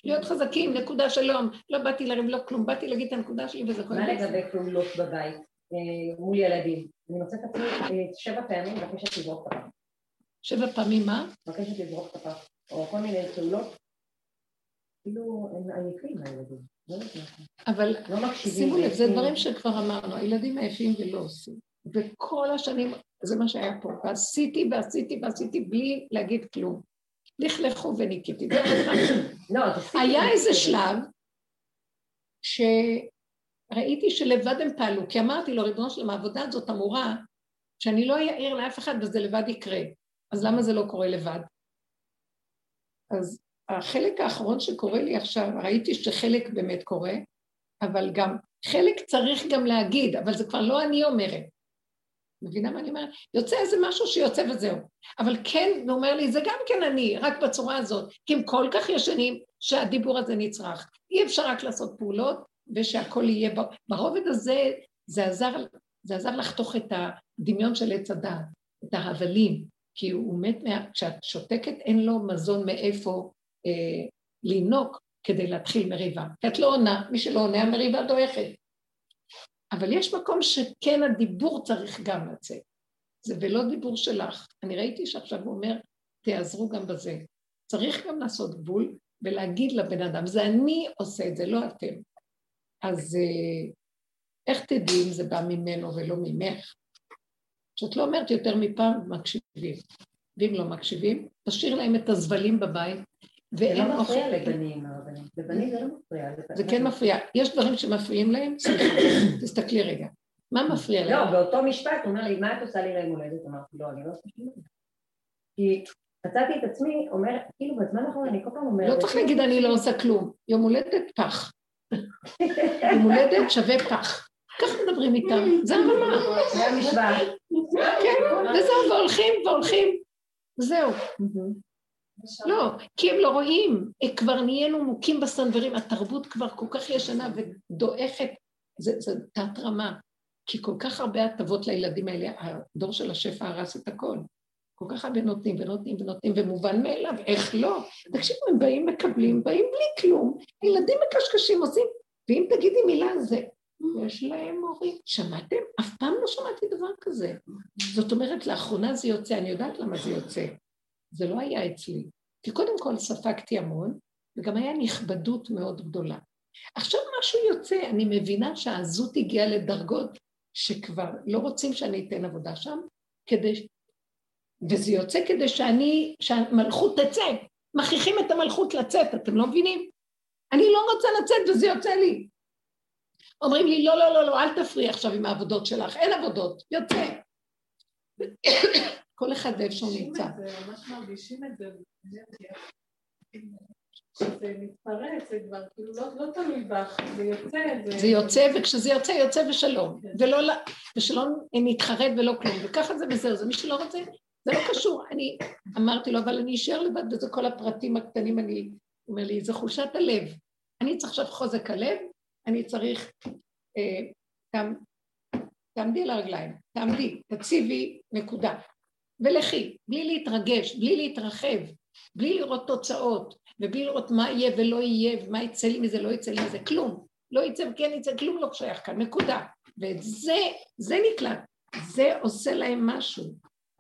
להיות 0.05 0.25
חזקים, 0.25 0.75
נקודה 0.75 1.11
שלום, 1.11 1.51
לא 1.71 1.79
באתי 1.79 2.07
לריב, 2.07 2.25
לא 2.25 2.39
כלום, 2.49 2.67
באתי 2.67 2.89
להגיד 2.89 3.07
את 3.07 3.13
הנקודה 3.13 3.49
שלי 3.49 3.71
וזה 3.71 3.83
כל 3.83 3.95
מה 3.95 4.13
לגבי 4.13 4.43
פעולות 4.53 4.87
בבית 4.99 5.37
אה, 5.73 6.19
מול 6.19 6.39
ילדים? 6.39 6.89
אני 7.11 7.19
מוצאת 7.19 7.41
את 7.45 7.51
עצמי 7.51 7.67
אה, 7.67 8.13
שבע 8.15 8.43
פעמים 8.49 8.77
מבקשת 8.77 9.19
לזרוק 9.19 9.47
את 9.47 9.53
הפעם. 9.53 9.71
שבע 10.43 10.67
פעמים 10.67 11.07
מה? 11.07 11.31
מבקשת 11.49 11.79
לזרוק 11.79 12.11
את 12.11 12.17
הפעם, 12.17 12.37
או 12.73 12.87
כל 12.87 12.99
מיני 12.99 13.29
פעולות, 13.29 13.77
כאילו 15.03 15.49
הם 15.55 15.85
עייפים 15.85 16.23
הילדים. 16.27 16.74
לא 16.89 16.97
אבל 17.67 17.97
לא 18.09 18.35
שימו 18.35 18.77
לב, 18.77 18.93
זה 18.93 19.07
דברים 19.13 19.37
שכבר 19.37 19.71
אמרנו, 19.71 20.15
הילדים 20.15 20.59
עייפים 20.59 20.95
ולא 20.99 21.19
עושים. 21.19 21.59
וכל 21.95 22.51
השנים, 22.55 22.93
זה 23.23 23.37
מה 23.37 23.49
שהיה 23.49 23.81
פה, 23.83 23.89
ועשיתי 24.05 24.69
ועשיתי 24.71 25.21
ועשיתי 25.23 25.61
בלי 25.61 26.09
להגיד 26.11 26.47
כלום. 26.55 26.83
לכלכו 27.39 27.95
וניקיתי. 27.99 28.49
לא, 29.51 29.61
היה 29.95 30.31
איזה 30.31 30.55
שלב 30.55 30.97
שראיתי 32.43 34.11
שלבד 34.11 34.61
הם 34.61 34.69
פעלו, 34.77 35.09
כי 35.09 35.21
אמרתי 35.21 35.55
לו, 35.55 35.63
ריבונו 35.63 35.91
שלם, 35.91 36.11
העבודה 36.11 36.43
הזאת 36.43 36.71
אמורה 36.71 37.15
שאני 37.79 38.07
לא 38.07 38.17
אעיר 38.17 38.55
לאף 38.55 38.79
אחד 38.79 38.95
וזה 39.01 39.21
לבד 39.21 39.49
יקרה. 39.49 39.81
אז 40.33 40.45
למה 40.45 40.63
זה 40.63 40.73
לא 40.73 40.85
קורה 40.91 41.09
לבד? 41.09 41.41
אז 43.11 43.39
החלק 43.69 44.21
האחרון 44.21 44.61
שקורה 44.61 45.03
לי 45.03 45.17
עכשיו, 45.17 45.49
ראיתי 45.63 45.95
שחלק 45.95 46.51
באמת 46.51 46.83
קורה, 46.83 47.15
אבל 47.83 48.11
גם 48.13 48.37
חלק 48.67 49.01
צריך 49.07 49.45
גם 49.51 49.67
להגיד, 49.67 50.17
אבל 50.17 50.35
זה 50.35 50.45
כבר 50.45 50.61
לא 50.61 50.85
אני 50.85 51.05
אומרת. 51.05 51.45
מבינה 52.43 52.71
מה 52.71 52.81
אני 52.81 52.89
אומרת? 52.89 53.09
יוצא 53.35 53.57
איזה 53.57 53.77
משהו 53.89 54.07
שיוצא 54.07 54.45
וזהו. 54.51 54.77
אבל 55.19 55.37
כן, 55.45 55.71
הוא 55.89 55.97
אומר 55.97 56.17
לי, 56.17 56.33
זה 56.33 56.41
גם 56.41 56.59
כן 56.67 56.83
אני, 56.83 57.19
רק 57.19 57.43
בצורה 57.43 57.77
הזאת. 57.77 58.13
כי 58.27 58.35
הם 58.35 58.43
כל 58.43 58.69
כך 58.73 58.89
ישנים 58.89 59.39
שהדיבור 59.61 60.19
הזה 60.19 60.37
נצרך. 60.37 60.91
אי 61.11 61.25
אפשר 61.25 61.47
רק 61.47 61.63
לעשות 61.63 61.95
פעולות 61.99 62.39
ושהכול 62.75 63.29
יהיה... 63.29 63.51
ברובד 63.89 64.27
הזה, 64.27 64.73
זה 65.07 65.25
עזר, 65.25 65.53
זה 66.03 66.17
עזר 66.17 66.37
לחתוך 66.37 66.77
את 66.77 66.93
הדמיון 67.39 67.75
של 67.75 67.93
עץ 67.93 68.11
הדעת, 68.11 68.45
את 68.85 68.95
ההבלים, 68.95 69.65
כי 69.95 70.11
הוא 70.11 70.39
מת, 70.41 70.59
מה... 70.63 70.91
כשאת 70.91 71.25
שותקת 71.25 71.75
אין 71.81 72.07
לו 72.07 72.27
מזון 72.27 72.67
מאיפה 72.67 73.31
אה, 73.67 74.07
לינוק 74.43 75.01
כדי 75.25 75.47
להתחיל 75.47 75.89
מריבה. 75.89 76.25
כי 76.41 76.49
את 76.49 76.59
לא 76.59 76.75
עונה, 76.75 77.09
מי 77.11 77.19
שלא 77.19 77.41
עונה 77.41 77.63
המריבה 77.63 78.03
דועכת. 78.03 78.47
אבל 79.73 79.93
יש 79.93 80.15
מקום 80.15 80.43
שכן 80.43 81.03
הדיבור 81.03 81.65
צריך 81.65 82.01
גם 82.01 82.33
לצאת. 82.33 82.63
זה 83.27 83.35
ולא 83.41 83.69
דיבור 83.69 83.97
שלך. 83.97 84.47
אני 84.63 84.77
ראיתי 84.77 85.07
שעכשיו 85.07 85.41
הוא 85.45 85.55
אומר, 85.55 85.75
תיעזרו 86.25 86.69
גם 86.69 86.87
בזה. 86.87 87.19
צריך 87.67 88.07
גם 88.07 88.19
לעשות 88.19 88.55
גבול 88.55 88.95
ולהגיד 89.23 89.73
לבן 89.73 90.03
אדם, 90.03 90.27
זה 90.27 90.43
אני 90.43 90.89
עושה 90.99 91.29
את 91.29 91.37
זה, 91.37 91.47
לא 91.47 91.67
אתם. 91.67 91.95
אז 92.83 93.17
אה, 93.17 93.73
איך 94.47 94.65
תדעי 94.65 95.05
אם 95.05 95.11
זה 95.11 95.25
בא 95.25 95.41
ממנו 95.49 95.95
ולא 95.97 96.17
ממך? 96.23 96.75
כשאת 97.77 97.97
לא 97.97 98.05
אומרת 98.05 98.31
יותר 98.31 98.57
מפעם, 98.57 99.13
מקשיבים. 99.13 99.77
ואם 100.37 100.55
לא 100.55 100.65
מקשיבים, 100.65 101.29
תשאיר 101.49 101.75
להם 101.75 101.97
את 101.97 102.09
הזבלים 102.09 102.61
בבית, 102.61 102.99
זה 103.59 103.75
לא 103.75 104.01
מפריע 104.01 104.29
לבנים, 104.29 104.87
הרבנים. 104.87 105.25
לבנים 105.37 105.71
זה 105.71 105.81
לא 105.81 105.87
מפריע. 105.87 106.25
זה 106.55 106.65
כן 106.71 106.87
מפריע. 106.87 107.17
יש 107.35 107.53
דברים 107.53 107.77
שמפריעים 107.77 108.31
להם? 108.31 108.57
תסתכלי 109.43 109.83
רגע. 109.83 110.07
מה 110.53 110.69
מפריע 110.73 111.05
להם? 111.05 111.13
לא, 111.13 111.31
באותו 111.31 111.63
משפט 111.63 112.01
הוא 112.05 112.11
אומר 112.11 112.23
לי, 112.23 112.41
מה 112.41 112.57
את 112.57 112.63
עושה 112.63 112.83
לי 112.83 112.95
ליום 112.95 113.11
הולדת? 113.11 113.47
אמרתי, 113.47 113.77
לא, 113.81 113.87
אני 113.91 114.05
לא 114.05 114.11
עושה 114.11 114.29
שום 114.37 114.47
דבר. 114.47 114.63
כי 115.57 115.85
מצאתי 116.27 116.53
את 116.59 116.71
עצמי, 116.71 117.09
אומרת, 117.11 117.41
כאילו 117.57 117.77
בזמן 117.77 118.07
האחרון 118.07 118.29
אני 118.29 118.45
כל 118.45 118.51
פעם 118.55 118.67
אומרת... 118.67 118.89
לא 118.89 119.01
צריך 119.01 119.17
להגיד 119.17 119.41
אני 119.41 119.61
לא 119.61 119.73
עושה 119.73 119.99
כלום. 119.99 120.33
יום 120.49 120.63
הולדת 120.63 121.11
פח. 121.15 121.53
יום 122.93 123.03
הולדת 123.03 123.51
שווה 123.51 123.79
פח. 123.79 124.29
ככה 124.61 124.73
מדברים 124.87 125.15
איתם, 125.15 125.45
זה 125.63 125.75
הרמה. 125.75 126.17
זה 126.55 126.67
המשוואה. 126.67 127.19
כן, 128.03 128.23
וזהו, 128.55 128.91
והולכים 128.91 129.35
והולכים. 129.47 129.99
זהו. 130.57 130.91
לא, 132.47 132.71
כי 132.97 133.11
הם 133.11 133.17
לא 133.21 133.29
רואים, 133.29 133.91
כבר 134.17 134.41
נהיינו 134.41 134.85
מוכים 134.85 135.21
בסנוורים, 135.21 135.75
התרבות 135.75 136.27
כבר 136.27 136.49
כל 136.49 136.67
כך 136.71 136.91
ישנה 136.91 137.33
ודועכת, 137.35 138.31
זה, 138.79 138.93
זה 138.99 139.13
תת 139.33 139.59
רמה, 139.59 139.95
כי 140.47 140.59
כל 140.63 140.75
כך 140.79 141.01
הרבה 141.01 141.25
הטבות 141.25 141.67
לילדים 141.67 142.09
האלה, 142.09 142.33
הדור 142.39 142.93
של 142.93 143.11
השפע 143.11 143.47
הרס 143.47 143.77
את 143.77 143.89
הכל. 143.89 144.19
כל 144.75 144.85
כך 144.89 145.05
הרבה 145.05 145.23
נותנים 145.23 145.57
ונותנים 145.59 145.97
ונותנים, 146.01 146.33
ומובן 146.37 146.83
מאליו, 146.83 147.15
איך 147.27 147.55
לא? 147.55 147.85
תקשיבו, 148.13 148.41
הם 148.49 148.59
באים, 148.59 148.87
מקבלים, 148.87 149.45
באים 149.45 149.65
בלי 149.73 150.03
כלום, 150.03 150.39
ילדים 150.65 150.99
מקשקשים, 151.09 151.61
עושים, 151.61 151.87
ואם 152.29 152.47
תגידי 152.51 152.83
מילה 152.87 153.19
זה, 153.19 153.41
יש 154.07 154.23
להם 154.23 154.63
הורים. 154.63 154.97
שמעתם? 155.05 155.57
אף 155.81 155.97
פעם 155.99 156.15
לא 156.21 156.27
שמעתי 156.27 156.67
דבר 156.77 156.91
כזה. 157.01 157.35
זאת 157.95 158.13
אומרת, 158.13 158.47
לאחרונה 158.47 158.95
זה 158.95 159.09
יוצא, 159.09 159.39
אני 159.39 159.51
יודעת 159.51 159.79
למה 159.79 159.97
זה 159.97 160.11
יוצא. 160.11 160.47
זה 161.11 161.29
לא 161.29 161.41
היה 161.41 161.67
אצלי. 161.67 162.07
כי 162.45 162.51
קודם 162.51 162.79
כל 162.79 162.97
ספגתי 162.97 163.59
המון, 163.59 163.99
וגם 164.37 164.57
היה 164.57 164.73
נכבדות 164.73 165.51
מאוד 165.51 165.89
גדולה. 165.89 166.19
עכשיו 166.75 167.01
משהו 167.19 167.39
יוצא, 167.49 167.77
אני 167.91 168.05
מבינה 168.05 168.57
שהעזות 168.57 169.17
הגיעה 169.17 169.47
לדרגות 169.47 170.19
שכבר 170.55 171.11
לא 171.27 171.39
רוצים 171.39 171.73
שאני 171.73 172.07
אתן 172.09 172.25
עבודה 172.25 172.57
שם, 172.57 172.79
כדי... 173.27 173.67
וזה 174.71 174.93
יוצא 174.93 175.27
כדי 175.27 175.49
שאני, 175.49 176.15
שהמלכות 176.21 177.01
תצא. 177.01 177.23
מכריחים 177.75 178.15
את 178.27 178.31
המלכות 178.31 178.75
לצאת, 178.75 179.15
אתם 179.15 179.37
לא 179.37 179.47
מבינים? 179.47 179.91
אני 180.53 180.73
לא 180.73 180.87
רוצה 180.95 181.09
לצאת 181.23 181.49
וזה 181.49 181.67
יוצא 181.67 181.95
לי. 181.95 182.27
אומרים 183.43 183.67
לי, 183.67 183.85
לא, 183.85 183.97
לא, 183.99 184.15
לא, 184.15 184.27
לא, 184.27 184.43
אל 184.43 184.65
תפריעי 184.65 184.89
עכשיו 184.89 185.13
עם 185.13 185.27
העבודות 185.27 185.67
שלך, 185.67 185.97
אין 185.97 186.13
עבודות, 186.13 186.63
יוצא. 186.71 187.24
כל 189.15 189.33
אחד 189.33 189.53
ואיפה 189.59 189.75
שהוא 189.75 189.93
נמצא. 190.01 190.27
ממש 190.69 190.89
מרגישים 190.91 191.45
את 191.45 191.59
זה, 191.59 191.65
שזה 194.19 194.55
מתפרץ, 194.59 195.29
זה 195.31 195.39
כבר 195.49 195.63
כאילו 195.75 195.93
לא, 195.93 196.27
לא 196.27 196.33
תלוי 196.33 196.65
בך, 196.65 196.97
זה 197.17 197.25
יוצא. 197.25 197.59
זה 197.99 198.07
יוצא, 198.07 198.53
וכשזה 198.57 198.91
יוצא, 198.91 199.13
יוצא 199.13 199.45
ושלום. 199.49 200.01
ושלא 200.97 201.25
נתחרט 201.55 202.13
ולא 202.19 202.33
כלום, 202.43 202.55
וככה 202.65 202.99
זה 202.99 203.05
וזהו, 203.11 203.37
זה 203.37 203.47
מי 203.47 203.55
שלא 203.55 203.77
רוצה, 203.77 203.99
זה 204.45 204.53
לא 204.53 204.59
קשור. 204.71 205.05
אני 205.11 205.39
אמרתי 205.77 206.13
לו, 206.13 206.19
אבל 206.19 206.39
אני 206.39 206.55
אשאר 206.55 206.83
לבד, 206.83 207.03
וזה 207.13 207.29
כל 207.31 207.47
הפרטים 207.47 207.97
הקטנים, 207.97 208.39
אני, 208.39 208.71
הוא 209.05 209.17
אומר 209.17 209.27
לי, 209.27 209.45
זה 209.45 209.53
חולשת 209.53 209.89
הלב. 209.95 210.23
אני 210.83 210.99
צריך 210.99 211.11
עכשיו 211.11 211.27
חוזק 211.27 211.71
הלב, 211.71 211.99
אני 212.47 212.65
צריך, 212.65 213.13
אה, 213.79 214.01
תעמדי 215.75 216.03
על 216.03 216.11
הרגליים, 216.11 216.53
תעמדי, 216.73 217.21
תציבי, 217.27 218.01
נקודה. 218.13 218.55
ולכי, 219.21 219.77
בלי 219.89 220.05
להתרגש, 220.05 220.77
בלי 220.77 220.97
להתרחב, 220.97 221.59
בלי 222.17 222.39
לראות 222.39 222.67
תוצאות, 222.67 223.35
ובלי 223.61 223.85
לראות 223.85 224.11
מה 224.11 224.31
יהיה 224.31 224.53
ולא 224.59 224.83
יהיה, 224.83 225.25
ומה 225.25 225.43
יצא 225.43 225.67
לי 225.67 225.81
מזה, 225.81 226.03
לא 226.03 226.09
יצא 226.09 226.31
לי 226.31 226.45
מזה, 226.47 226.59
כלום. 226.59 227.07
לא 227.31 227.41
יצא 227.41 227.65
וכן 227.73 227.91
יצא, 227.99 228.17
כלום 228.17 228.37
לא 228.37 228.53
שייך 228.53 228.87
כאן, 228.87 229.03
נקודה. 229.03 229.47
ואת 229.79 230.03
זה, 230.03 230.39
זה 230.77 230.99
נקלט, 231.13 231.39
זה 231.87 232.21
עושה 232.21 232.55
להם 232.55 232.87
משהו. 232.87 233.25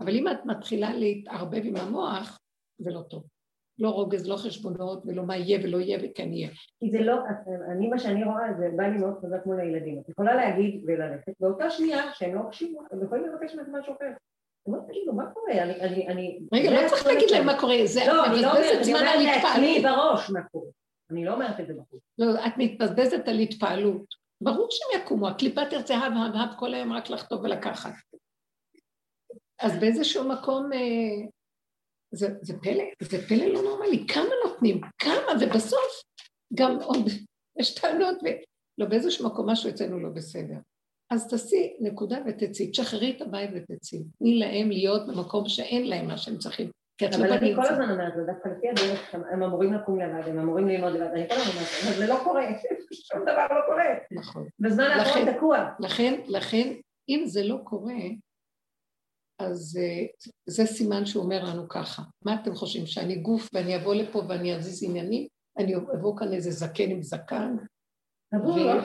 אבל 0.01 0.17
אם 0.17 0.29
את 0.29 0.39
מתחילה 0.45 0.95
להתערבב 0.95 1.63
עם 1.65 1.77
המוח, 1.77 2.39
זה 2.79 2.91
לא 2.91 3.03
טוב. 3.03 3.25
לא 3.79 3.89
רוגז, 3.89 4.29
לא 4.29 4.37
חשבונות, 4.37 5.03
ולא 5.07 5.23
מה 5.23 5.37
יהיה 5.37 5.59
ולא 5.63 5.79
יהיה 5.79 5.99
וכן 6.03 6.33
יהיה. 6.33 6.49
כי 6.81 6.91
זה 6.91 7.01
לא, 7.01 7.17
אני, 7.73 7.89
מה 7.89 7.99
שאני 7.99 8.25
רואה, 8.25 8.55
זה 8.59 8.69
בא 8.77 8.85
לי 8.85 8.99
מאוד 8.99 9.19
חזק 9.19 9.47
מול 9.47 9.61
הילדים. 9.61 9.99
את 9.99 10.09
יכולה 10.09 10.35
להגיד 10.35 10.83
וללכת, 10.87 11.33
באותה 11.41 11.71
שנייה 11.71 12.03
שהם 12.15 12.35
לא 12.35 12.43
מקשיבים, 12.43 12.77
הם 12.93 13.05
יכולים 13.05 13.25
לבקש 13.27 13.55
מזה 13.55 13.71
משהו 13.73 13.95
אחר. 13.95 14.11
תגידו, 14.89 15.13
מה 15.13 15.31
קורה? 15.35 15.63
אני, 15.63 16.09
אני... 16.09 16.39
רגע, 16.53 16.71
לא 16.71 16.89
צריך 16.89 17.07
להגיד 17.07 17.31
להם 17.31 17.47
מה 17.47 17.61
קורה, 17.61 17.77
זה 17.85 18.01
לא, 18.07 18.27
אני 18.27 18.43
לא 18.43 18.51
אומרת, 18.51 18.83
אני 18.83 18.95
אומרת 18.95 19.43
לעצמי 19.45 19.81
בראש 19.83 20.31
מה 20.31 20.41
קורה. 20.43 20.71
אני 21.11 21.25
לא 21.25 21.35
אומרת 21.35 21.61
את 21.61 21.67
זה 21.67 21.73
בחוץ. 21.75 22.01
לא, 22.19 22.47
את 22.47 22.53
מתבזבזת 22.59 23.29
על 23.29 23.39
התפעלות. 23.39 24.05
ברור 24.41 24.69
שהם 24.71 25.01
יקומו, 25.01 25.29
הקליפה 25.29 25.61
תרצה 25.71 25.97
הב 25.97 26.13
הב 26.13 26.35
הב 26.35 26.59
כל 26.59 26.75
היום 26.75 26.93
רק 26.93 27.11
לחטוף 27.11 27.41
ולקחת. 27.43 27.93
אז 29.61 29.79
באיזשהו 29.79 30.29
מקום, 30.29 30.73
אה, 30.73 31.27
זה, 32.15 32.29
זה 32.43 32.55
פלא, 32.63 32.85
זה 33.03 33.29
פלא 33.29 33.45
לא 33.45 33.63
נורמלי, 33.63 34.07
כמה 34.09 34.31
נותנים, 34.45 34.81
כמה, 34.99 35.33
ובסוף 35.41 36.03
גם 36.55 36.79
עוד 36.83 37.09
יש 37.59 37.75
טענות, 37.75 38.19
ולא 38.23 38.89
באיזשהו 38.89 39.27
מקום 39.27 39.51
משהו 39.51 39.71
אצלנו 39.71 40.01
לא 40.01 40.09
בסדר. 40.09 40.57
אז 41.11 41.29
תעשי 41.29 41.77
נקודה 41.81 42.19
ותצאי, 42.27 42.71
תשחררי 42.71 43.15
את 43.17 43.23
הבית 43.23 43.51
ותצאי. 43.55 44.03
תני 44.19 44.39
להם 44.39 44.71
להיות 44.71 45.07
במקום 45.07 45.49
שאין 45.49 45.87
להם 45.87 46.07
מה 46.07 46.17
שהם 46.17 46.39
צריכים. 46.39 46.71
אבל 47.03 47.33
אני 47.33 47.55
כל 47.55 47.67
הזמן 47.67 47.91
אומרת, 47.91 48.13
דווקא 48.27 48.49
לפי 48.49 48.69
הדרך, 48.69 49.15
הם 49.15 49.43
אמורים 49.43 49.73
לקום 49.73 50.01
לבד, 50.01 50.29
הם 50.29 50.39
אמורים 50.39 50.69
ללמוד 50.69 50.93
לבד, 50.93 51.07
אני 51.07 51.29
כל 51.29 51.35
הזמן 51.35 51.53
אומרת, 51.53 51.69
אבל 51.85 51.93
זה 51.97 52.07
לא 52.07 52.21
קורה, 52.25 52.45
שום 53.13 53.23
דבר 53.23 53.47
לא 53.51 53.61
קורה. 53.67 53.85
נכון. 54.11 54.49
בזמן 54.61 54.85
האחרון 54.85 55.33
תקוע. 55.33 55.71
לכן, 55.81 56.21
לכן, 56.27 56.73
אם 57.09 57.23
זה 57.27 57.43
לא 57.43 57.57
קורה, 57.65 57.95
אז 59.39 59.79
uh, 59.81 60.31
זה 60.47 60.67
סימן 60.67 61.07
שהוא 61.07 61.23
אומר 61.23 61.45
לנו 61.45 61.69
ככה, 61.69 62.03
מה 62.25 62.35
אתם 62.43 62.55
חושבים, 62.55 62.87
שאני 62.87 63.17
גוף 63.17 63.49
ואני 63.53 63.77
אבוא 63.77 63.95
לפה 63.95 64.23
ואני 64.29 64.57
אזיז 64.57 64.85
עניינים? 64.85 65.27
אני 65.59 65.77
אבוא 65.77 66.17
כאן 66.17 66.33
איזה 66.33 66.51
זקן 66.51 66.91
עם 66.91 67.03
זקן, 67.03 67.57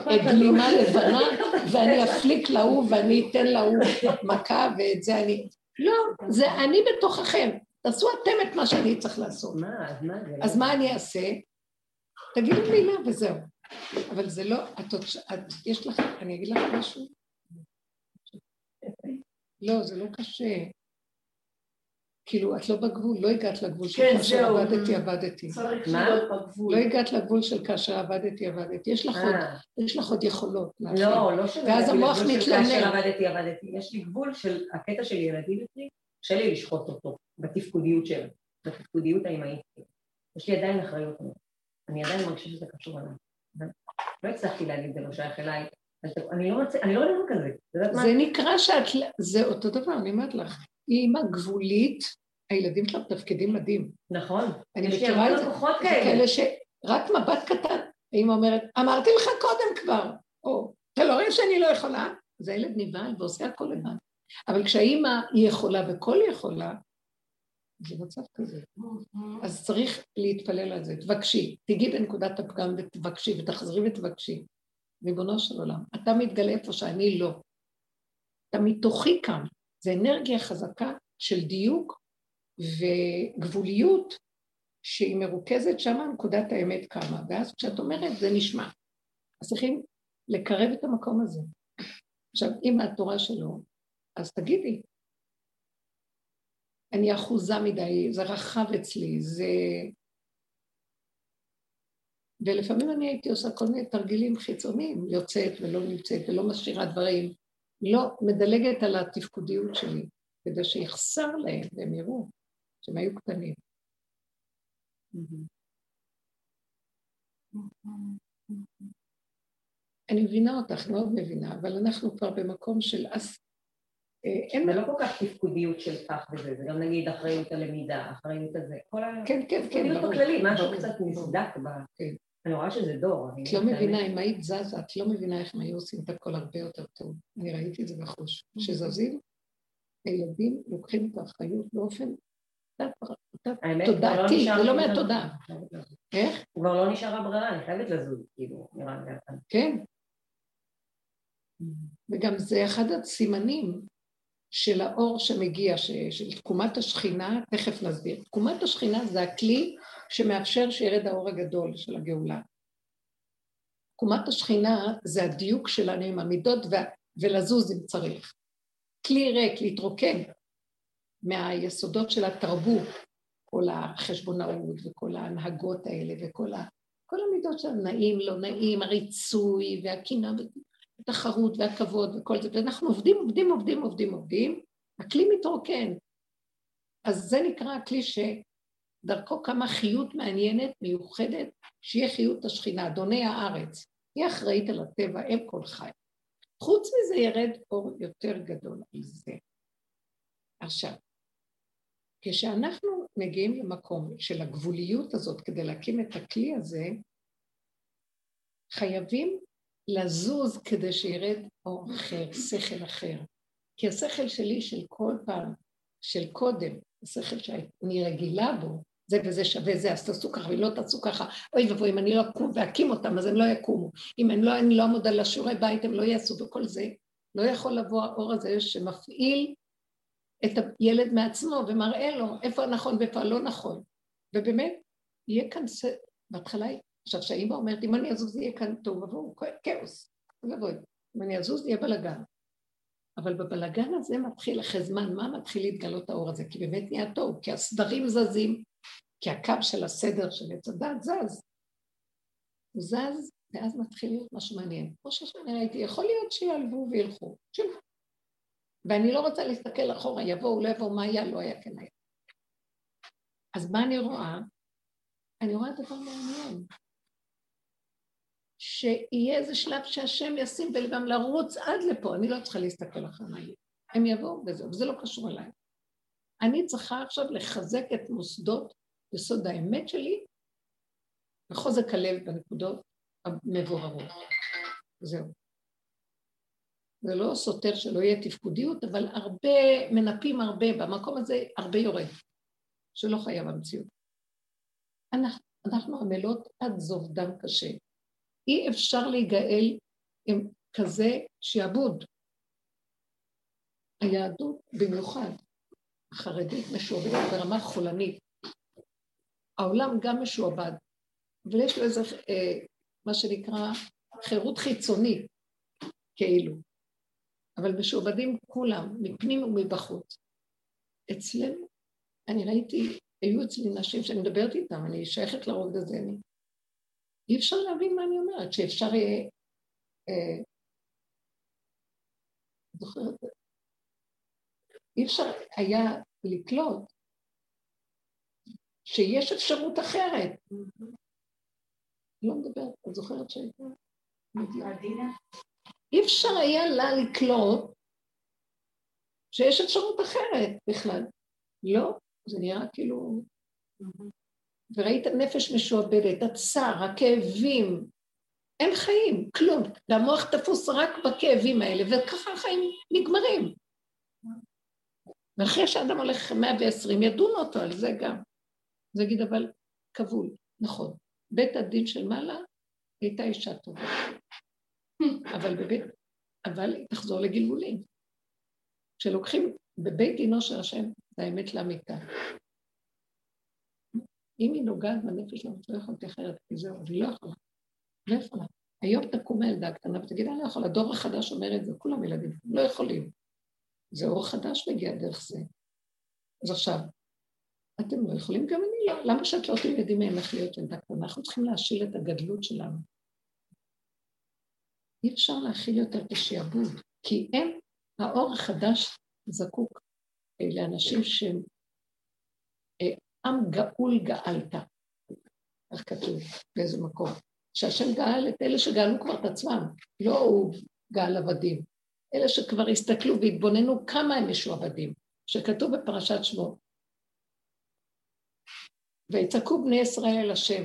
וגלימה 0.06 0.72
לבנה, 0.72 1.20
ואני 1.72 2.04
אפליק 2.04 2.50
להוא 2.50 2.86
ואני 2.90 3.28
אתן 3.30 3.46
להוא 3.46 3.74
מכה 4.22 4.74
ואת 4.78 5.02
זה 5.02 5.20
אני... 5.20 5.48
לא, 5.78 5.92
זה 6.28 6.52
אני 6.52 6.78
בתוככם. 6.96 7.50
תעשו 7.82 8.08
אתם 8.22 8.30
את 8.48 8.56
מה 8.56 8.66
שאני 8.66 8.98
צריך 8.98 9.18
לעשות. 9.18 9.60
מה, 9.60 9.88
אז 9.88 10.02
מה 10.02 10.14
זה? 10.26 10.36
אז 10.42 10.56
מה 10.56 10.72
אני 10.72 10.92
אעשה? 10.92 11.32
תגידו 12.34 12.70
מילה 12.70 12.92
וזהו. 13.06 13.36
אבל 14.10 14.28
זה 14.28 14.44
לא, 14.44 14.64
את, 14.80 14.94
יש 15.66 15.86
לך, 15.86 16.02
אני 16.20 16.34
אגיד 16.34 16.48
לך 16.48 16.62
משהו? 16.74 17.19
לא, 19.62 19.82
זה 19.82 19.96
לא 19.96 20.06
קשה. 20.12 20.64
כאילו, 22.26 22.56
את 22.56 22.68
לא 22.68 22.76
בגבול, 22.76 23.16
לא 23.20 23.28
הגעת 23.30 23.62
לגבול 23.62 23.88
של 23.88 24.02
כן, 24.02 24.16
כאשר 24.16 24.36
זהו. 24.36 24.56
עבדתי, 24.56 24.94
עבדתי. 24.94 25.48
צריך 25.48 25.88
להיות 25.88 26.30
בגבול. 26.30 26.74
לא 26.74 26.80
הגעת 26.80 27.12
לגבול 27.12 27.42
של 27.42 27.64
כאשר 27.64 27.98
עבדתי, 27.98 28.46
עבדתי. 28.46 28.90
יש 28.90 29.06
לך, 29.06 29.16
עוד, 29.16 29.34
אה. 29.34 29.56
יש 29.78 29.96
לך 29.96 30.10
עוד 30.10 30.24
יכולות. 30.24 30.72
לא, 30.80 31.36
לא 31.36 31.46
של 31.46 31.60
ואז 31.66 31.88
המוח 31.88 32.18
מתלונן. 32.18 32.64
כאשר 32.64 32.88
עבדתי, 32.88 33.26
עבדתי. 33.26 33.66
יש 33.72 33.94
לי 33.94 34.00
גבול 34.00 34.34
של 34.34 34.64
הקטע 34.74 35.04
של 35.04 35.16
ילדים 35.16 35.64
אצלי, 35.64 35.88
קשה 36.20 36.34
לי 36.34 36.52
לשחוט 36.52 36.88
אותו 36.88 37.16
בתפקודיות 37.38 38.06
שלו, 38.06 38.28
בתפקודיות 38.66 39.26
האימהית. 39.26 39.60
יש 40.36 40.48
לי 40.48 40.56
עדיין 40.56 40.80
אחריות. 40.80 41.16
אני 41.88 42.04
עדיין 42.04 42.28
מרגישה 42.28 42.48
שזה 42.48 42.66
קשור 42.76 43.00
אליי. 43.00 43.12
לא 44.22 44.28
הצלחתי 44.28 44.66
להגיד, 44.66 44.94
זה 44.94 45.00
לא 45.00 45.12
שייך 45.12 45.38
אליי. 45.38 45.66
אני 46.04 46.50
לא, 46.50 46.56
אני 46.82 46.94
לא 46.94 47.00
יודעת 47.00 47.26
כזה. 47.28 48.02
זה 48.02 48.14
נקרא 48.16 48.58
שאת, 48.58 48.84
זה 49.20 49.46
אותו 49.46 49.70
דבר, 49.70 49.92
אני 49.92 50.10
אומרת 50.10 50.34
לך. 50.34 50.66
אימא 50.88 51.20
גבולית, 51.30 52.04
הילדים 52.50 52.88
שלה 52.88 53.00
מתפקדים 53.00 53.54
מדהים. 53.54 53.90
נכון. 54.10 54.44
אני 54.76 54.88
מכירה 54.88 55.32
את 55.32 55.38
זה. 55.38 55.44
לקוחות 55.44 55.76
כאלה. 55.80 56.28
שרק 56.28 57.10
מבט 57.10 57.44
קטן, 57.44 57.78
האמא 58.12 58.32
אומרת, 58.32 58.62
אמרתי 58.78 59.10
לך 59.16 59.28
קודם 59.40 59.82
כבר, 59.82 60.10
או, 60.44 60.72
אתה 60.92 61.04
לא 61.04 61.12
רואה 61.12 61.30
שאני 61.30 61.58
לא 61.58 61.66
יכולה? 61.66 62.14
אז 62.40 62.48
הילד 62.48 62.72
נבהל 62.76 63.14
ועושה 63.18 63.46
הכל 63.46 63.64
לבד. 63.64 63.96
אבל 64.48 64.64
כשהאימא 64.64 65.20
היא 65.32 65.48
יכולה 65.48 65.82
וכל 65.88 66.18
יכולה, 66.28 66.74
זה 67.88 67.94
מצב 67.98 68.22
כזה. 68.34 68.60
אז 69.42 69.64
צריך 69.64 70.04
להתפלל 70.16 70.72
על 70.72 70.84
זה. 70.84 70.96
תבקשי, 70.96 71.56
תגיעי 71.64 71.92
בנקודת 71.92 72.40
הפגם 72.40 72.74
ותבקשי, 72.78 73.40
ותחזרי 73.40 73.88
ותבקשי. 73.88 74.44
ריבונו 75.04 75.38
של 75.38 75.54
עולם, 75.58 75.82
אתה 75.94 76.10
מתגלה 76.18 76.52
איפה 76.52 76.72
שאני 76.72 77.18
לא. 77.18 77.40
אתה 78.50 78.58
מתוכי 78.64 79.22
כאן. 79.22 79.44
זה 79.84 79.92
אנרגיה 79.92 80.38
חזקה 80.38 80.92
של 81.18 81.40
דיוק 81.48 82.00
וגבוליות 82.58 84.14
שהיא 84.82 85.16
מרוכזת 85.16 85.78
שם, 85.78 86.10
נקודת 86.14 86.52
האמת 86.52 86.86
קמה. 86.90 87.22
ואז 87.28 87.54
כשאת 87.54 87.78
אומרת, 87.78 88.16
זה 88.20 88.28
נשמע. 88.36 88.68
אז 89.42 89.48
צריכים 89.48 89.82
לקרב 90.28 90.70
את 90.72 90.84
המקום 90.84 91.20
הזה. 91.22 91.40
עכשיו, 92.34 92.48
אם 92.64 92.80
התורה 92.80 93.18
שלו, 93.18 93.62
אז 94.16 94.32
תגידי, 94.32 94.82
אני 96.92 97.14
אחוזה 97.14 97.54
מדי, 97.64 98.12
זה 98.12 98.22
רחב 98.22 98.64
אצלי, 98.80 99.20
זה... 99.20 99.44
ולפעמים 102.46 102.90
אני 102.90 103.08
הייתי 103.08 103.30
עושה 103.30 103.48
כל 103.54 103.64
מיני 103.66 103.86
תרגילים 103.86 104.36
חיצוניים, 104.36 105.08
יוצאת 105.08 105.52
ולא 105.60 105.80
נמצאת 105.80 106.20
ולא 106.28 106.48
משאירה 106.48 106.86
דברים, 106.86 107.32
לא 107.82 108.16
מדלגת 108.20 108.82
על 108.82 108.96
התפקודיות 108.96 109.74
שלי, 109.74 110.06
כדי 110.44 110.64
שיחסר 110.64 111.36
להם 111.36 111.60
והם 111.72 111.94
יראו 111.94 112.28
שהם 112.80 112.96
היו 112.96 113.14
קטנים. 113.14 113.54
אני 120.10 120.22
מבינה 120.22 120.56
אותך, 120.56 120.90
מאוד 120.90 121.08
מבינה, 121.14 121.54
אבל 121.54 121.76
אנחנו 121.76 122.16
כבר 122.16 122.30
במקום 122.30 122.80
של 122.80 123.06
אז... 123.10 123.38
אה, 124.26 124.30
אין... 124.30 124.66
זה 124.66 124.80
לא 124.80 124.86
כל 124.86 124.94
כך 125.00 125.22
תפקודיות 125.22 125.80
של 125.80 125.94
כך 126.08 126.26
וזה, 126.32 126.54
זה 126.54 126.64
גם 126.68 126.78
נגיד 126.78 127.08
אחריות 127.08 127.52
הלמידה, 127.52 128.10
אחריות 128.10 128.56
הזה, 128.56 128.78
כל 128.90 129.04
ה... 129.04 129.08
כן, 129.26 129.40
כן, 129.48 129.62
כן, 129.72 129.94
ברור. 129.94 130.10
בכללי, 130.10 130.40
משהו 130.44 130.66
קצת 130.76 130.94
נסדק 131.00 131.56
ב... 131.56 131.68
כן. 131.94 132.14
אני 132.46 132.54
רואה 132.54 132.70
שזה 132.70 132.96
דור. 133.00 133.28
את 133.28 133.52
לא 133.52 133.60
מבינה, 133.60 134.06
אם 134.06 134.18
היית 134.18 134.42
זזה, 134.42 134.78
את 134.78 134.96
לא 134.96 135.08
מבינה 135.08 135.40
איך 135.40 135.54
הם 135.54 135.60
היו 135.60 135.74
עושים 135.74 136.00
את 136.04 136.08
הכל 136.08 136.34
הרבה 136.34 136.58
יותר 136.58 136.84
טוב. 136.86 137.14
אני 137.40 137.52
ראיתי 137.52 137.82
את 137.82 137.88
זה 137.88 137.94
בחוש. 138.02 138.44
כשזזים, 138.58 139.20
הילדים 140.04 140.62
לוקחים 140.68 141.10
את 141.12 141.18
האחריות 141.18 141.66
באופן 141.72 142.08
תודעתי, 143.86 144.44
זה 144.44 144.64
לא 144.64 144.76
מהתודעה. 144.76 145.36
איך? 146.12 146.44
כבר 146.54 146.84
לא 146.84 146.92
נשארה 146.92 147.22
ברירה, 147.22 147.54
אני 147.54 147.64
חייבת 147.66 147.90
לזוז, 147.90 148.26
כאילו, 148.34 148.68
נראה 148.72 149.04
לי. 149.04 149.12
כן. 149.48 149.84
וגם 152.10 152.38
זה 152.38 152.64
אחד 152.64 152.84
הסימנים 153.00 153.80
של 154.50 154.80
האור 154.80 155.18
שמגיע, 155.18 155.78
של 156.10 156.36
תקומת 156.36 156.76
השכינה, 156.76 157.40
תכף 157.50 157.82
נסביר. 157.82 158.22
תקומת 158.24 158.62
השכינה 158.62 159.06
זה 159.06 159.22
הכלי 159.22 159.76
שמאפשר 160.08 160.70
שירד 160.70 161.06
האור 161.06 161.28
הגדול 161.28 161.76
של 161.76 161.96
הגאולה. 161.96 162.40
תקומת 163.96 164.28
השכינה 164.28 164.94
זה 165.04 165.24
הדיוק 165.24 165.68
שלנו 165.68 166.04
עם 166.04 166.18
המידות 166.18 166.66
ולזוז 167.16 167.72
אם 167.72 167.86
צריך. 167.86 168.32
כלי 169.06 169.32
ריק, 169.32 169.60
להתרוקן 169.60 170.22
מהיסודות 171.22 172.10
של 172.10 172.24
התרבות, 172.24 172.88
כל 173.44 173.64
החשבונאות 173.72 174.76
וכל 174.84 175.16
ההנהגות 175.16 175.86
האלה 175.86 176.14
וכל 176.22 176.52
ה... 176.52 176.64
כל 177.06 177.16
המידות 177.28 177.58
של 177.58 177.70
נעים, 177.70 178.18
לא 178.18 178.40
נעים, 178.40 178.82
הריצוי 178.82 179.82
והקינה 179.84 180.32
והתחרות 181.08 181.58
והכבוד 181.58 182.16
וכל 182.16 182.42
זה, 182.42 182.48
ואנחנו 182.52 182.88
עובדים, 182.88 183.16
עובדים, 183.16 183.50
עובדים, 183.50 183.82
עובדים, 183.82 184.14
עובדים, 184.14 184.60
הכלי 184.98 185.28
מתרוקן. 185.34 185.92
אז 187.04 187.16
זה 187.16 187.38
נקרא 187.50 187.74
הכלי 187.74 188.00
שדרכו 188.02 189.42
קמה 189.42 189.68
חיות 189.68 190.14
מעניינת, 190.14 190.70
מיוחדת, 190.80 191.48
שיהיה 191.80 192.08
חיות 192.08 192.44
השכינה, 192.44 192.86
אדוני 192.86 193.24
הארץ. 193.24 193.86
היא 194.14 194.26
אחראית 194.26 194.68
על 194.68 194.80
הטבע, 194.80 195.26
אם 195.26 195.38
כל 195.46 195.64
חי. 195.64 195.90
חוץ 196.62 196.88
מזה 196.88 197.14
ירד 197.14 197.50
אור 197.70 197.92
יותר 198.00 198.38
גדול 198.38 198.82
על 198.94 199.02
זה. 199.02 199.32
עכשיו, 200.60 200.92
כשאנחנו 202.20 203.06
מגיעים 203.16 203.64
למקום 203.64 204.14
של 204.18 204.42
הגבוליות 204.42 205.14
הזאת 205.14 205.40
כדי 205.40 205.64
להקים 205.64 206.00
את 206.00 206.16
הכלי 206.16 206.54
הזה, 206.54 206.84
חייבים 208.72 209.40
לזוז 209.94 210.58
כדי 210.58 210.92
שירד 210.92 211.36
אור 211.66 211.86
אחר, 211.94 212.32
שכל 212.32 212.84
אחר. 212.84 213.18
כי 213.76 213.88
השכל 213.88 214.28
שלי 214.28 214.60
של 214.60 214.80
כל 214.88 215.14
פעם, 215.26 215.52
של 216.00 216.32
קודם, 216.32 216.78
השכל 217.02 217.38
שאני 217.38 218.04
רגילה 218.04 218.52
בו, 218.60 218.82
זה 219.06 219.20
וזה 219.24 219.44
שווה 219.44 219.76
זה, 219.76 219.92
אז 219.92 220.06
תעשו 220.06 220.32
ככה 220.32 220.48
ולא 220.48 220.68
תעשו 220.74 221.00
ככה, 221.00 221.26
אוי 221.52 221.70
ואבוי, 221.70 221.90
אם 221.90 221.98
אני 221.98 222.14
לא 222.14 222.30
אקום 222.30 222.50
ואקים 222.54 222.90
אותם, 222.90 223.18
אז 223.18 223.26
הם 223.26 223.34
לא 223.34 223.44
יקומו. 223.44 223.90
אם 224.18 224.30
אני 224.30 224.42
לא, 224.42 224.58
אני 224.58 224.76
לא 224.76 224.82
אעמוד 224.82 225.06
על 225.06 225.20
השיעורי 225.20 225.54
בית, 225.54 225.84
הם 225.84 225.92
לא 225.92 226.02
יעשו, 226.02 226.44
וכל 226.44 226.64
זה, 226.64 226.88
לא 227.34 227.42
יכול 227.42 227.72
לבוא 227.72 228.02
האור 228.02 228.32
הזה 228.32 228.60
שמפעיל 228.60 229.54
את 230.44 230.50
הילד 230.80 231.12
מעצמו 231.12 231.64
ומראה 231.68 232.16
לו 232.16 232.26
איפה 232.42 232.64
הנכון 232.64 232.96
ואיפה 232.96 233.20
הלא 233.20 233.40
נכון. 233.40 233.82
ובאמת, 234.36 234.72
יהיה 235.28 235.50
כאן. 235.50 235.64
בהתחלה, 236.30 236.66
עכשיו 237.10 237.20
כשהאימא 237.20 237.54
אומרת, 237.54 237.78
אם 237.84 237.94
אני 237.94 238.10
אזוז 238.10 238.36
יהיה 238.36 238.58
כאן 238.58 238.74
טוב 238.84 239.02
עבור, 239.02 239.34
כאוס, 239.62 240.12
גבוה. 240.46 240.72
אם 241.16 241.22
אני 241.22 241.38
אזוז 241.38 241.66
יהיה 241.66 241.76
בלאגן. 241.76 242.22
אבל 243.18 243.34
בבלאגן 243.34 243.94
הזה 243.94 244.18
מתחיל 244.18 244.60
אחרי 244.60 244.82
זמן, 244.84 245.14
מה 245.14 245.28
מתחיל 245.38 245.62
להתגלות 245.62 246.10
האור 246.10 246.30
הזה? 246.30 246.44
כי 246.50 246.58
באמת 246.58 246.90
נהיה 246.90 247.14
טוב, 247.14 247.40
כי 247.42 247.52
הסדרים 247.52 248.08
זזים, 248.08 248.62
כי 249.20 249.30
הקו 249.30 249.62
של 249.62 249.84
הסדר 249.84 250.30
של 250.30 250.44
עץ 250.52 250.68
הדת 250.68 251.02
זז. 251.02 251.42
הוא 252.72 252.82
זז, 252.82 253.32
ואז 253.54 253.76
מתחיל 253.76 254.10
להיות 254.10 254.32
משהו 254.32 254.56
מעניין. 254.56 254.94
כמו 255.02 255.12
שאני 255.12 255.54
ראיתי, 255.54 255.78
יכול 255.78 256.04
להיות 256.04 256.32
שיעלבו 256.32 256.88
וילכו, 256.90 257.36
שילכו. 257.52 257.78
ואני 258.84 259.12
לא 259.12 259.20
רוצה 259.20 259.44
להסתכל 259.44 259.92
אחורה, 259.92 260.22
יבואו, 260.22 260.62
לא 260.62 260.68
יבואו, 260.68 260.94
מה 260.94 261.02
היה, 261.02 261.24
לא 261.24 261.38
היה, 261.38 261.62
כן 261.62 261.78
היה. 261.78 261.90
אז 263.56 263.70
מה 263.70 263.84
אני 263.84 263.98
רואה? 263.98 264.38
אני 265.42 265.54
רואה 265.54 265.70
דבר 265.72 265.96
מעניין. 265.96 266.66
שיהיה 268.62 269.38
איזה 269.38 269.54
שלב 269.54 269.84
שהשם 269.84 270.34
ישים 270.38 270.72
בלבם 270.72 271.04
לרוץ 271.04 271.56
עד 271.56 271.80
לפה, 271.90 272.14
אני 272.14 272.28
לא 272.28 272.36
צריכה 272.42 272.58
להסתכל 272.58 273.06
אחרי 273.06 273.26
מה 273.26 273.40
יהיה. 273.40 273.54
הם 273.94 274.06
יבואו 274.06 274.42
וזהו, 274.46 274.68
וזה 274.68 274.84
לא 274.84 274.92
קשור 275.02 275.30
אליי. 275.30 275.50
אני 276.42 276.66
צריכה 276.66 277.02
עכשיו 277.02 277.24
לחזק 277.30 277.84
את 277.94 278.10
מוסדות 278.10 278.74
יסוד 279.14 279.46
האמת 279.46 279.88
שלי 279.88 280.24
וחוזק 281.52 281.94
הלב 281.94 282.24
בנקודות 282.24 282.82
המבוררות. 283.24 284.10
זהו. 285.00 285.32
זה 287.00 287.14
לא 287.14 287.34
סותר 287.34 287.74
שלא 287.74 288.00
יהיה 288.00 288.22
תפקודיות, 288.22 288.84
אבל 288.84 289.06
הרבה, 289.06 289.90
מנפים 289.90 290.40
הרבה, 290.40 290.66
במקום 290.72 291.16
הזה 291.18 291.44
הרבה 291.58 291.78
יורד, 291.78 292.06
שלא 292.94 293.18
חייב 293.24 293.48
המציאות. 293.48 293.86
אנחנו, 295.12 295.44
אנחנו 295.66 296.00
עמלות 296.00 296.48
עד 296.60 296.78
זוב 296.78 297.12
דם 297.12 297.30
קשה. 297.38 297.70
אי 298.50 298.68
אפשר 298.68 299.08
להיגאל 299.08 299.78
עם 300.26 300.48
כזה 300.72 301.10
שעבוד. 301.40 302.04
היהדות 304.02 304.60
במיוחד, 304.72 305.30
החרדית 306.12 306.64
משועבדת 306.74 307.32
ברמה 307.32 307.60
חולנית. 307.60 308.18
העולם 309.58 309.90
גם 310.02 310.22
משועבד, 310.22 310.72
אבל 311.46 311.60
יש 311.64 311.78
לו 311.78 311.84
איזה, 311.84 312.00
אה, 312.00 312.66
מה 313.06 313.14
שנקרא, 313.14 313.72
חירות 314.22 314.58
חיצונית, 314.58 315.26
כאילו. 316.16 316.54
אבל 317.58 317.78
משועבדים 317.78 318.38
כולם, 318.46 318.96
מפנים 319.00 319.42
ומבחוץ. 319.42 320.16
אצלנו, 321.12 321.66
אני 322.28 322.44
ראיתי, 322.44 322.98
היו 323.22 323.44
אצלי 323.44 323.64
נשים 323.80 324.02
שאני 324.02 324.20
מדברת 324.20 324.54
איתן, 324.54 324.82
אני 324.86 325.06
שייכת 325.06 325.46
לרוב 325.46 325.76
הזה, 325.76 325.96
אני... 325.96 326.16
אי 327.30 327.36
אפשר 327.36 327.56
להבין 327.56 327.94
מה 327.96 328.04
אני 328.04 328.18
אומרת, 328.18 328.52
שאפשר 328.52 328.94
יהיה... 328.94 329.28
אה, 330.08 330.44
זוכרת? 332.74 333.14
אי 334.96 335.04
אפשר 335.04 335.32
היה 335.56 335.80
לקלוט 336.24 336.92
שיש 338.84 339.32
אפשרות 339.32 339.78
אחרת. 339.78 340.30
לא 342.22 342.34
מדברת, 342.34 342.74
את 342.88 342.94
זוכרת 342.94 343.30
שהייתה? 343.30 343.64
אי 345.92 346.00
אפשר 346.04 346.28
היה 346.40 346.62
לה 346.76 346.84
לקלוט 347.02 347.74
שיש 349.32 349.60
אפשרות 349.60 350.00
אחרת 350.00 350.50
בכלל. 350.70 351.02
לא, 351.62 351.98
זה 352.28 352.38
נראה 352.40 352.66
כאילו... 352.72 353.22
וראית 354.76 355.06
נפש 355.06 355.52
משועבדת, 355.52 356.22
הצער, 356.22 356.84
הכאבים, 356.84 357.86
אין 358.60 358.74
חיים, 358.74 359.30
כלום. 359.30 359.62
והמוח 359.88 360.24
תפוס 360.24 360.68
רק 360.68 360.90
בכאבים 361.04 361.62
האלה, 361.62 361.84
וככה 361.84 362.32
החיים 362.32 362.60
נגמרים. 362.92 363.54
ואחרי 365.38 365.66
שאדם 365.66 365.98
הולך 365.98 366.32
120, 366.32 367.02
ידונו 367.02 367.36
אותו 367.36 367.60
על 367.60 367.72
זה 367.72 367.88
גם. 368.00 368.16
זה 368.92 369.02
יגיד, 369.02 369.20
אבל 369.20 369.52
כבול, 369.94 370.30
נכון. 370.60 370.96
בית 371.30 371.56
הדין 371.56 371.86
של 371.86 372.04
מעלה 372.08 372.36
הייתה 373.02 373.22
אישה 373.22 373.54
טובה. 373.54 373.80
אבל 375.36 375.64
בבית, 375.64 375.82
אבל 376.46 376.74
היא 376.74 376.86
תחזור 376.90 377.20
לגלגולים. 377.20 377.82
כשלוקחים 378.98 379.56
בבית 379.78 380.16
דינו 380.16 380.40
של 380.40 380.60
השם, 380.60 380.84
זה 381.16 381.22
האמת 381.22 381.54
לאמיתה. 381.54 381.94
אם 384.40 384.52
היא 384.52 384.62
נוגעת 384.62 385.04
בנפש 385.04 385.40
שלנו, 385.40 385.56
לא 385.68 385.78
יכולתי 385.78 386.06
אחרת, 386.06 386.36
כי 386.48 386.56
זהו, 386.56 386.86
אני 386.86 386.98
לא 386.98 387.08
יכולה. 387.08 387.34
לא 388.06 388.14
יכולה. 388.14 388.44
היום 388.82 389.06
תקום 389.06 389.42
הילדה 389.42 389.68
הקטנה 389.68 390.00
ותגיד, 390.02 390.26
אני 390.26 390.38
לא 390.42 390.46
יכולה, 390.46 390.66
הדור 390.66 390.92
החדש 390.92 391.32
אומר 391.32 391.56
את 391.56 391.64
זה, 391.64 391.72
כולם 391.78 392.04
ילדים, 392.04 392.32
לא 392.44 392.60
יכולים. 392.60 393.10
זה 393.90 394.06
אור 394.06 394.26
חדש 394.26 394.68
מגיע 394.68 394.96
דרך 394.96 395.22
זה. 395.22 395.38
אז 396.44 396.50
עכשיו, 396.50 396.78
אתם 397.80 398.06
לא 398.06 398.16
יכולים, 398.16 398.46
גם 398.46 398.60
אני 398.60 398.86
לא. 398.86 399.04
למה 399.04 399.24
שאת 399.24 399.48
לא 399.48 399.54
תלמדי 399.62 399.94
מהם 399.94 400.18
איך 400.18 400.34
להיות 400.34 400.58
ילדה 400.58 400.76
קטנה? 400.76 400.96
אנחנו 401.02 401.22
צריכים 401.22 401.44
להשיל 401.44 401.82
את 401.82 401.94
הגדלות 401.94 402.42
שלנו. 402.42 402.78
אי 405.04 405.12
אפשר 405.12 405.38
להכיל 405.38 405.78
יותר 405.78 405.98
את 406.06 406.12
השעבוד, 406.12 406.80
כי 407.02 407.30
הם, 407.34 407.58
האור 407.98 408.32
החדש 408.32 408.98
זקוק 409.26 409.80
אה, 410.40 410.46
לאנשים 410.54 411.04
שהם 411.04 411.42
עם 413.26 413.50
גאול 413.50 413.98
גאלת, 414.04 414.54
איך 415.72 415.84
כתוב, 415.86 416.20
באיזה 416.56 416.78
מקום. 416.82 417.08
שהשם 417.54 417.94
גאל 417.96 418.28
את 418.28 418.42
אלה 418.42 418.58
שגאלו 418.58 419.00
כבר 419.00 419.20
את 419.20 419.24
עצמם, 419.24 419.62
לא 420.00 420.18
הוא 420.18 420.54
גאל 420.92 421.16
עבדים. 421.16 421.62
אלה 422.14 422.28
שכבר 422.28 422.68
הסתכלו 422.72 423.20
והתבוננו 423.20 423.86
כמה 423.86 424.14
הם 424.14 424.30
משועבדים, 424.30 424.94
שכתוב 425.26 425.76
בפרשת 425.76 426.18
שמות. 426.22 426.58
ויצעקו 429.12 429.62
בני 429.64 429.76
ישראל 429.76 430.16
אל 430.24 430.30
השם. 430.30 430.64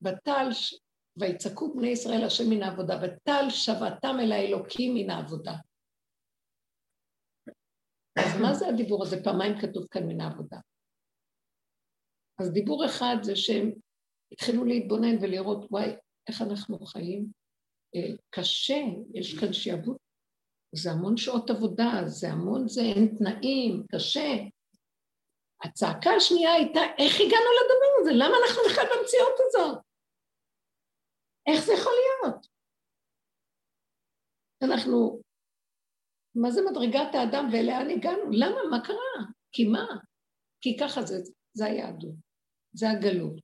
בטל, 0.00 0.48
ויצעקו 1.16 1.74
בני 1.74 1.88
ישראל 1.88 2.24
השם 2.24 2.44
מן 2.50 2.62
העבודה, 2.62 2.94
וטל 3.02 3.44
שבתם 3.50 4.16
אל 4.20 4.32
האלוקים 4.32 4.94
מן 4.94 5.10
העבודה. 5.10 5.52
אז 8.18 8.40
מה 8.42 8.54
זה 8.54 8.68
הדיבור 8.68 9.02
הזה? 9.02 9.24
פעמיים 9.24 9.60
כתוב 9.60 9.86
כאן 9.90 10.06
מן 10.06 10.20
העבודה. 10.20 10.58
אז 12.40 12.52
דיבור 12.52 12.86
אחד 12.86 13.16
זה 13.22 13.36
שהם 13.36 13.70
התחילו 14.32 14.64
להתבונן 14.64 15.16
ולראות, 15.20 15.66
וואי, 15.70 15.90
איך 16.28 16.42
אנחנו 16.42 16.86
חיים. 16.86 17.26
אה, 17.94 18.14
קשה, 18.30 18.80
יש 19.14 19.38
כאן 19.38 19.52
שיעבוד. 19.52 19.96
זה 20.74 20.90
המון 20.90 21.16
שעות 21.16 21.50
עבודה, 21.50 22.02
זה 22.06 22.28
המון 22.28 22.68
זה, 22.68 22.80
אין 22.80 23.16
תנאים, 23.18 23.86
קשה. 23.92 24.28
הצעקה 25.64 26.10
השנייה 26.10 26.52
הייתה, 26.52 26.80
איך 26.98 27.14
הגענו 27.14 27.50
לדבר 27.58 27.90
הזה? 28.00 28.10
למה 28.14 28.36
אנחנו 28.42 28.62
בכלל 28.70 28.84
במציאות 28.84 29.34
הזאת? 29.46 29.78
איך 31.46 31.64
זה 31.64 31.72
יכול 31.72 31.92
להיות? 31.92 32.46
אנחנו, 34.62 35.20
מה 36.34 36.50
זה 36.50 36.60
מדרגת 36.70 37.14
האדם 37.14 37.48
ולאן 37.52 37.90
הגענו? 37.90 38.30
למה? 38.32 38.60
מה 38.70 38.84
קרה? 38.84 39.26
כי 39.52 39.68
מה? 39.68 39.86
כי 40.60 40.76
ככה 40.80 41.02
זה, 41.02 41.14
זה 41.52 41.66
היהדות, 41.66 42.14
זה 42.72 42.90
הגלות. 42.90 43.42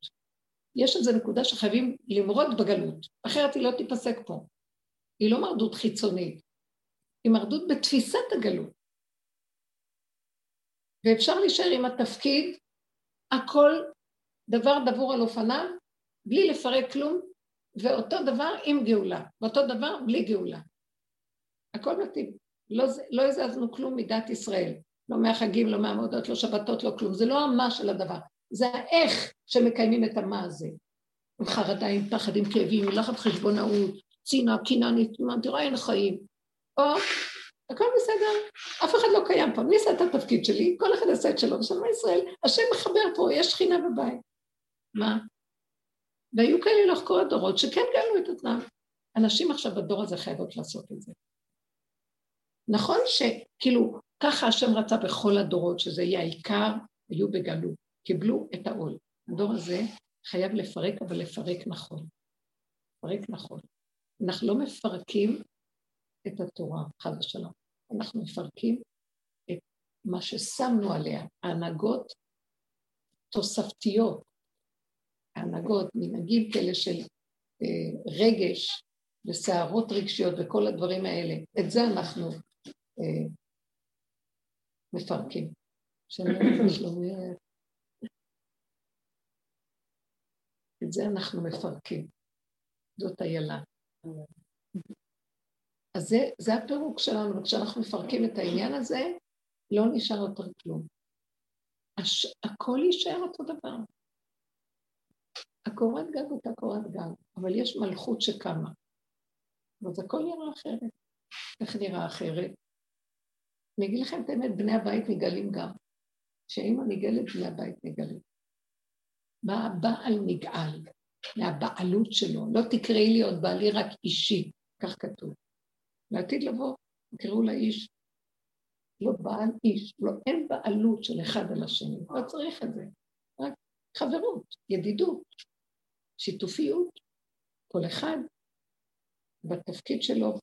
יש 0.76 0.96
איזו 0.96 1.12
נקודה 1.16 1.44
שחייבים 1.44 1.96
למרוד 2.08 2.46
בגלות, 2.58 3.06
אחרת 3.26 3.54
היא 3.54 3.62
לא 3.62 3.70
תיפסק 3.78 4.16
פה. 4.26 4.46
היא 5.18 5.30
לא 5.30 5.40
מרדות 5.40 5.74
חיצונית, 5.74 6.42
היא 7.24 7.32
מרדות 7.32 7.62
בתפיסת 7.68 8.32
הגלות. 8.32 8.70
ואפשר 11.04 11.40
להישאר 11.40 11.70
עם 11.74 11.84
התפקיד, 11.84 12.56
הכל 13.32 13.72
דבר 14.48 14.78
דבור 14.86 15.14
על 15.14 15.20
אופניו, 15.20 15.66
בלי 16.26 16.48
לפרק 16.48 16.92
כלום, 16.92 17.20
ואותו 17.82 18.16
דבר 18.26 18.54
עם 18.64 18.84
גאולה, 18.84 19.24
ואותו 19.40 19.66
דבר 19.66 19.98
בלי 20.06 20.24
גאולה. 20.24 20.60
הכל 21.74 22.02
מתאים. 22.02 22.36
לא, 22.70 22.84
לא 23.10 23.22
הזזנו 23.22 23.72
כלום 23.72 23.96
מדת 23.96 24.30
ישראל. 24.30 24.72
לא 25.08 25.18
מהחגים, 25.22 25.66
לא 25.66 25.82
מהמועדות, 25.82 26.28
לא 26.28 26.34
שבתות, 26.34 26.82
לא 26.82 26.96
כלום. 26.98 27.14
זה 27.14 27.26
לא 27.26 27.38
המה 27.38 27.70
של 27.70 27.88
הדבר, 27.88 28.18
זה 28.50 28.66
האיך 28.66 29.32
שמקיימים 29.46 30.04
את 30.04 30.16
המה 30.16 30.44
הזה. 30.44 30.66
עם 31.40 31.46
חרדה, 31.46 31.86
עם 31.86 32.08
פחד, 32.10 32.36
עם 32.36 32.44
כאבים, 32.44 32.88
עם 32.88 32.98
לחץ 32.98 33.14
חשבונאות, 33.16 33.90
צנעה, 34.22 34.56
קנאה, 34.64 34.90
נתימה, 34.90 35.34
תראה 35.42 35.62
אין 35.62 35.76
חיים. 35.76 36.18
או, 36.78 36.84
הכל 37.70 37.84
בסדר, 37.96 38.62
אף 38.84 38.94
אחד 38.94 39.08
לא 39.12 39.24
קיים 39.26 39.54
פה, 39.54 39.60
אני 39.62 39.76
אעשה 39.76 39.90
את 39.92 40.00
התפקיד 40.00 40.44
שלי, 40.44 40.76
כל 40.80 40.94
אחד 40.94 41.06
יעשה 41.08 41.30
את 41.30 41.38
שלו, 41.38 41.58
ושלמה 41.58 41.88
ישראל, 41.90 42.20
השם 42.44 42.62
מחבר 42.74 43.14
פה, 43.16 43.28
יש 43.32 43.46
שכינה 43.46 43.78
בבית. 43.78 44.20
מה? 44.94 45.18
והיו 46.32 46.60
כאלה 46.60 47.06
כל 47.06 47.20
הדורות 47.20 47.58
שכן 47.58 47.84
גאלו 47.94 48.24
את 48.24 48.28
עצמם. 48.28 48.58
אנשים 49.16 49.50
עכשיו 49.50 49.72
בדור 49.74 50.02
הזה 50.02 50.16
חייבות 50.16 50.56
לעשות 50.56 50.92
את 50.92 51.02
זה. 51.02 51.12
נכון 52.68 52.98
שכאילו 53.06 54.00
ככה 54.22 54.46
השם 54.46 54.76
רצה 54.76 54.96
בכל 54.96 55.38
הדורות, 55.38 55.80
שזה 55.80 56.02
יהיה 56.02 56.20
העיקר, 56.20 56.72
היו 57.10 57.30
בגלות, 57.30 57.85
קיבלו 58.06 58.48
את 58.54 58.66
העול. 58.66 58.98
הדור 59.28 59.52
הזה 59.52 59.78
חייב 60.26 60.52
לפרק, 60.52 61.02
אבל 61.02 61.16
לפרק 61.16 61.66
נכון. 61.66 62.08
לפרק 63.04 63.30
נכון. 63.30 63.60
אנחנו 64.24 64.48
לא 64.48 64.54
מפרקים 64.58 65.42
את 66.26 66.40
התורה, 66.40 66.84
חד 67.02 67.10
ושלום. 67.18 67.52
אנחנו 67.96 68.22
מפרקים 68.22 68.82
את 69.50 69.58
מה 70.04 70.22
ששמנו 70.22 70.92
עליה, 70.92 71.26
ההנהגות 71.42 72.12
תוספתיות, 73.32 74.22
ההנהגות, 75.36 75.86
מנהגים 75.94 76.50
כאלה 76.52 76.74
של 76.74 77.00
אה, 77.62 78.12
רגש 78.20 78.82
וסערות 79.28 79.92
רגשיות 79.92 80.34
וכל 80.38 80.66
הדברים 80.66 81.04
האלה, 81.04 81.34
את 81.60 81.70
זה 81.70 81.80
אנחנו 81.92 82.26
אה, 82.98 83.26
מפרקים. 84.92 85.52
את 90.84 90.92
זה 90.92 91.02
אנחנו 91.12 91.42
מפרקים. 91.42 92.06
זאת 93.00 93.22
איילה. 93.22 93.58
אז 95.96 96.02
זה, 96.02 96.18
זה 96.38 96.54
הפירוק 96.54 96.98
שלנו, 96.98 97.40
וכשאנחנו 97.40 97.80
מפרקים 97.80 98.24
את 98.24 98.38
העניין 98.38 98.74
הזה, 98.74 99.00
לא 99.70 99.82
נשאר 99.92 100.16
יותר 100.16 100.52
כלום. 100.62 100.86
הש... 102.00 102.26
הכל 102.44 102.78
יישאר 102.84 103.20
אותו 103.22 103.44
דבר. 103.44 103.76
הקורת 105.66 106.06
גג 106.10 106.30
אותה 106.30 106.50
קורת 106.60 106.90
גג, 106.90 107.10
אבל 107.36 107.54
יש 107.54 107.76
מלכות 107.76 108.20
שקמה. 108.20 108.70
אז 109.90 109.98
הכל 110.04 110.18
נראה 110.18 110.52
אחרת. 110.52 110.90
איך 111.60 111.76
נראה 111.76 112.06
אחרת? 112.06 112.50
אני 113.78 113.86
אגיד 113.86 114.00
לכם 114.00 114.22
את 114.24 114.28
האמת, 114.28 114.56
בני 114.56 114.72
הבית 114.72 115.04
נגלים 115.08 115.50
גם. 115.52 115.72
כשאימא 116.48 116.82
נגלת, 116.88 117.24
בני 117.34 117.46
הבית 117.46 117.76
נגלים. 117.84 118.20
מה 119.42 119.66
הבעל 119.66 120.18
נגאל? 120.26 120.82
מהבעלות 121.36 122.12
שלו. 122.12 122.46
לא 122.52 122.60
תקראי 122.70 123.12
לי 123.12 123.22
עוד 123.22 123.42
בעלי 123.42 123.70
רק 123.70 123.86
אישי, 124.04 124.50
כך 124.82 124.96
כתוב. 124.98 125.34
לעתיד 126.10 126.42
לבוא, 126.42 126.76
תקראו 127.10 127.42
לאיש, 127.42 127.88
לא 129.00 129.12
בעל 129.18 129.48
איש, 129.64 129.94
לא, 129.98 130.12
אין 130.26 130.48
בעלות 130.48 131.04
של 131.04 131.14
אחד 131.22 131.44
על 131.52 131.64
השני, 131.64 131.96
לא 132.10 132.26
צריך 132.26 132.62
את 132.62 132.74
זה. 132.74 132.84
רק 133.40 133.54
חברות, 133.96 134.56
ידידות, 134.68 135.24
שיתופיות, 136.18 137.00
כל 137.68 137.80
אחד 137.86 138.16
בתפקיד 139.44 140.02
שלו, 140.02 140.34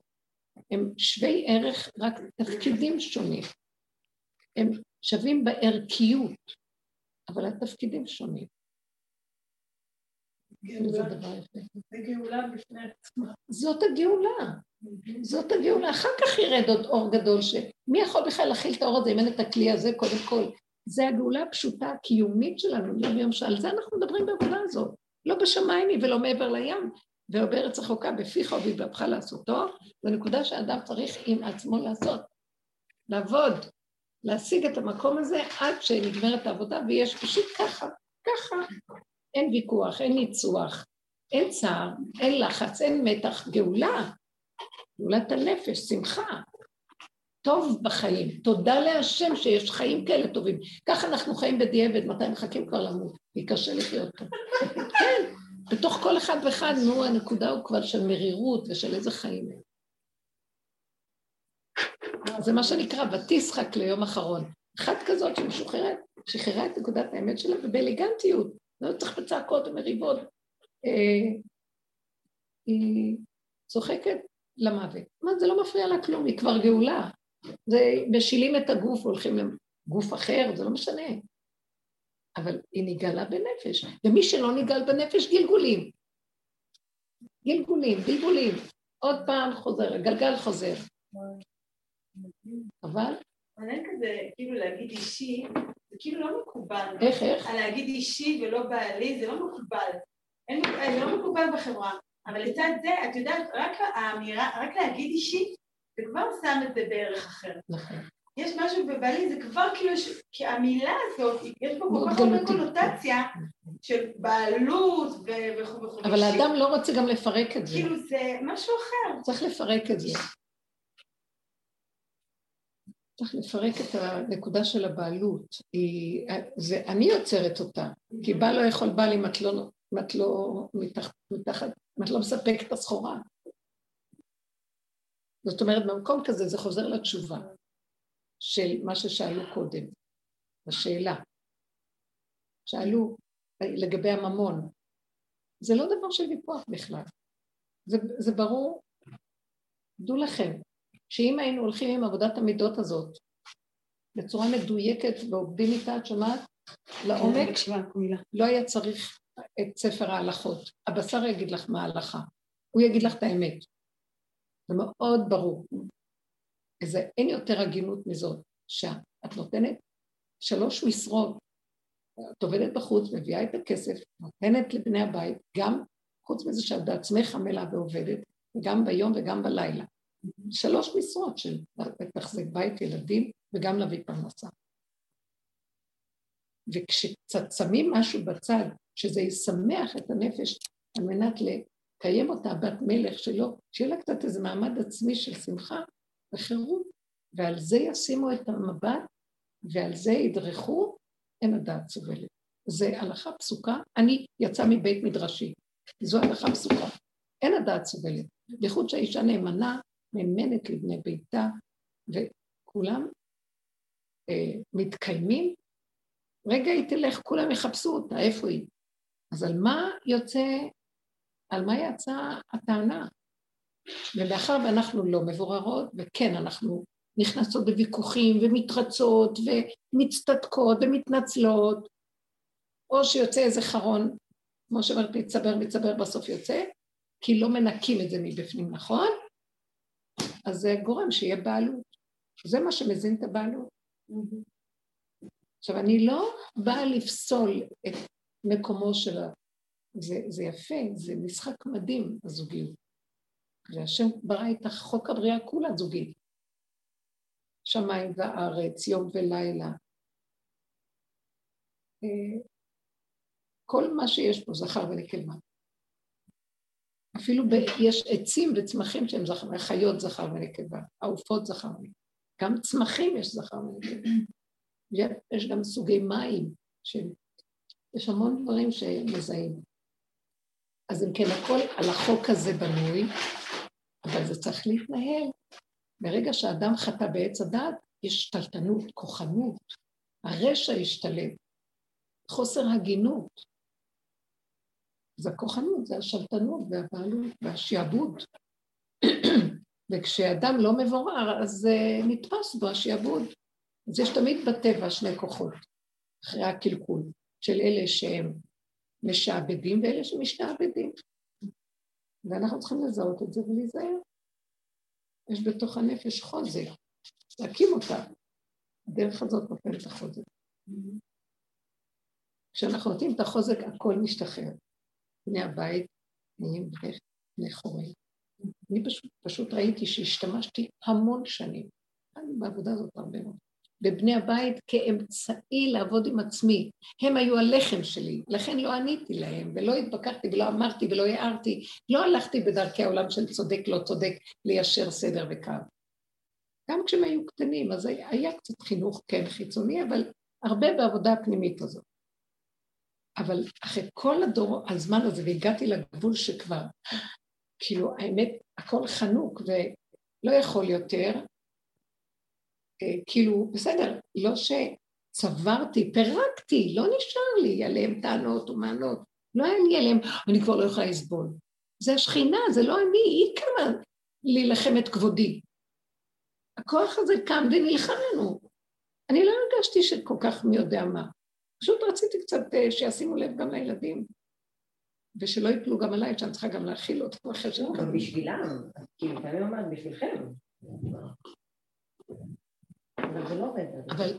הם 0.72 0.94
שווי 0.98 1.46
ערך, 1.48 1.90
רק 2.00 2.14
תפקידים 2.36 3.00
שונים. 3.00 3.44
הם 4.56 4.70
שווים 5.02 5.44
בערכיות, 5.44 6.56
אבל 7.30 7.46
התפקידים 7.46 8.08
שונים. 8.08 8.48
גאולה 10.66 12.48
בפני 12.48 12.80
עצמה. 12.82 13.34
זאת 13.50 13.84
הגאולה. 13.84 14.52
זאת 15.22 15.52
הגאולה. 15.52 15.90
אחר 15.90 16.10
כך 16.22 16.40
ירד 16.40 16.70
עוד 16.70 16.86
אור 16.86 17.12
גדול, 17.12 17.42
שמי 17.42 18.00
יכול 18.02 18.22
בכלל 18.28 18.48
להכיל 18.48 18.74
את 18.74 18.82
האור 18.82 18.98
הזה 18.98 19.10
אם 19.10 19.20
אין 19.20 19.28
את 19.28 19.40
הכלי 19.40 19.72
הזה, 19.72 19.92
קודם 19.98 20.18
כל. 20.30 20.44
זה 20.86 21.08
הגאולה 21.08 21.44
הפשוטה, 21.44 21.90
הקיומית 21.90 22.60
שלנו, 22.60 23.00
יום 23.00 23.18
יום 23.18 23.32
שעל 23.32 23.62
זה 23.62 23.70
אנחנו 23.70 23.98
מדברים 23.98 24.26
בעבודה 24.26 24.58
הזאת. 24.64 24.96
לא 25.26 25.36
בשמיים 25.36 25.90
היא 25.90 26.00
ולא 26.02 26.20
מעבר 26.20 26.52
לים, 26.52 26.92
ולא 27.30 27.46
בארץ 27.46 27.80
רחוקה, 27.80 28.12
בפיך 28.12 28.52
ובלבבך 28.52 29.02
לעשותו, 29.02 29.66
זו 30.04 30.10
נקודה 30.10 30.44
שאדם 30.44 30.80
צריך 30.84 31.18
עם 31.26 31.44
עצמו 31.44 31.78
לעשות. 31.78 32.22
לעבוד, 33.10 33.54
להשיג 34.24 34.66
את 34.66 34.78
המקום 34.78 35.18
הזה 35.18 35.44
עד 35.60 35.82
שנגמרת 35.82 36.48
העבודה, 36.48 36.82
ויש 36.88 37.16
פשוט 37.16 37.46
ככה, 37.58 37.88
ככה. 38.26 38.56
אין 39.36 39.50
ויכוח, 39.50 40.02
אין 40.02 40.14
ניצוח, 40.14 40.86
אין 41.32 41.50
צער, 41.50 41.90
אין 42.20 42.42
לחץ, 42.42 42.82
אין 42.82 43.04
מתח, 43.04 43.48
גאולה. 43.48 44.12
גאולת 45.02 45.32
הנפש, 45.32 45.80
שמחה. 45.80 46.42
טוב 47.42 47.80
בחיים. 47.82 48.40
תודה 48.44 48.80
להשם 48.80 49.36
שיש 49.36 49.72
חיים 49.72 50.06
כאלה 50.06 50.34
טובים. 50.34 50.60
ככה 50.90 51.08
אנחנו 51.08 51.36
חיים 51.36 51.60
בדיעבד, 51.60 52.06
מתי 52.06 52.28
מחכים 52.28 52.68
כבר 52.68 52.82
למות? 52.82 53.18
כי 53.34 53.46
קשה 53.46 53.74
לחיות 53.74 54.10
פה. 54.18 54.26
כן, 55.00 55.34
בתוך 55.72 55.94
כל 55.94 56.18
אחד 56.18 56.38
ואחד, 56.46 56.74
נו, 56.86 57.04
הנקודה 57.04 57.50
הוא 57.50 57.66
כבר 57.66 57.82
של 57.82 58.08
מרירות 58.08 58.68
ושל 58.70 58.96
איזה 58.96 59.12
חיים 59.12 59.50
הם. 59.52 59.60
זה 62.40 62.54
מה 62.54 62.64
שנקרא, 62.64 63.04
ותשחק 63.12 63.76
ליום 63.76 64.04
אחרון. 64.04 64.52
אחת 64.80 64.98
כזאת 65.06 65.36
שמשוחררת, 65.36 65.98
שחררה 66.30 66.66
את 66.66 66.78
נקודת 66.78 67.14
האמת 67.14 67.40
שלה 67.40 67.56
ובאלגנטיות, 67.64 68.54
לא 68.84 68.98
צריך 68.98 69.20
בצעקות 69.20 69.68
ומריבות. 69.68 70.20
אה, 70.86 71.40
היא 72.66 73.18
צוחקת 73.68 74.18
למוות. 74.58 75.04
מה, 75.22 75.32
זה 75.40 75.48
לא 75.48 75.62
מפריע 75.62 75.88
לה 75.88 76.04
כלום, 76.06 76.26
היא 76.26 76.38
כבר 76.38 76.58
גאולה. 76.64 77.10
זה 77.66 77.80
משילים 78.12 78.56
את 78.56 78.70
הגוף 78.70 79.06
והולכים 79.06 79.38
לגוף 79.38 80.14
אחר, 80.14 80.52
זה 80.56 80.64
לא 80.64 80.70
משנה. 80.70 81.08
אבל 82.38 82.62
היא 82.72 82.96
נגאלה 82.96 83.26
בנפש, 83.26 83.86
ומי 84.06 84.24
שלא 84.24 84.56
נגאל 84.56 84.86
בנפש, 84.86 85.32
גלגולים. 85.32 85.92
גלגולים, 87.46 87.98
גלגולים. 88.08 88.56
עוד 89.00 89.16
פעם 89.26 89.54
חוזר, 89.54 89.94
הגלגל 89.94 90.36
חוזר. 90.38 90.74
אבל... 92.84 93.14
אין 93.70 93.84
כזה, 93.92 94.18
כאילו 94.36 94.54
להגיד 94.54 94.92
אישי, 94.92 95.44
זה 95.90 95.96
כאילו 96.00 96.20
לא 96.20 96.42
מקובל. 96.42 96.96
איך, 97.02 97.24
איך? 97.24 97.50
להגיד 97.54 97.86
אישי 97.86 98.42
ולא 98.44 98.64
בעלי, 98.64 99.20
זה 99.20 99.28
לא 99.28 99.48
מקובל. 99.48 99.92
אין, 100.50 100.62
לא 101.00 101.18
מקובל 101.18 101.46
בחברה. 101.54 101.92
אבל 102.28 102.42
לצד 102.42 102.70
זה, 102.84 102.90
את 103.10 103.16
יודעת, 103.16 103.50
רק 103.54 103.78
האמירה, 103.96 104.50
רק 104.56 104.76
להגיד 104.76 105.12
אישי, 105.12 105.56
זה 105.98 106.04
כבר 106.10 106.26
שם 106.42 106.60
את 106.68 106.76
זה 106.76 106.86
בערך 106.90 107.26
אחר. 107.26 107.54
נכון. 107.70 107.98
יש 108.38 108.52
משהו 108.58 108.88
בבעלי, 108.88 109.30
זה 109.30 109.42
כבר 109.42 109.68
כאילו, 109.76 109.92
כי 110.32 110.46
המילה 110.46 110.94
הזאת, 111.08 111.42
יש 111.62 111.78
פה 111.80 111.86
כל 111.90 112.10
כך 112.12 112.20
הרבה 112.20 112.46
קונוטציה 112.46 113.22
של 113.82 114.06
בעלות 114.16 115.12
וכו' 115.12 115.84
וכו'. 115.84 116.00
אבל 116.04 116.24
האדם 116.24 116.54
לא 116.54 116.76
רוצה 116.76 116.94
גם 116.94 117.08
לפרק 117.08 117.58
את 117.58 117.68
זה. 117.68 117.74
כאילו 117.74 117.96
זה 117.98 118.38
משהו 118.42 118.74
אחר. 118.76 119.22
צריך 119.22 119.44
לפרק 119.44 119.92
את 119.92 120.00
זה. 120.00 120.20
צריך 123.16 123.36
לפרק 123.36 123.74
את 123.82 123.96
הנקודה 123.96 124.64
של 124.64 124.86
הבעלות. 124.86 125.56
היא, 125.74 126.28
זה, 126.58 126.84
אני 126.88 127.06
יוצרת 127.06 127.60
אותה, 127.60 127.88
כי 128.24 128.34
בעל 128.34 128.56
לא 128.56 128.68
יכול 128.68 128.90
בעל 128.90 129.14
אם 129.14 129.26
את 129.26 129.42
לא, 129.42 129.70
את 130.00 130.16
לא 130.16 130.70
מתחת, 130.74 131.14
מתחת, 131.32 131.68
אם 132.00 132.04
את 132.04 132.10
לא 132.10 132.20
מספקת 132.20 132.68
את 132.68 132.72
הסחורה. 132.72 133.18
זאת 135.44 135.62
אומרת, 135.62 135.84
במקום 135.88 136.22
כזה 136.26 136.48
זה 136.48 136.58
חוזר 136.58 136.88
לתשובה 136.88 137.38
של 138.40 138.84
מה 138.84 138.96
ששאלו 138.96 139.42
קודם, 139.54 139.86
השאלה. 140.68 141.16
שאלו 142.66 143.16
לגבי 143.64 144.10
הממון. 144.10 144.70
זה 145.60 145.76
לא 145.76 145.86
דבר 145.86 146.12
של 146.12 146.24
ויכוח 146.24 146.64
בכלל. 146.70 147.04
זה, 147.86 147.98
זה 148.18 148.32
ברור. 148.32 148.82
דעו 150.00 150.18
לכם, 150.18 150.52
שאם 151.14 151.40
היינו 151.40 151.62
הולכים 151.62 151.98
עם 151.98 152.04
עבודת 152.04 152.38
המידות 152.38 152.78
הזאת 152.78 153.18
בצורה 154.16 154.46
מדויקת 154.52 155.16
ועובדים 155.30 155.72
איתה, 155.72 155.98
את 155.98 156.06
שומעת? 156.06 156.40
לעומק, 157.08 157.50
לא 158.34 158.46
היה 158.46 158.64
צריך 158.64 159.20
את 159.36 159.78
ספר 159.78 160.12
ההלכות. 160.12 160.70
הבשר 160.88 161.26
יגיד 161.26 161.52
לך 161.52 161.70
מה 161.70 161.82
ההלכה, 161.82 162.20
הוא 162.72 162.82
יגיד 162.82 163.04
לך 163.04 163.16
את 163.16 163.24
האמת. 163.24 163.64
זה 164.68 164.76
מאוד 164.78 165.22
ברור. 165.30 165.66
איזה, 166.82 167.00
אין 167.18 167.30
יותר 167.30 167.60
הגינות 167.60 168.08
מזאת, 168.08 168.40
שאת 168.68 169.38
נותנת 169.38 169.80
שלוש 170.40 170.84
משרות, 170.84 171.38
את 172.32 172.44
עובדת 172.44 172.74
בחוץ, 172.74 173.14
מביאה 173.14 173.44
את 173.44 173.56
הכסף, 173.56 173.94
נותנת 174.20 174.74
לבני 174.74 175.02
הבית, 175.02 175.38
גם 175.58 175.84
חוץ 176.28 176.46
מזה 176.46 176.62
שאת 176.62 176.86
בעצמך 176.86 177.36
עמלה 177.36 177.66
ועובדת, 177.72 178.20
גם 178.64 178.86
ביום 178.86 179.12
וגם 179.16 179.44
בלילה. 179.44 179.86
שלוש 180.52 180.96
משרות 180.98 181.38
של 181.38 181.60
לתחזק 181.78 182.46
בית, 182.46 182.82
ילדים, 182.82 183.32
וגם 183.54 183.78
להביא 183.78 184.04
פרנסה. 184.06 184.48
וכשקצת 186.74 187.52
שמים 187.52 187.92
משהו 187.92 188.26
בצד, 188.26 188.66
שזה 188.96 189.22
ישמח 189.22 189.96
את 189.98 190.12
הנפש 190.12 190.58
על 190.98 191.04
מנת 191.04 191.34
לקיים 191.42 192.30
אותה 192.30 192.54
בת 192.54 192.82
מלך 192.82 193.20
שלו, 193.20 193.58
שיהיה 193.72 193.90
לה 193.90 194.02
קצת 194.02 194.24
איזה 194.24 194.42
מעמד 194.42 194.80
עצמי 194.80 195.16
של 195.16 195.34
שמחה 195.34 195.80
וחירות, 196.34 196.88
ועל 197.34 197.60
זה 197.60 197.78
ישימו 197.78 198.32
את 198.32 198.50
המבט 198.50 199.02
ועל 199.64 199.96
זה 199.96 200.12
ידרכו, 200.12 200.98
אין 201.42 201.54
הדעת 201.54 201.90
סובלת. 201.90 202.30
זה 202.68 203.02
הלכה 203.02 203.32
פסוקה, 203.40 203.76
אני 203.98 204.26
יצא 204.40 204.64
מבית 204.70 205.04
מדרשי, 205.04 205.54
זו 206.04 206.18
הלכה 206.18 206.52
פסוקה, 206.52 206.88
אין 207.42 207.54
הדעת 207.54 207.86
סובלת. 207.86 208.26
בייחוד 208.50 208.90
שהאישה 208.90 209.22
נאמנה, 209.22 209.80
נאמנת 210.14 210.70
לבני 210.70 210.98
ביתה, 211.06 211.48
וכולם 212.08 213.08
אה, 214.30 214.54
מתקיימים, 214.74 215.54
רגע 216.48 216.72
היא 216.72 216.90
תלך, 216.90 217.22
כולם 217.24 217.52
יחפשו 217.52 217.90
אותה, 217.90 218.20
איפה 218.20 218.50
היא? 218.50 218.66
אז 219.34 219.44
על 219.44 219.58
מה 219.60 219.90
יוצא, 220.06 220.46
על 221.50 221.66
מה 221.66 221.74
יצאה 221.80 222.40
הטענה? 222.54 223.08
ומאחר 224.16 224.58
ואנחנו 224.66 225.04
לא 225.04 225.22
מבוררות, 225.26 225.92
וכן, 225.98 226.36
אנחנו 226.36 226.84
נכנסות 227.18 227.66
בוויכוחים 227.66 228.38
ומתרצות 228.42 229.38
ומצטדקות 229.94 230.78
ומתנצלות, 230.82 231.88
או 232.90 233.04
שיוצא 233.04 233.42
איזה 233.42 233.62
חרון, 233.62 234.18
כמו 234.68 234.84
שאומרת, 234.84 235.16
מצבר 235.16 235.56
מצבר 235.56 235.94
בסוף 235.94 236.30
יוצא, 236.30 236.64
כי 237.22 237.40
לא 237.40 237.50
מנקים 237.50 238.02
את 238.06 238.10
זה 238.10 238.18
מבפנים, 238.22 238.72
נכון? 238.72 239.08
אז 240.46 240.56
זה 240.56 240.76
גורם 240.84 241.12
שיהיה 241.12 241.36
בעלות. 241.36 241.86
זה 242.48 242.60
מה 242.60 242.72
שמזין 242.72 243.16
את 243.20 243.24
הבעלות. 243.24 243.70
עכשיו, 245.60 245.76
אני 245.80 246.06
לא 246.06 246.36
באה 246.56 246.86
לפסול 246.86 247.64
את 247.88 247.94
מקומו 248.44 248.94
של 248.94 249.18
ה... 249.18 249.34
זה, 249.94 250.16
זה 250.30 250.44
יפה, 250.44 250.76
זה 250.96 251.14
משחק 251.26 251.66
מדהים, 251.66 252.20
הזוגיות. 252.24 252.76
והשם 253.76 254.04
ברא 254.24 254.52
את 254.52 254.66
החוק 254.66 255.10
הבריאה 255.10 255.48
כולה 255.50 255.70
זוגית. 255.78 256.18
שמיים 257.64 258.12
וארץ, 258.18 258.88
יום 258.88 259.10
ולילה. 259.14 259.70
אה, 262.04 262.42
כל 263.66 263.94
מה 263.94 264.08
שיש 264.08 264.46
פה, 264.46 264.54
זכר 264.54 264.90
ונקבה. 264.90 265.34
אפילו 267.18 267.50
ב, 267.50 267.54
יש 267.80 268.04
עצים 268.08 268.54
וצמחים 268.56 269.08
שהם 269.08 269.26
זכר, 269.26 269.58
חיות 269.58 270.00
זכר 270.00 270.26
ונקבה, 270.34 270.80
עופות 271.04 271.46
זכר 271.46 271.68
ונקבה. 271.68 271.94
גם 272.42 272.62
צמחים 272.62 273.18
יש 273.18 273.28
זכר 273.28 273.58
ונקבה. 273.58 274.10
יש 275.32 275.48
גם 275.50 275.64
סוגי 275.64 276.00
מים, 276.00 276.54
שיש 276.84 278.10
המון 278.10 278.44
דברים 278.44 278.72
שמזהים. 278.72 279.62
אז 280.90 281.04
אם 281.04 281.14
כן, 281.14 281.24
הכל 281.24 281.60
על 281.78 281.90
החוק 281.90 282.30
הזה 282.30 282.52
בנוי, 282.54 283.04
אבל 284.06 284.26
זה 284.26 284.42
צריך 284.42 284.68
להתנהל. 284.68 285.32
ברגע 286.02 286.34
שאדם 286.34 286.76
חטא 286.76 287.08
בעץ 287.08 287.42
הדת, 287.42 287.76
יש 288.04 288.22
שתלטנות, 288.22 288.84
כוחנות, 288.94 289.62
הרשע 290.24 290.74
השתלט, 290.74 291.34
חוסר 292.32 292.62
הגינות. 292.76 293.53
אז 295.20 295.28
הכוחנות 295.28 295.86
זה 295.86 295.98
השלטנות 295.98 296.62
והבעלות 296.70 297.34
והשעבוד. 297.42 298.24
וכשאדם 299.92 300.54
לא 300.60 300.72
מבורר, 300.78 301.44
אז 301.44 301.68
uh, 301.68 302.06
נתפס 302.08 302.56
בו 302.60 302.68
השעבוד. 302.68 303.22
אז 303.90 304.00
יש 304.00 304.10
תמיד 304.10 304.38
בטבע 304.48 304.90
שני 304.90 305.16
כוחות, 305.18 305.54
אחרי 306.26 306.44
הקלקול, 306.44 307.02
של 307.42 307.54
אלה 307.54 307.88
שהם 307.88 308.34
משעבדים 309.04 309.82
ואלה 309.82 310.04
שמשתעבדים. 310.04 310.92
ואנחנו 312.26 312.60
צריכים 312.60 312.86
לזהות 312.86 313.22
את 313.22 313.34
זה 313.34 313.42
ולהיזהר. 313.42 313.98
יש 315.30 315.48
בתוך 315.48 315.78
הנפש 315.78 316.22
חוזק, 316.22 316.68
להקים 317.40 317.68
אותה. 317.74 318.14
הדרך 318.88 319.22
הזאת 319.24 319.50
נותנת 319.50 319.82
את 319.82 319.86
החוזק. 319.86 320.22
כשאנחנו 322.54 322.92
נותנים 322.92 323.16
את 323.16 323.20
החוזק, 323.20 323.58
הכל 323.76 323.96
משתחרר. 324.04 324.52
בני 325.28 325.42
הבית 325.42 325.86
נהיים 326.40 326.70
בני 327.38 327.52
חורים. 327.52 327.94
אני 328.72 328.84
פשוט, 328.84 329.12
פשוט 329.24 329.54
ראיתי 329.54 329.86
שהשתמשתי 329.86 330.70
המון 330.86 331.26
שנים, 331.26 331.68
אני 332.18 332.34
בעבודה 332.40 332.72
הזאת 332.74 332.98
הרבה 332.98 333.22
מאוד, 333.22 333.36
בבני 333.82 334.16
הבית 334.16 334.60
כאמצעי 334.68 335.72
לעבוד 335.72 336.08
עם 336.08 336.20
עצמי. 336.20 336.72
הם 337.02 337.18
היו 337.18 337.38
הלחם 337.38 337.84
שלי, 337.84 338.24
לכן 338.28 338.60
לא 338.60 338.74
עניתי 338.74 339.14
להם, 339.14 339.52
ולא 339.56 339.76
התווכחתי 339.76 340.28
ולא 340.34 340.48
אמרתי 340.48 340.88
ולא 340.92 341.06
הערתי, 341.06 341.66
לא 341.90 342.04
הלכתי 342.04 342.40
בדרכי 342.40 342.84
העולם 342.84 343.10
של 343.10 343.26
צודק 343.26 343.68
לא 343.68 343.80
צודק, 343.84 344.14
ליישר 344.46 344.92
סדר 344.92 345.28
וקו. 345.30 345.52
גם 346.72 346.80
כשהם 346.86 347.04
היו 347.04 347.26
קטנים, 347.26 347.72
אז 347.72 347.86
היה 347.86 348.38
קצת 348.38 348.62
חינוך 348.62 349.02
כן 349.08 349.26
חיצוני, 349.26 349.84
אבל 349.84 350.04
הרבה 350.44 350.68
בעבודה 350.78 351.14
הפנימית 351.14 351.62
הזאת. 351.62 351.93
אבל 353.18 353.44
אחרי 353.64 353.84
כל 353.94 354.24
הדור, 354.24 354.64
הזמן 354.70 355.02
הזה, 355.02 355.24
והגעתי 355.26 355.68
לגבול 355.68 356.16
שכבר, 356.16 356.62
כאילו, 357.60 357.94
האמת, 358.00 358.30
הכל 358.58 358.88
חנוק 358.88 359.42
ולא 359.42 360.36
יכול 360.36 360.70
יותר, 360.70 361.12
אה, 362.82 362.96
כאילו, 363.08 363.52
בסדר, 363.54 364.00
לא 364.16 364.32
שצברתי, 364.36 365.94
פירקתי, 365.94 366.74
לא 366.76 366.84
נשאר 366.84 367.42
לי 367.42 367.64
עליהם 367.64 368.02
טענות 368.02 368.50
ומענות, 368.50 369.00
לא 369.36 369.46
היה 369.46 369.58
לי 369.68 369.78
עליהם, 369.78 370.00
אני 370.30 370.42
כבר 370.42 370.56
לא 370.56 370.64
יכולה 370.64 370.86
לסבול. 370.86 371.28
זה 371.84 371.94
השכינה, 371.94 372.38
זה 372.52 372.64
לא 372.64 372.78
אני, 372.78 373.00
היא 373.00 373.36
קמה 373.36 373.82
להילחם 374.24 374.78
את 374.80 374.90
כבודי. 374.90 375.42
הכוח 376.58 376.96
הזה 376.98 377.14
קם 377.26 377.44
ונלחם 377.52 377.94
לנו. 378.14 378.40
אני 379.10 379.26
לא 379.26 379.32
הרגשתי 379.32 379.84
שכל 379.84 380.16
כך 380.20 380.46
מי 380.46 380.56
יודע 380.56 380.86
מה. 380.86 381.04
פשוט 381.64 381.84
רציתי 381.90 382.22
קצת 382.22 382.54
אה, 382.54 382.72
שישימו 382.72 383.16
לב 383.16 383.38
גם 383.38 383.50
לילדים, 383.52 384.06
ושלא 385.22 385.50
יפלו 385.50 385.78
גם 385.78 385.94
עליי, 385.94 386.18
שאני 386.18 386.32
צריכה 386.32 386.48
גם 386.48 386.66
להכיל 386.66 387.04
אותם 387.04 387.30
אחרי 387.30 387.52
ש... 387.52 387.60
בשבילם, 387.94 388.70
כאילו, 388.98 389.18
אני 389.18 389.42
אומרת, 389.42 389.66
בשבילכם. 389.72 390.24
אבל 393.00 393.38
לא 393.38 393.54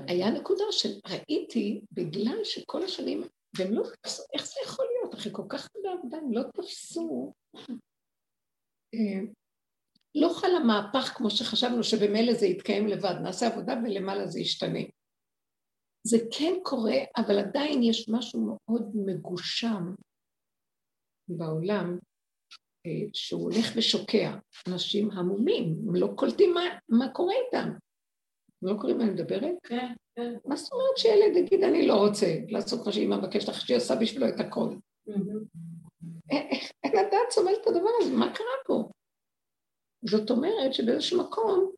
היה 0.09 0.31
נקודה 0.31 0.65
שראיתי, 0.71 1.81
בגלל 1.93 2.45
שכל 2.45 2.83
השנים, 2.83 3.23
והם 3.59 3.73
לא 3.73 3.83
תפסו, 3.83 4.23
איך 4.35 4.47
זה 4.47 4.61
יכול 4.65 4.87
להיות? 4.93 5.15
אחרי 5.15 5.33
כל 5.33 5.45
כך 5.49 5.69
הרבה 5.75 5.99
עבודה, 5.99 6.17
הם 6.17 6.33
לא 6.33 6.43
תפסו. 6.43 7.33
אה, 8.95 9.21
לא 10.15 10.29
חל 10.35 10.57
המהפך 10.57 11.13
כמו 11.17 11.31
שחשבנו 11.31 11.83
שבמילא 11.83 12.35
זה 12.35 12.47
יתקיים 12.47 12.87
לבד, 12.87 13.15
נעשה 13.23 13.47
עבודה 13.47 13.75
ולמעלה 13.85 14.27
זה 14.27 14.41
ישתנה. 14.41 14.81
זה 16.07 16.19
כן 16.39 16.55
קורה, 16.63 16.97
אבל 17.17 17.39
עדיין 17.39 17.83
יש 17.83 18.09
משהו 18.09 18.41
מאוד 18.41 18.91
מגושם 18.95 19.95
בעולם, 21.29 21.99
אה, 22.87 23.07
שהוא 23.13 23.43
הולך 23.43 23.73
ושוקע. 23.77 24.37
אנשים 24.69 25.11
המומים, 25.11 25.77
הם 25.89 25.95
לא 25.95 26.09
קולטים 26.17 26.55
מה, 26.55 26.63
מה 26.89 27.09
קורה 27.13 27.35
איתם. 27.47 27.69
הם 28.63 28.69
לא 28.69 28.75
קוראים 28.81 28.99
מה 28.99 29.05
אני 29.05 29.13
מדברת? 29.13 29.55
כן, 29.63 29.93
כן. 30.17 30.35
מה 30.45 30.57
זאת 30.57 30.73
אומרת 30.73 30.97
שילד 30.97 31.37
יגיד, 31.37 31.65
אני 31.65 31.87
לא 31.87 31.95
רוצה 31.95 32.27
לעשות 32.49 32.87
מה 32.87 32.93
שאמא 32.93 33.17
מבקשת 33.17 33.49
לך, 33.49 33.61
שהיא 33.61 33.77
עושה 33.77 33.95
בשבילו 34.01 34.29
את 34.29 34.41
הכל. 34.41 34.69
אין 36.85 36.93
לדעת 36.93 37.31
סובל 37.31 37.53
את 37.63 37.67
הדבר 37.67 37.91
הזה, 38.01 38.17
מה 38.17 38.35
קרה 38.35 38.57
פה? 38.67 38.89
זאת 40.09 40.31
אומרת 40.31 40.75
שבאיזשהו 40.75 41.21
מקום 41.23 41.73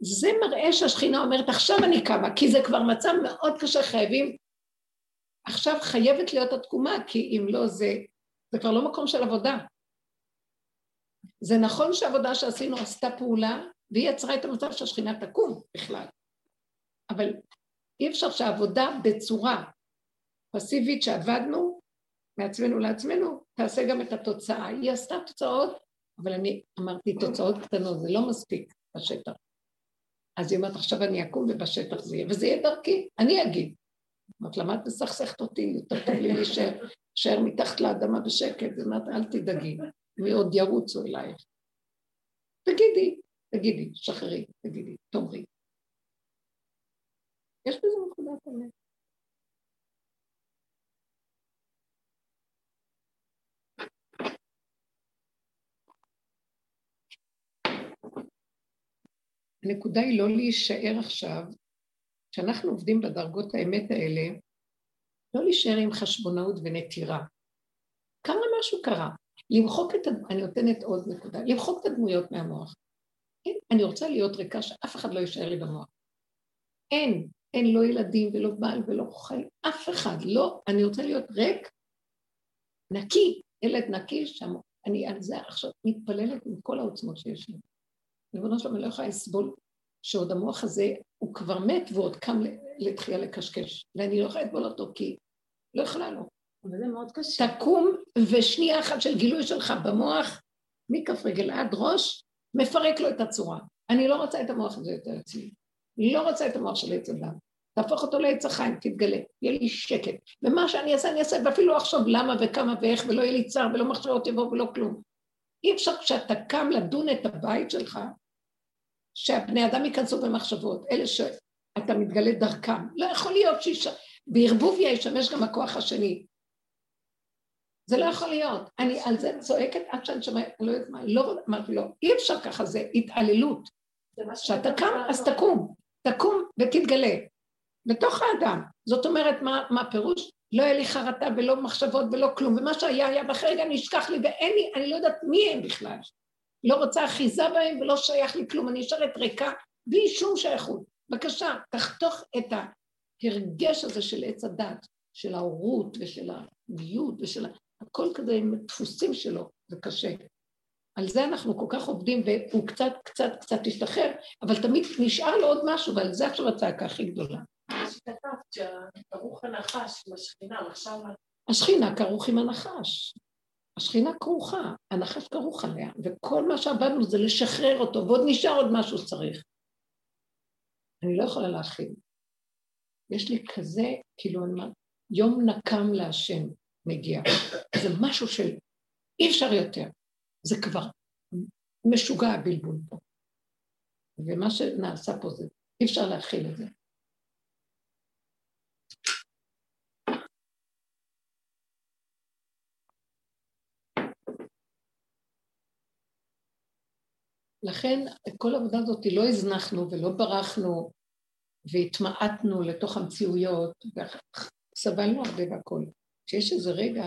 זה 0.00 0.28
מראה 0.40 0.72
שהשכינה 0.72 1.22
אומרת, 1.22 1.48
עכשיו 1.48 1.76
אני 1.84 2.04
קמה, 2.04 2.28
כי 2.36 2.50
זה 2.50 2.58
כבר 2.66 2.82
מצב 2.82 3.12
מאוד 3.22 3.60
קשה, 3.60 3.82
חייבים, 3.82 4.36
עכשיו 5.46 5.74
חייבת 5.80 6.32
להיות 6.32 6.52
התקומה, 6.52 6.96
כי 7.06 7.18
אם 7.18 7.46
לא 7.48 7.66
זה, 7.66 7.92
זה 8.52 8.58
כבר 8.58 8.70
לא 8.70 8.90
מקום 8.90 9.06
של 9.06 9.22
עבודה. 9.22 9.58
זה 11.40 11.58
נכון 11.58 11.92
שהעבודה 11.92 12.34
שעשינו 12.34 12.76
עשתה 12.76 13.08
פעולה, 13.18 13.64
והיא 13.90 14.10
יצרה 14.10 14.34
את 14.34 14.44
המצב 14.44 14.72
שהשכינה 14.72 15.20
תקום 15.20 15.60
בכלל. 15.76 16.06
אבל 17.10 17.34
אי 18.00 18.08
אפשר 18.08 18.30
שהעבודה 18.30 18.88
בצורה 19.04 19.64
פסיבית 20.56 21.02
שעבדנו 21.02 21.80
מעצמנו 22.38 22.78
לעצמנו, 22.78 23.44
תעשה 23.54 23.82
גם 23.88 24.00
את 24.00 24.12
התוצאה. 24.12 24.66
היא 24.66 24.90
עשתה 24.90 25.14
תוצאות, 25.26 25.78
אבל 26.22 26.32
אני 26.32 26.62
אמרתי 26.80 27.14
תוצאות 27.20 27.54
קטנות, 27.62 28.00
זה 28.00 28.08
לא 28.10 28.28
מספיק 28.28 28.74
בשטח. 28.96 29.32
אז 30.38 30.52
היא 30.52 30.58
אומרת, 30.58 30.76
עכשיו 30.76 31.02
אני 31.02 31.22
אקום 31.22 31.46
ובשטח 31.48 31.98
זה 31.98 32.16
יהיה, 32.16 32.26
וזה 32.30 32.46
יהיה 32.46 32.62
דרכי, 32.62 33.08
אני 33.18 33.42
אגיד. 33.42 33.74
אמרת, 34.42 34.56
למה 34.56 34.74
את 34.74 34.80
מסכסכת 34.86 35.40
אותי? 35.40 35.62
יותר 35.62 36.06
טוב 36.06 36.14
לי 36.14 36.32
להישאר 36.32 37.40
מתחת 37.44 37.80
לאדמה 37.80 38.20
בשקט. 38.20 38.72
היא 38.76 38.84
אומרת, 38.84 39.02
אל 39.08 39.24
תדאגי, 39.24 39.78
מי 40.18 40.32
עוד 40.32 40.54
ירוצו 40.54 41.02
אלייך. 41.02 41.36
תגידי, 42.62 43.20
תגידי, 43.54 43.90
שחררי, 43.94 44.46
תגידי, 44.66 44.96
תאמרי. 45.10 45.44
יש 47.66 47.76
בזה 47.76 47.96
נקודת 48.10 48.48
אמת. 48.48 48.70
הנקודה 59.64 60.00
היא 60.00 60.18
לא 60.18 60.28
להישאר 60.28 60.98
עכשיו, 60.98 61.42
כשאנחנו 62.32 62.70
עובדים 62.70 63.00
בדרגות 63.00 63.54
האמת 63.54 63.90
האלה, 63.90 64.38
לא 65.34 65.44
להישאר 65.44 65.76
עם 65.76 65.92
חשבונאות 65.92 66.56
ונטירה. 66.64 67.18
כמה 68.26 68.40
משהו 68.60 68.82
קרה. 68.82 69.08
למחוק 69.50 69.94
את, 69.94 70.00
אני 70.30 70.42
נותנת 70.42 70.82
עוד 70.82 71.08
נקודה, 71.08 71.38
למחוק 71.46 71.80
את 71.80 71.86
הדמויות 71.86 72.30
מהמוח. 72.30 72.74
אין, 73.46 73.58
אני 73.70 73.84
רוצה 73.84 74.08
להיות 74.08 74.36
ריקה 74.36 74.62
שאף 74.62 74.96
אחד 74.96 75.14
לא 75.14 75.20
יישאר 75.20 75.48
לי 75.48 75.56
במוח. 75.56 75.86
אין, 76.90 77.28
אין 77.54 77.74
לא 77.74 77.84
ילדים 77.84 78.30
ולא 78.34 78.50
בעל 78.50 78.82
ולא 78.86 79.04
חי, 79.04 79.44
אף 79.68 79.88
אחד, 79.88 80.16
לא, 80.24 80.62
אני 80.68 80.84
רוצה 80.84 81.02
להיות 81.02 81.30
ריק, 81.30 81.70
נקי, 82.92 83.42
ילד 83.62 83.84
נקי 83.90 84.26
שם, 84.26 84.54
אני 84.86 85.06
על 85.06 85.22
זה 85.22 85.38
עכשיו 85.38 85.70
מתפללת 85.84 86.46
עם 86.46 86.60
כל 86.62 86.78
העוצמות 86.78 87.16
שיש 87.16 87.48
לי. 87.48 87.56
ריבונו 88.34 88.58
שלום, 88.58 88.74
אני 88.74 88.82
לא 88.82 88.88
יכולה 88.88 89.08
לסבול 89.08 89.54
שעוד 90.02 90.32
המוח 90.32 90.64
הזה, 90.64 90.94
הוא 91.18 91.34
כבר 91.34 91.58
מת 91.58 91.90
ועוד 91.92 92.16
קם 92.16 92.42
לתחייה 92.78 93.18
לקשקש. 93.18 93.86
ואני 93.94 94.20
לא 94.20 94.26
יכולה 94.26 94.44
לסבול 94.44 94.64
אותו 94.64 94.92
כי 94.94 95.16
לא 95.74 95.82
יכולה 95.82 96.10
לו. 96.10 96.28
אבל 96.64 96.78
זה 96.78 96.86
מאוד 96.86 97.12
קשה. 97.12 97.48
תקום 97.56 97.96
ושנייה 98.18 98.80
אחת 98.80 99.00
של 99.00 99.18
גילוי 99.18 99.42
שלך 99.42 99.72
במוח, 99.84 100.42
מכף 100.90 101.26
רגל 101.26 101.50
עד 101.50 101.74
ראש, 101.74 102.24
מפרק 102.54 103.00
לו 103.00 103.08
את 103.08 103.20
הצורה. 103.20 103.58
אני 103.90 104.08
לא 104.08 104.16
רוצה 104.16 104.42
את 104.42 104.50
המוח 104.50 104.78
הזה 104.78 104.92
יותר 104.92 105.20
אצלי. 105.20 105.50
לא 105.98 106.28
רוצה 106.28 106.46
את 106.46 106.56
המוח 106.56 106.74
של 106.74 106.92
עץ 106.92 107.08
אדם. 107.08 107.32
תהפוך 107.74 108.02
אותו 108.02 108.18
לעץ 108.18 108.44
החיים, 108.44 108.74
תתגלה, 108.80 109.16
יהיה 109.42 109.58
לי 109.58 109.68
שקט. 109.68 110.14
ומה 110.42 110.68
שאני 110.68 110.92
אעשה, 110.92 111.10
אני 111.10 111.18
אעשה, 111.18 111.36
ואפילו 111.44 111.68
לא 111.72 111.76
אחשוב 111.76 112.02
למה 112.06 112.36
וכמה 112.40 112.74
ואיך, 112.82 113.04
ולא 113.08 113.22
יהיה 113.22 113.32
לי 113.32 113.44
צער, 113.44 113.66
ולא 113.74 113.84
מחשבות 113.84 114.26
יבואו 114.26 114.50
ולא 114.50 114.66
כלום. 114.74 115.02
אי 115.64 115.74
אפשר 115.74 115.96
כשאתה 115.96 116.34
קם 116.48 116.70
לדון 116.70 117.08
את 117.08 117.26
הבית 117.26 117.70
שלך, 117.70 117.98
שהבני 119.14 119.66
אדם 119.66 119.84
ייכנסו 119.84 120.22
במחשבות, 120.22 120.86
אלה 120.90 121.06
שאתה 121.06 121.94
מתגלה 121.98 122.32
דרכם. 122.32 122.88
לא 122.96 123.06
יכול 123.06 123.32
להיות 123.32 123.56
שבערבוביה 123.62 124.92
ישמש 124.92 125.32
גם 125.32 125.42
הכוח 125.42 125.76
השני. 125.76 126.26
זה 127.90 127.96
לא 127.96 128.04
יכול 128.04 128.28
להיות. 128.28 128.70
אני 128.78 129.00
על 129.04 129.18
זה 129.18 129.38
צועקת 129.40 129.82
עד 129.88 130.04
שאני 130.04 130.22
שומעת, 130.22 130.48
לא 130.60 130.72
יודעת 130.72 130.88
מה, 130.88 131.00
לא 131.04 131.36
אמרתי 131.48 131.72
לו, 131.72 131.82
אי 132.02 132.14
אפשר 132.14 132.40
ככה, 132.40 132.64
זה 132.64 132.88
התעללות. 132.94 133.68
כשאתה 134.34 134.72
קם, 134.72 135.04
אז 135.08 135.24
תקום, 135.24 135.74
תקום 136.08 136.44
ותתגלה. 136.60 137.14
בתוך 137.86 138.22
האדם. 138.22 138.62
זאת 138.88 139.06
אומרת, 139.06 139.42
מה, 139.42 139.66
מה 139.70 139.80
הפירוש? 139.80 140.30
לא 140.52 140.62
היה 140.62 140.74
לי 140.74 140.84
חרטה 140.84 141.26
ולא 141.36 141.62
מחשבות 141.62 142.04
ולא 142.12 142.28
כלום, 142.36 142.56
ומה 142.56 142.74
שהיה 142.74 143.08
היה 143.08 143.22
ואחרי 143.28 143.50
רגע 143.50 143.64
נשכח 143.68 144.10
לי, 144.10 144.18
ואין 144.22 144.52
לי, 144.54 144.72
אני 144.76 144.90
לא 144.90 144.96
יודעת 144.96 145.16
מי 145.22 145.50
הם 145.50 145.62
בכלל. 145.62 145.98
לא 146.64 146.74
רוצה 146.74 147.04
אחיזה 147.04 147.48
בהם 147.54 147.80
ולא 147.80 147.96
שייך 147.96 148.36
לי 148.36 148.48
כלום, 148.50 148.68
אני 148.68 148.80
נשארת 148.80 149.16
ריקה 149.16 149.52
בלי 149.86 150.08
שום 150.08 150.36
שייכות. 150.36 150.82
בבקשה, 151.10 151.54
תחתוך 151.70 152.24
את 152.38 152.44
ההרגש 152.52 153.84
הזה 153.84 154.02
של 154.02 154.24
עץ 154.24 154.44
הדת, 154.44 154.86
של 155.12 155.34
ההורות 155.34 155.96
ושל 156.00 156.30
הגיות 156.30 157.14
ושל... 157.20 157.46
הכל 157.80 158.08
כזה 158.14 158.32
עם 158.32 158.54
דפוסים 158.66 159.14
שלו, 159.14 159.50
זה 159.68 159.76
קשה. 159.82 160.10
על 160.94 161.08
זה 161.08 161.24
אנחנו 161.24 161.58
כל 161.58 161.66
כך 161.68 161.86
עובדים, 161.88 162.22
והוא 162.26 162.66
קצת, 162.66 162.92
קצת, 163.04 163.32
קצת 163.40 163.66
השתחרר, 163.66 164.12
אבל 164.42 164.62
תמיד 164.62 164.84
נשאר 164.98 165.36
לו 165.36 165.46
עוד 165.46 165.62
משהו, 165.64 165.94
ועל 165.94 166.12
זה 166.12 166.26
עכשיו 166.26 166.48
הצעקה 166.48 166.86
הכי 166.86 167.04
גדולה. 167.04 167.38
שברוך 168.50 169.44
הנחש 169.44 170.04
עם 170.06 170.14
השכינה, 170.14 170.58
עכשיו... 170.70 170.98
השכינה 171.50 171.96
כרוך 171.96 172.28
עם 172.28 172.38
הנחש. 172.38 173.14
השכינה 173.78 174.10
כרוכה, 174.20 174.74
הנחש 174.90 175.28
כרוך 175.28 175.64
עליה, 175.64 175.90
וכל 176.04 176.48
מה 176.48 176.58
שעבדנו 176.58 177.04
זה 177.04 177.18
לשחרר 177.18 177.78
אותו, 177.80 177.98
ועוד 177.98 178.20
נשאר 178.26 178.56
עוד 178.56 178.66
משהו 178.72 178.98
שצריך. 178.98 179.44
אני 181.02 181.16
לא 181.16 181.24
יכולה 181.24 181.48
להכין. 181.48 181.94
יש 183.10 183.30
לי 183.30 183.44
כזה, 183.54 183.82
כאילו, 184.16 184.40
יום 185.10 185.40
נקם 185.50 185.92
להשם 185.92 186.42
מגיע. 186.86 187.22
זה 187.82 187.88
משהו 188.00 188.26
של 188.28 188.56
אי 189.20 189.30
אפשר 189.30 189.52
יותר. 189.52 189.84
זה 190.46 190.56
כבר 190.62 190.86
משוגע 191.92 192.28
הבלבול 192.28 192.76
פה. 192.88 192.98
ומה 194.18 194.50
שנעשה 194.50 195.12
פה 195.22 195.30
זה, 195.30 195.44
אי 195.80 195.86
אפשר 195.86 196.08
להכיל 196.08 196.46
את 196.50 196.56
זה. 196.56 196.64
לכן 207.62 208.06
כל 208.36 208.54
העבודה 208.54 208.78
הזאת 208.78 209.06
לא 209.12 209.28
הזנחנו 209.28 209.90
ולא 209.90 210.10
ברחנו 210.10 210.92
והתמעטנו 211.72 212.62
לתוך 212.62 212.96
המציאויות 212.96 213.72
וסבלנו 213.86 215.22
הרבה 215.24 215.42
והכול. 215.50 215.86
כשיש 216.26 216.52
איזה 216.52 216.70
רגע, 216.70 217.04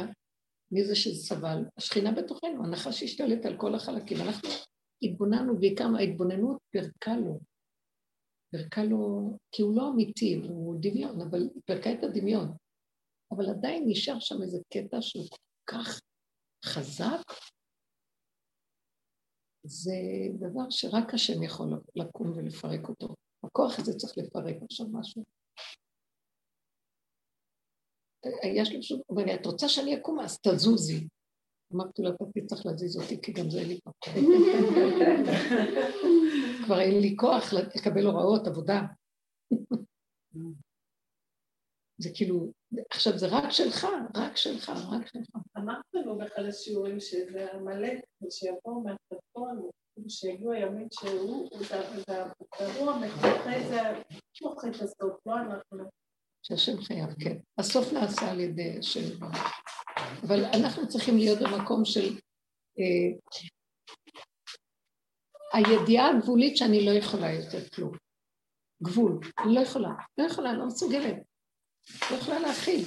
מי 0.71 0.83
זה 0.83 0.95
שזה 0.95 1.23
סבל? 1.23 1.65
השכינה 1.77 2.11
בתוכנו, 2.11 2.63
הנחש 2.65 3.03
השתלט 3.03 3.45
על 3.45 3.57
כל 3.57 3.75
החלקים. 3.75 4.17
אנחנו 4.21 4.49
התבוננו, 5.01 5.59
בעיקר 5.59 5.87
ההתבוננות 5.97 6.57
פרקה 6.71 7.17
לו. 7.17 7.39
פרקה 8.51 8.83
לו, 8.83 9.33
כי 9.51 9.61
הוא 9.61 9.75
לא 9.75 9.89
אמיתי, 9.89 10.35
הוא 10.35 10.75
דמיון, 10.79 11.21
אבל 11.21 11.39
היא 11.39 11.61
פרקה 11.65 11.93
את 11.93 12.03
הדמיון. 12.03 12.55
אבל 13.31 13.49
עדיין 13.49 13.83
נשאר 13.87 14.19
שם 14.19 14.41
איזה 14.41 14.57
קטע 14.73 15.01
שהוא 15.01 15.29
כל 15.29 15.37
כך 15.75 16.01
חזק, 16.65 17.21
זה 19.63 19.93
דבר 20.39 20.69
שרק 20.69 21.13
השם 21.13 21.43
יכול 21.43 21.81
לקום 21.95 22.31
ולפרק 22.35 22.89
אותו. 22.89 23.15
הכוח 23.43 23.79
הזה 23.79 23.93
צריך 23.93 24.17
לפרק 24.17 24.55
עכשיו 24.63 24.87
משהו. 24.91 25.23
יש 28.43 28.71
לי 28.71 28.79
פשוט, 28.79 29.01
אבל 29.09 29.35
את 29.35 29.45
רוצה 29.45 29.69
שאני 29.69 29.97
אקום, 29.97 30.19
אז 30.19 30.39
תזוזי. 30.39 31.07
אמרתי 31.73 32.01
לו, 32.01 32.09
אתה 32.09 32.25
תצטרך 32.35 32.65
להזיז 32.65 32.97
אותי, 32.97 33.21
כי 33.21 33.31
גם 33.31 33.49
זה 33.49 33.59
אין 33.59 33.67
לי 33.67 33.79
כוח. 33.83 33.93
כבר 36.65 36.79
אין 36.79 37.01
לי 37.01 37.15
כוח 37.17 37.53
לקבל 37.53 38.05
הוראות, 38.05 38.47
עבודה. 38.47 38.81
זה 42.01 42.09
כאילו, 42.13 42.51
עכשיו 42.89 43.17
זה 43.17 43.27
רק 43.27 43.51
שלך, 43.51 43.87
רק 44.15 44.37
שלך, 44.37 44.69
רק 44.91 45.07
שלך. 45.07 45.29
אמרת 45.57 45.85
לנו 45.93 46.17
באחד 46.17 46.45
השיעורים 46.45 46.99
שזה 46.99 47.47
מלא, 47.61 47.89
ושיבואו 48.21 48.83
מהצפון, 48.83 49.69
שיגיעו 50.07 50.51
הימים 50.51 50.87
שהוא, 50.91 51.49
הוא 51.51 51.59
מתמחה, 53.01 53.69
זה 53.69 53.81
את 54.69 54.75
הסוף, 54.75 55.13
לא 55.25 55.35
אנחנו. 55.35 55.83
שהשם 56.43 56.81
חייב, 56.81 57.09
כן. 57.19 57.37
הסוף 57.57 57.93
נעשה 57.93 58.31
על 58.31 58.39
ידי 58.39 58.77
השם. 58.79 59.25
אבל 60.27 60.45
אנחנו 60.45 60.87
צריכים 60.87 61.17
להיות 61.17 61.39
במקום 61.39 61.85
של 61.85 62.17
אה, 62.79 63.37
הידיעה 65.53 66.09
הגבולית 66.09 66.57
שאני 66.57 66.85
לא 66.85 66.91
יכולה 66.91 67.33
יותר 67.33 67.69
כלום. 67.69 67.91
גבול. 68.83 69.19
אני 69.39 69.55
לא 69.55 69.59
יכולה. 69.59 69.89
לא 70.17 70.23
יכולה, 70.23 70.53
לא 70.53 70.65
מסוגלת. 70.65 71.30
לא 72.11 72.15
יכולה 72.15 72.39
להכיל. 72.39 72.85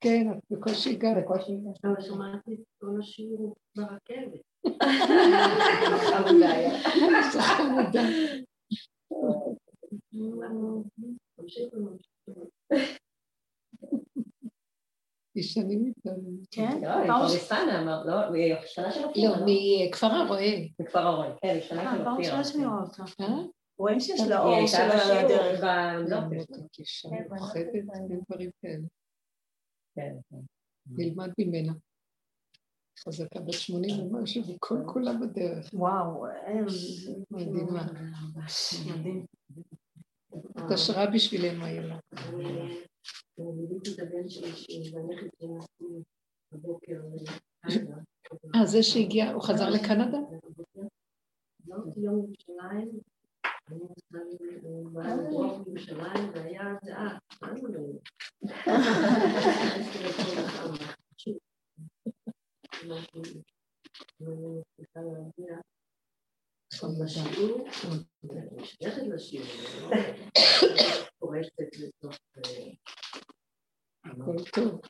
כן, 0.00 0.32
את 0.32 0.38
בקושי 0.50 0.90
הגעת. 0.90 1.24
בקושי 1.24 1.52
הגעת. 1.52 1.84
אבל 1.84 2.02
שמעתי 2.02 2.54
את 2.54 2.60
כל 2.78 3.00
השיעור 3.00 3.56
ברכבת. 3.76 4.40
ישנים 15.36 15.86
איתנו. 15.86 16.30
כן? 16.50 16.80
לא, 16.82 16.88
היא 16.88 17.12
פרדסנה, 17.12 17.82
אמר, 17.82 18.04
לא, 18.04 18.34
היא 18.34 18.54
שנה 18.66 18.92
של 18.92 19.04
אופירה. 19.04 19.40
לא, 19.40 19.46
מכפר 19.46 20.06
הרועה. 20.06 20.60
מכפר 20.80 20.98
הרועה, 20.98 21.36
כן, 21.42 21.48
היא 21.48 21.62
שנה 21.62 21.82
של 21.82 21.88
אופירה. 21.88 22.04
פעם 22.04 22.18
ראשונה 22.18 22.44
שאני 22.44 22.66
רואה 22.66 22.82
אותה. 22.82 23.04
רואים 23.78 24.00
שיש 24.00 24.20
לה 24.20 24.40
אור 24.40 24.66
של 24.66 24.76
הדרך. 24.76 25.60
פוחדת 27.28 27.68
דברים 28.28 28.50
כאלה. 28.62 28.86
כן, 29.96 30.14
כן. 30.30 30.36
נלמד 30.86 31.30
ממנה. 31.38 31.72
חזקה 32.98 33.40
בת 33.40 33.52
שמונים 33.52 34.00
ומשהו, 34.00 34.42
וכל 34.54 34.78
כולה 34.86 35.12
בדרך. 35.12 35.70
וואו, 35.72 36.26
מדהימה. 37.30 37.86
מדהים. 38.86 39.26
את 40.58 40.70
השראה 40.70 41.06
בשבילנו 41.06 41.64
היום. 41.64 41.98
אה, 48.54 48.66
זה 48.66 48.82
שהגיע, 48.82 49.32
הוא 49.32 49.42
חזר 49.42 49.70
לקנדה? 49.70 50.18
יום 51.66 51.90
ירושלים, 51.96 53.00
ירושלים, 55.66 56.30
והיה 56.34 56.74
זהה, 56.84 57.18
בשיעור, 66.82 67.68
שייכת 68.64 69.02
לשיעור, 69.14 69.46
פורשת 71.18 71.52
לתוך... 71.78 72.14
הכל 74.04 74.36
טוב. 74.54 74.80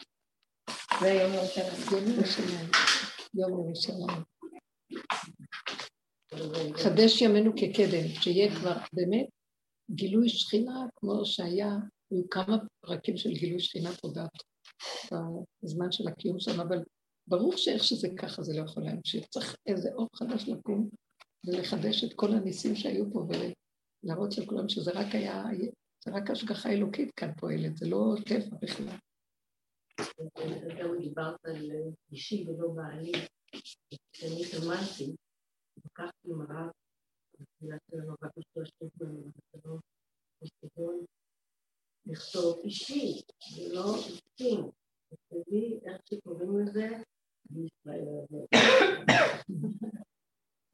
זה 1.01 1.09
יום 1.09 1.32
ירושלים. 1.35 2.71
יום 3.34 3.50
ירושלים. 3.50 4.25
חדש 6.76 7.22
ימינו 7.22 7.53
כקדם, 7.57 8.08
שיהיה 8.22 8.57
כבר 8.57 8.76
באמת 8.92 9.26
גילוי 9.91 10.29
שכינה 10.29 10.87
כמו 10.96 11.25
שהיה, 11.25 11.71
היו 12.11 12.29
כמה 12.30 12.57
פרקים 12.80 13.17
של 13.17 13.33
גילוי 13.33 13.61
שכינה 13.61 13.91
פה 13.92 14.08
בזמן 15.63 15.92
של 15.92 16.08
הקיום 16.08 16.41
שם, 16.41 16.61
אבל 16.61 16.79
ברור 17.26 17.57
שאיך 17.57 17.84
שזה 17.84 18.08
ככה 18.18 18.42
זה 18.42 18.57
לא 18.57 18.64
יכול 18.64 18.83
להמשיך. 18.83 19.26
צריך 19.26 19.57
איזה 19.67 19.88
אור 19.92 20.08
חדש 20.14 20.49
לקום 20.49 20.88
ולחדש 21.46 22.04
את 22.04 22.12
כל 22.16 22.33
הניסים 22.33 22.75
שהיו 22.75 23.12
פה 23.12 23.26
ולהראות 23.29 24.38
לכולם 24.38 24.68
שזה 24.68 24.91
רק 24.95 25.14
היה, 25.14 25.45
זה 26.04 26.11
רק 26.11 26.30
השגחה 26.30 26.68
אלוקית 26.71 27.11
כאן 27.16 27.34
פועלת, 27.34 27.76
זה 27.76 27.88
לא 27.88 28.14
טבע 28.29 28.57
בכלל. 28.62 28.96
גם 30.79 30.99
דיברת 30.99 31.45
על 31.45 31.71
אישי 32.12 32.46
ולא 32.49 32.68
בעלי. 32.68 33.12
כשאני 34.12 34.45
התאמנתי, 34.45 35.16
לקחתי 35.84 36.29
עם 36.30 36.41
הרב, 36.41 36.71
בתחילת 37.41 37.80
המאבק 37.92 38.46
של 38.54 38.62
השטות 38.62 38.92
לכתוב 42.07 42.61
אישי, 42.64 43.22
ולא 43.57 43.95
אישים. 43.96 44.71
תכתבי 45.08 45.80
איך 45.84 46.00
שקוראים 46.11 46.58
לזה 46.58 46.88
בישראל. 47.50 48.04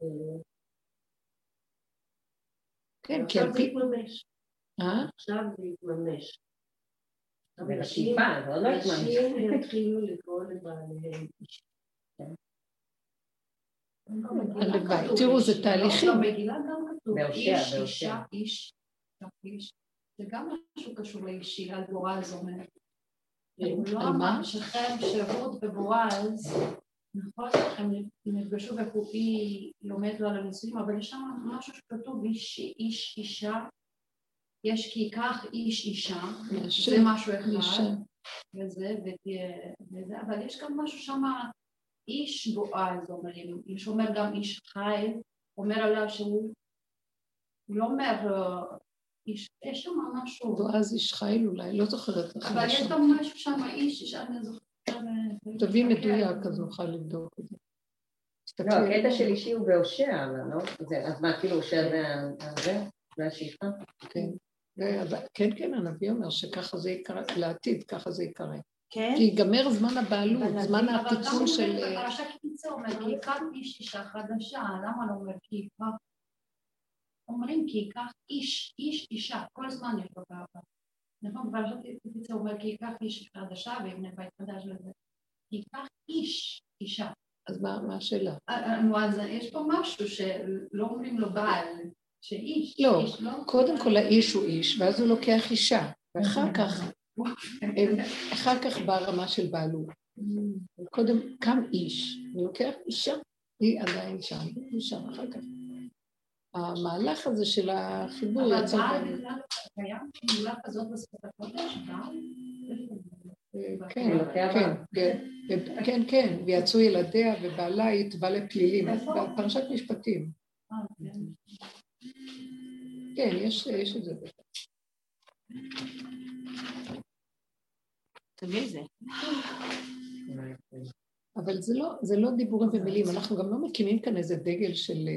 כן, 3.11 3.27
כי 3.29 3.39
על 3.39 3.53
פי... 3.53 3.75
אה? 4.81 5.09
עכשיו 5.15 5.43
זה 5.59 5.67
יתממש. 5.67 6.41
לא 7.59 8.69
התממש. 8.69 9.01
אנשים 9.01 9.55
יתחילו 9.55 10.01
לקרוא 10.01 10.45
לבעליהם. 10.45 11.27
הלוואי, 14.61 15.09
תראו, 15.17 15.41
זה 15.41 15.63
תהליכים. 15.63 16.11
במגילה 16.15 16.55
גם 16.55 16.87
כתוב, 17.01 17.19
איש, 17.19 17.75
אישה, 17.75 18.23
איש, 18.33 18.75
איש. 19.45 19.73
זה 20.19 20.25
גם 20.29 20.49
משהו 20.77 20.95
קשור 20.95 21.23
לאישי, 21.23 21.73
על 21.73 21.85
גורל 21.91 22.19
זה 22.23 22.37
אומר. 22.37 22.65
לא 23.93 24.01
אמר 24.09 24.43
שכם, 24.43 24.97
שרות 25.01 25.65
ובועז, 25.65 26.55
נכון 27.15 27.49
שהם 27.77 27.91
נפגשו 28.27 28.77
והיא 28.77 29.73
לומדת 29.83 30.21
לו 30.21 30.29
על 30.29 30.37
הנישואים, 30.37 30.79
אבל 30.79 30.99
יש 30.99 31.11
שם 31.11 31.19
משהו 31.45 31.75
שכתוב 31.75 32.25
איש, 32.25 32.59
איש, 32.59 33.15
אישה, 33.19 33.55
יש 34.65 34.95
כי 34.95 35.11
כך 35.11 35.47
איש 35.53 35.87
אישה, 35.87 36.21
זה 36.87 36.97
משהו 37.05 37.33
אחד, 37.33 37.83
וזה, 38.55 38.95
וזה, 39.93 40.21
אבל 40.21 40.43
יש 40.43 40.61
גם 40.63 40.81
משהו 40.81 40.99
שם, 40.99 41.23
איש 42.09 42.49
בועז 42.49 43.11
אומרים, 43.11 43.63
איש 43.67 43.89
אומר 43.89 44.07
גם 44.17 44.35
איש 44.35 44.61
חי, 44.67 45.07
אומר 45.59 45.81
עליו 45.81 46.09
שהוא, 46.09 46.55
הוא 47.67 47.77
לא 47.77 47.85
אומר, 47.85 48.15
איש, 49.27 49.49
יש 49.65 49.83
שם 49.83 49.91
משהו. 50.15 50.57
בועז 50.57 50.95
איש 50.95 51.13
חיל 51.13 51.49
אולי, 51.49 51.79
לא 51.79 51.85
זוכרת. 51.85 52.37
אבל 52.37 52.67
יש 52.67 52.89
גם 52.91 53.11
משהו 53.11 53.39
שם, 53.39 53.65
איש, 53.75 54.03
איש, 54.03 54.15
אני 54.15 54.43
זוכרת. 54.43 54.70
תביא 55.59 55.85
מדויק, 55.85 56.47
אז 56.47 56.61
נוכל 56.61 56.85
לבדוק 56.85 57.35
את 57.41 57.49
זה. 57.49 57.57
לא, 58.61 58.75
הקטע 58.75 59.11
של 59.11 59.27
אישי 59.27 59.53
הוא 59.53 59.67
בהושע, 59.67 60.27
לא? 60.27 60.63
אז 61.07 61.21
מה, 61.21 61.41
כאילו 61.41 61.57
הושע 61.57 61.83
זה? 62.65 62.81
זה 63.17 63.27
השאיפה? 63.27 63.67
כן. 64.01 64.31
כן, 65.35 65.49
כן, 65.57 65.75
הנביא 65.75 66.11
אומר 66.11 66.31
שככה 66.31 66.77
זה 66.77 66.91
יקרה, 66.91 67.23
לעתיד, 67.37 67.83
ככה 67.83 68.11
זה 68.11 68.25
יקרה. 68.25 68.57
כן? 68.91 69.13
כי 69.17 69.23
ייגמר 69.23 69.71
זמן 69.71 69.99
הבעלות, 69.99 70.43
זמן 70.59 70.89
התיקון 70.89 71.47
של... 71.47 71.63
אבל 71.63 71.97
גם 71.97 72.03
בפרשת 72.03 72.25
קיצור 72.41 72.73
אומר, 72.73 72.89
כי 72.89 73.11
ייקח 73.11 73.39
איש 73.55 73.81
אישה 73.81 74.05
חדשה, 74.05 74.61
למה 74.61 75.07
לא 75.09 75.15
אומר 75.21 75.35
כי 75.43 75.57
ייקח? 75.57 75.97
אומרים 77.29 77.67
כי 77.69 77.79
ייקח 77.79 78.13
איש, 78.31 78.75
איש 78.79 79.09
אישה, 79.11 79.45
כל 79.53 79.71
זמן 79.71 79.97
יש 79.99 80.11
לו 80.17 80.23
נכון, 81.23 81.49
בפרשת 81.49 81.77
קיצור 82.13 82.41
אומר 82.41 82.61
כי 82.61 82.67
ייקח 82.69 82.93
איש 83.01 83.31
חדשה 83.37 83.73
ויבנה 83.85 84.09
בית 84.17 84.29
חדש 84.43 84.65
וזה. 84.67 84.91
ייקח 85.53 85.87
איש 86.09 86.63
אישה. 86.81 87.11
אז 87.49 87.63
מה 87.63 87.97
השאלה? 87.97 88.35
נו, 88.83 88.99
אז 88.99 89.19
יש 89.29 89.51
פה 89.51 89.65
משהו 89.69 90.09
שלא 90.09 90.87
אומרים 90.87 91.19
לו 91.19 91.33
בעל, 91.33 91.67
שאיש. 92.21 92.81
לא, 92.81 93.05
לא, 93.21 93.33
קודם 93.47 93.79
כל 93.79 93.97
האיש 93.97 94.33
הוא 94.33 94.45
איש, 94.45 94.81
ואז 94.81 95.01
הוא 95.01 95.09
לוקח 95.09 95.51
אישה, 95.51 95.91
ואחר 96.15 96.53
כך, 96.55 96.93
אחר 98.33 98.63
כך 98.63 98.79
באה 98.87 98.99
רמה 98.99 99.29
של 99.29 99.47
בעלות. 99.51 99.87
קודם 100.91 101.17
קם 101.41 101.63
איש, 101.73 102.19
ולוקח 102.35 102.73
אישה, 102.87 103.15
היא 103.61 103.81
עדיין 103.81 104.23
שם, 104.23 104.45
היא 104.71 104.81
שם 104.81 105.09
אחר 105.09 105.31
כך. 105.31 105.41
המהלך 106.55 107.27
הזה 107.27 107.45
של 107.47 107.71
החיבור 107.71 108.53
יצא... 108.55 108.77
אבל 108.77 109.23
בעל 109.23 109.41
קיים 109.75 110.11
פעולה 110.27 110.55
כזאת 110.65 110.87
בשפת 110.93 111.25
הקודש? 111.25 111.79
כן, 113.89 114.19
כן, 114.35 114.75
כן, 114.95 115.19
כן, 115.85 116.03
כן, 116.09 116.43
ויצאו 116.47 116.81
ילדיה 116.81 117.35
ובעלה 117.43 117.93
יתבע 117.93 118.31
לפלילים, 118.31 118.89
פרשת 119.37 119.63
משפטים. 119.73 120.31
אה, 120.73 120.77
כן. 120.99 121.21
כן, 123.17 123.37
יש 123.37 123.97
את 123.97 124.05
זה. 124.05 124.15
תביא 128.35 128.69
זה. 128.69 128.81
אבל 131.37 131.61
זה 131.61 131.75
לא, 131.79 131.95
זה 132.03 132.17
לא 132.17 132.31
דיבורים 132.37 132.71
ומילים, 132.73 133.07
אנחנו 133.15 133.37
גם 133.37 133.51
לא 133.51 133.59
מקימים 133.59 133.99
כאן 133.99 134.17
איזה 134.17 134.37
דגל 134.37 134.75
של... 134.75 135.09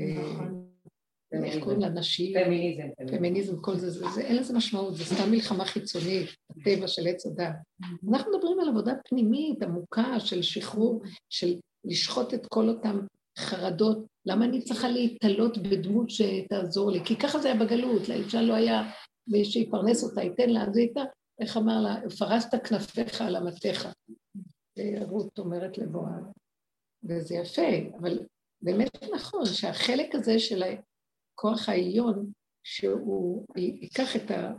איך 1.34 1.64
קוראים 1.64 1.80
לאנשים? 1.80 2.34
פמיניזם. 2.44 2.88
פמיניזם, 3.08 3.62
כל 3.62 3.76
זה, 3.76 3.90
זה, 3.90 4.22
אין 4.22 4.36
לזה 4.36 4.54
משמעות, 4.54 4.96
זה 4.96 5.06
סתם 5.06 5.32
מלחמה 5.32 5.66
חיצונית, 5.66 6.30
הטבע 6.50 6.88
של 6.88 7.08
עץ 7.08 7.26
הדת. 7.26 7.56
אנחנו 8.12 8.32
מדברים 8.32 8.60
על 8.60 8.70
עבודה 8.70 8.94
פנימית, 9.10 9.64
עמוקה, 9.64 10.20
של 10.20 10.42
שחרור, 10.42 11.02
של 11.30 11.60
לשחוט 11.86 12.34
את 12.34 12.46
כל 12.46 12.70
אותן 12.70 13.00
חרדות. 13.38 14.06
למה 14.26 14.46
אני 14.46 14.62
צריכה 14.62 14.90
להתעלות 14.90 15.58
בדמות 15.58 16.10
שתעזור 16.10 16.92
לי? 16.92 17.06
כי 17.06 17.16
ככה 17.16 17.40
זה 17.40 17.52
היה 17.52 17.60
בגלות, 17.60 18.10
לאישה 18.10 18.42
לא 18.42 18.54
היה 18.54 18.92
מי 19.28 19.46
שיפרנס 19.46 20.04
אותה, 20.04 20.22
ייתן 20.24 20.50
לה, 20.50 20.64
אז 20.64 20.78
הייתה, 20.78 21.02
איך 21.42 21.58
אמר 21.58 21.82
לה, 21.82 22.10
פרסת 22.20 22.64
כנפיך 22.64 23.22
על 23.22 23.36
אמתיך. 23.36 23.88
רות 25.02 25.40
אומרת 25.40 25.78
לבועז. 25.78 26.24
וזה 27.04 27.36
יפה, 27.36 27.98
אבל 28.02 28.20
באמת 28.62 29.04
נכון 29.16 29.46
שהחלק 29.46 30.16
הזה 30.16 30.40
של 30.40 30.64
הכוח 31.44 31.70
העליון, 31.70 32.32
שהוא 32.64 33.46
ייקח 33.58 34.16
את 34.16 34.32
ה... 34.32 34.54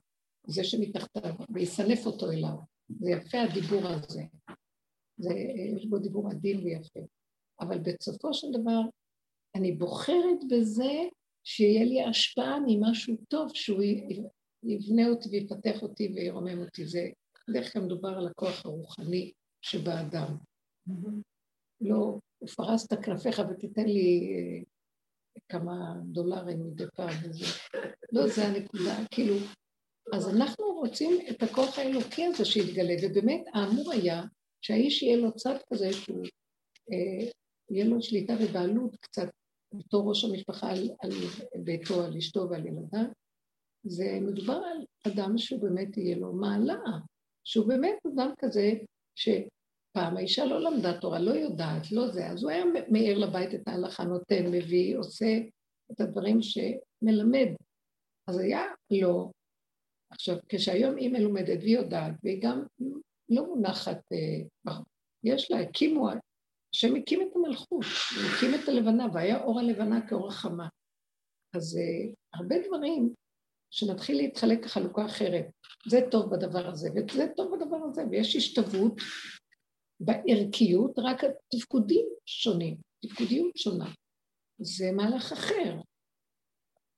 זה 0.47 0.65
שמתחתיו 0.65 1.35
ויסנף 1.55 2.07
אותו 2.07 2.31
אליו. 2.31 2.57
זה 3.01 3.11
יפה 3.11 3.39
הדיבור 3.41 3.87
הזה. 3.87 4.23
זה, 5.17 5.35
יש 5.77 5.87
בו 5.87 5.99
דיבור 5.99 6.31
עדין 6.31 6.65
ויפה. 6.65 7.01
אבל 7.61 7.79
בסופו 7.79 8.35
של 8.35 8.47
דבר, 8.53 8.81
אני 9.55 9.73
בוחרת 9.73 10.39
בזה 10.51 10.93
שיהיה 11.45 11.85
לי 11.85 12.03
השפעה 12.03 12.59
ממשהו 12.67 13.17
טוב, 13.29 13.51
שהוא 13.55 13.83
יבנה 14.63 15.09
אותי 15.09 15.29
ויפתח 15.29 15.83
אותי 15.83 16.13
וירומם 16.15 16.61
אותי. 16.61 16.87
זה 16.87 17.09
בדרך 17.49 17.73
כלל 17.73 17.83
מדובר 17.83 18.09
על 18.09 18.27
הכוח 18.27 18.67
הרוחני 18.67 19.33
שבאדם. 19.63 20.37
לא, 21.81 22.19
פרסת 22.57 23.05
כנפיך 23.05 23.43
ותיתן 23.51 23.85
לי 23.85 24.33
אה, 24.35 24.74
כמה 25.49 25.95
דולרים 26.05 26.67
מדי 26.67 26.85
פעם 26.97 27.15
וזה. 27.23 27.47
לא, 28.13 28.27
זה 28.27 28.47
הנקודה, 28.47 28.97
כאילו. 29.11 29.35
אז 30.13 30.29
אנחנו 30.37 30.65
רוצים 30.67 31.19
את 31.31 31.43
הכוח 31.43 31.79
האלוקי 31.79 32.25
הזה 32.25 32.45
שיתגלה, 32.45 32.95
ובאמת 33.03 33.45
האמור 33.55 33.93
היה 33.93 34.23
שהאיש 34.61 35.03
יהיה 35.03 35.17
לו 35.17 35.37
צד 35.37 35.57
כזה 35.73 35.93
שהוא, 35.93 36.25
אה, 36.93 37.31
יהיה 37.71 37.85
לו 37.85 38.03
שליטה 38.03 38.33
ובעלות 38.41 38.97
קצת 39.01 39.29
בתור 39.75 40.09
ראש 40.09 40.25
המשפחה 40.25 40.71
על, 40.71 40.91
על 41.03 41.11
ביתו, 41.65 42.05
על 42.05 42.17
אשתו 42.17 42.47
ועל 42.51 42.67
ילדיו. 42.67 43.05
זה 43.87 44.19
מדובר 44.21 44.55
על 44.55 44.85
אדם 45.13 45.39
שהוא 45.39 45.63
באמת 45.63 45.97
יהיה 45.97 46.17
לו 46.17 46.33
מעלה, 46.33 46.79
שהוא 47.45 47.69
באמת 47.69 47.99
אדם 48.07 48.31
כזה 48.39 48.73
ש... 49.15 49.29
פעם 49.95 50.17
האישה 50.17 50.45
לא 50.45 50.61
למדה 50.61 51.01
תורה, 51.01 51.19
לא 51.19 51.31
יודעת, 51.31 51.93
לא 51.93 52.09
זה, 52.09 52.27
אז 52.27 52.43
הוא 52.43 52.51
היה 52.51 52.65
מאיר 52.91 53.19
לבית 53.19 53.55
את 53.55 53.69
ההלכה, 53.69 54.05
נותן, 54.05 54.47
מביא, 54.51 54.99
עושה 54.99 55.39
את 55.93 56.01
הדברים 56.01 56.39
שמלמד. 56.43 57.49
אז 58.27 58.39
היה 58.39 58.63
לא. 58.91 59.31
עכשיו, 60.11 60.37
כשהיום 60.49 60.97
היא 60.97 61.11
מלומדת 61.11 61.59
והיא 61.61 61.79
יודעת, 61.79 62.13
והיא 62.23 62.43
גם 62.43 62.63
לא 63.29 63.47
מונחת, 63.47 64.01
אה, 64.13 64.73
יש 65.25 65.51
לה, 65.51 65.61
הקימו, 65.61 66.09
השם 66.75 66.97
הקים 66.97 67.23
את 67.23 67.37
המלכות, 67.37 67.85
הוא 68.17 68.25
הקים 68.35 68.51
את 68.55 68.69
הלבנה, 68.69 69.07
והיה 69.13 69.45
אור 69.45 69.61
הלבנה 69.61 70.09
כאור 70.09 70.29
החמה. 70.29 70.69
אז 71.55 71.77
אה, 71.77 72.13
הרבה 72.35 72.57
דברים 72.67 73.15
שנתחיל 73.71 74.17
להתחלק 74.17 74.65
לחלוקה 74.65 75.07
אחרת. 75.07 75.47
זה 75.89 76.01
טוב 76.11 76.35
בדבר 76.35 76.67
הזה, 76.67 76.89
וזה 76.97 77.27
טוב 77.37 77.57
בדבר 77.57 77.77
הזה, 77.77 78.03
ויש 78.11 78.37
השתוות 78.37 78.93
בערכיות, 80.05 80.99
רק 80.99 81.21
התפקודים 81.25 82.07
שונים, 82.27 82.77
תפקודיות 83.03 83.57
שונה. 83.57 83.91
זה 84.59 84.93
מהלך 84.93 85.33
אחר. 85.33 85.81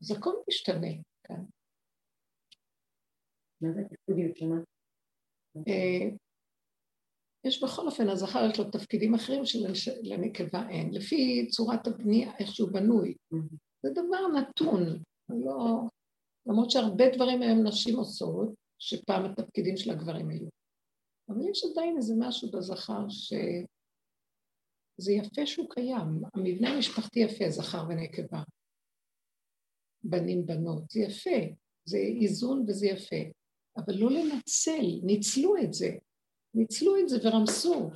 אז 0.02 0.10
הכל 0.10 0.34
משתנה 0.48 0.92
כאן. 1.24 1.44
מה 3.60 3.72
זה 3.72 3.80
תפקודיות 3.90 4.36
שונה? 4.36 4.60
אה, 5.68 6.08
יש 7.44 7.62
בכל 7.62 7.86
אופן, 7.86 8.08
הזכר 8.08 8.48
יש 8.50 8.58
לו 8.58 8.70
תפקידים 8.70 9.14
אחרים 9.14 9.44
שלנקבה 9.74 10.68
אין, 10.68 10.94
לפי 10.94 11.46
צורת 11.50 11.86
הבנייה, 11.86 12.32
איך 12.38 12.54
שהוא 12.54 12.72
בנוי. 12.72 13.14
זה 13.82 13.90
דבר 13.90 14.26
נתון, 14.40 15.02
לא... 15.28 15.82
למרות 16.46 16.70
שהרבה 16.70 17.04
דברים 17.14 17.42
היום 17.42 17.66
נשים 17.66 17.96
עושות, 17.96 18.54
שפעם 18.78 19.24
התפקידים 19.24 19.76
של 19.76 19.90
הגברים 19.90 20.28
היו. 20.28 20.48
אבל 21.28 21.48
יש 21.50 21.64
עדיין 21.70 21.96
איזה 21.96 22.14
משהו 22.18 22.50
בזכר 22.50 23.08
שזה 23.08 25.12
יפה 25.12 25.46
שהוא 25.46 25.70
קיים. 25.70 26.22
המבנה 26.34 26.68
המשפחתי 26.68 27.20
יפה, 27.20 27.50
זכר 27.50 27.84
ונקבה. 27.88 28.42
בנים, 30.02 30.46
בנות, 30.46 30.90
זה 30.90 31.00
יפה, 31.00 31.54
זה 31.84 31.98
איזון 31.98 32.64
וזה 32.68 32.86
יפה. 32.86 33.16
אבל 33.76 33.94
לא 33.94 34.10
לנצל, 34.10 35.00
ניצלו 35.02 35.54
את 35.64 35.72
זה. 35.72 35.90
ניצלו 36.54 37.00
את 37.00 37.08
זה 37.08 37.16
ורמסו 37.24 37.90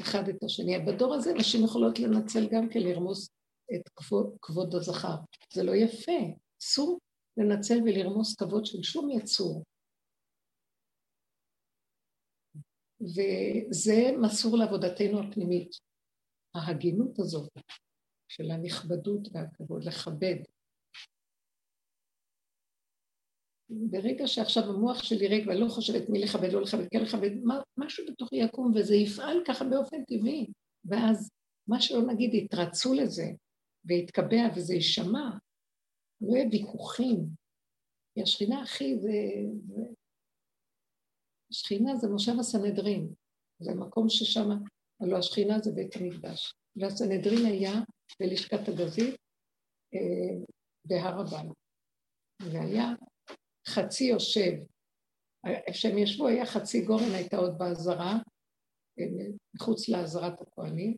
אחד 0.00 0.28
את 0.28 0.42
השני. 0.42 0.78
בדור 0.78 1.14
הזה 1.14 1.34
נשים 1.34 1.64
יכולות 1.64 1.98
לנצל 1.98 2.48
גם 2.50 2.68
כן 2.68 2.80
לרמוס 2.80 3.28
את 3.74 3.88
כבוד, 3.96 4.36
כבוד 4.42 4.74
הזכר. 4.74 5.14
זה 5.52 5.62
לא 5.62 5.74
יפה. 5.74 6.12
אסור 6.62 6.98
לנצל 7.36 7.78
ולרמוס 7.84 8.34
כבוד 8.34 8.66
של 8.66 8.82
שום 8.82 9.10
יצור. 9.10 9.64
וזה 13.00 14.10
מסור 14.20 14.56
לעבודתנו 14.58 15.20
הפנימית. 15.20 15.70
ההגינות 16.54 17.18
הזאת 17.18 17.50
של 18.28 18.50
הנכבדות 18.50 19.28
והכבוד, 19.32 19.84
לכבד. 19.84 20.36
ברגע 23.70 24.26
שעכשיו 24.26 24.62
המוח 24.64 25.02
שלי 25.02 25.28
ריק 25.28 25.46
ואני 25.46 25.60
לא 25.60 25.68
חושבת 25.68 26.08
מי 26.08 26.18
לכבד, 26.18 26.52
לא 26.52 26.62
לכבד, 26.62 26.88
כן 26.90 27.02
לכבד, 27.02 27.30
משהו 27.76 28.06
בתוכי 28.06 28.36
יקום 28.36 28.72
וזה 28.74 28.94
יפעל 28.94 29.42
ככה 29.46 29.64
באופן 29.64 30.04
טבעי. 30.04 30.46
ואז 30.84 31.30
מה 31.68 31.80
שלא 31.80 32.06
נגיד, 32.06 32.34
יתרצו 32.34 32.94
לזה 32.94 33.26
ויתקבע 33.84 34.48
וזה 34.56 34.74
יישמע. 34.74 35.30
לא 36.20 36.36
יהיה 36.36 36.48
ויכוחים. 36.52 37.28
כי 38.14 38.22
השכינה 38.22 38.62
הכי 38.62 38.98
זה, 38.98 39.10
זה 39.66 39.82
שכינה 41.52 41.96
זה 41.96 42.08
מושב 42.08 42.32
הסנהדרין, 42.40 43.14
זה 43.62 43.74
מקום 43.74 44.08
ששם, 44.08 44.48
הלוא 45.00 45.18
השכינה 45.18 45.58
זה 45.58 45.72
בית 45.72 45.96
המקדש. 45.96 46.52
והסנהדרין 46.76 47.46
היה 47.46 47.72
בלשכת 48.20 48.68
הגזית 48.68 49.14
אה, 49.94 50.44
בהר 50.84 51.20
הבית. 51.20 51.52
והיה 52.42 52.88
חצי 53.68 54.04
יושב, 54.04 54.52
איפה 55.46 55.78
שהם 55.78 55.98
ישבו 55.98 56.28
היה 56.28 56.46
חצי 56.46 56.84
גורן, 56.84 57.12
הייתה 57.14 57.36
עוד 57.36 57.58
בעזרה, 57.58 58.12
אה, 58.98 59.26
מחוץ 59.54 59.88
לעזרת 59.88 60.40
הכהנים, 60.40 60.96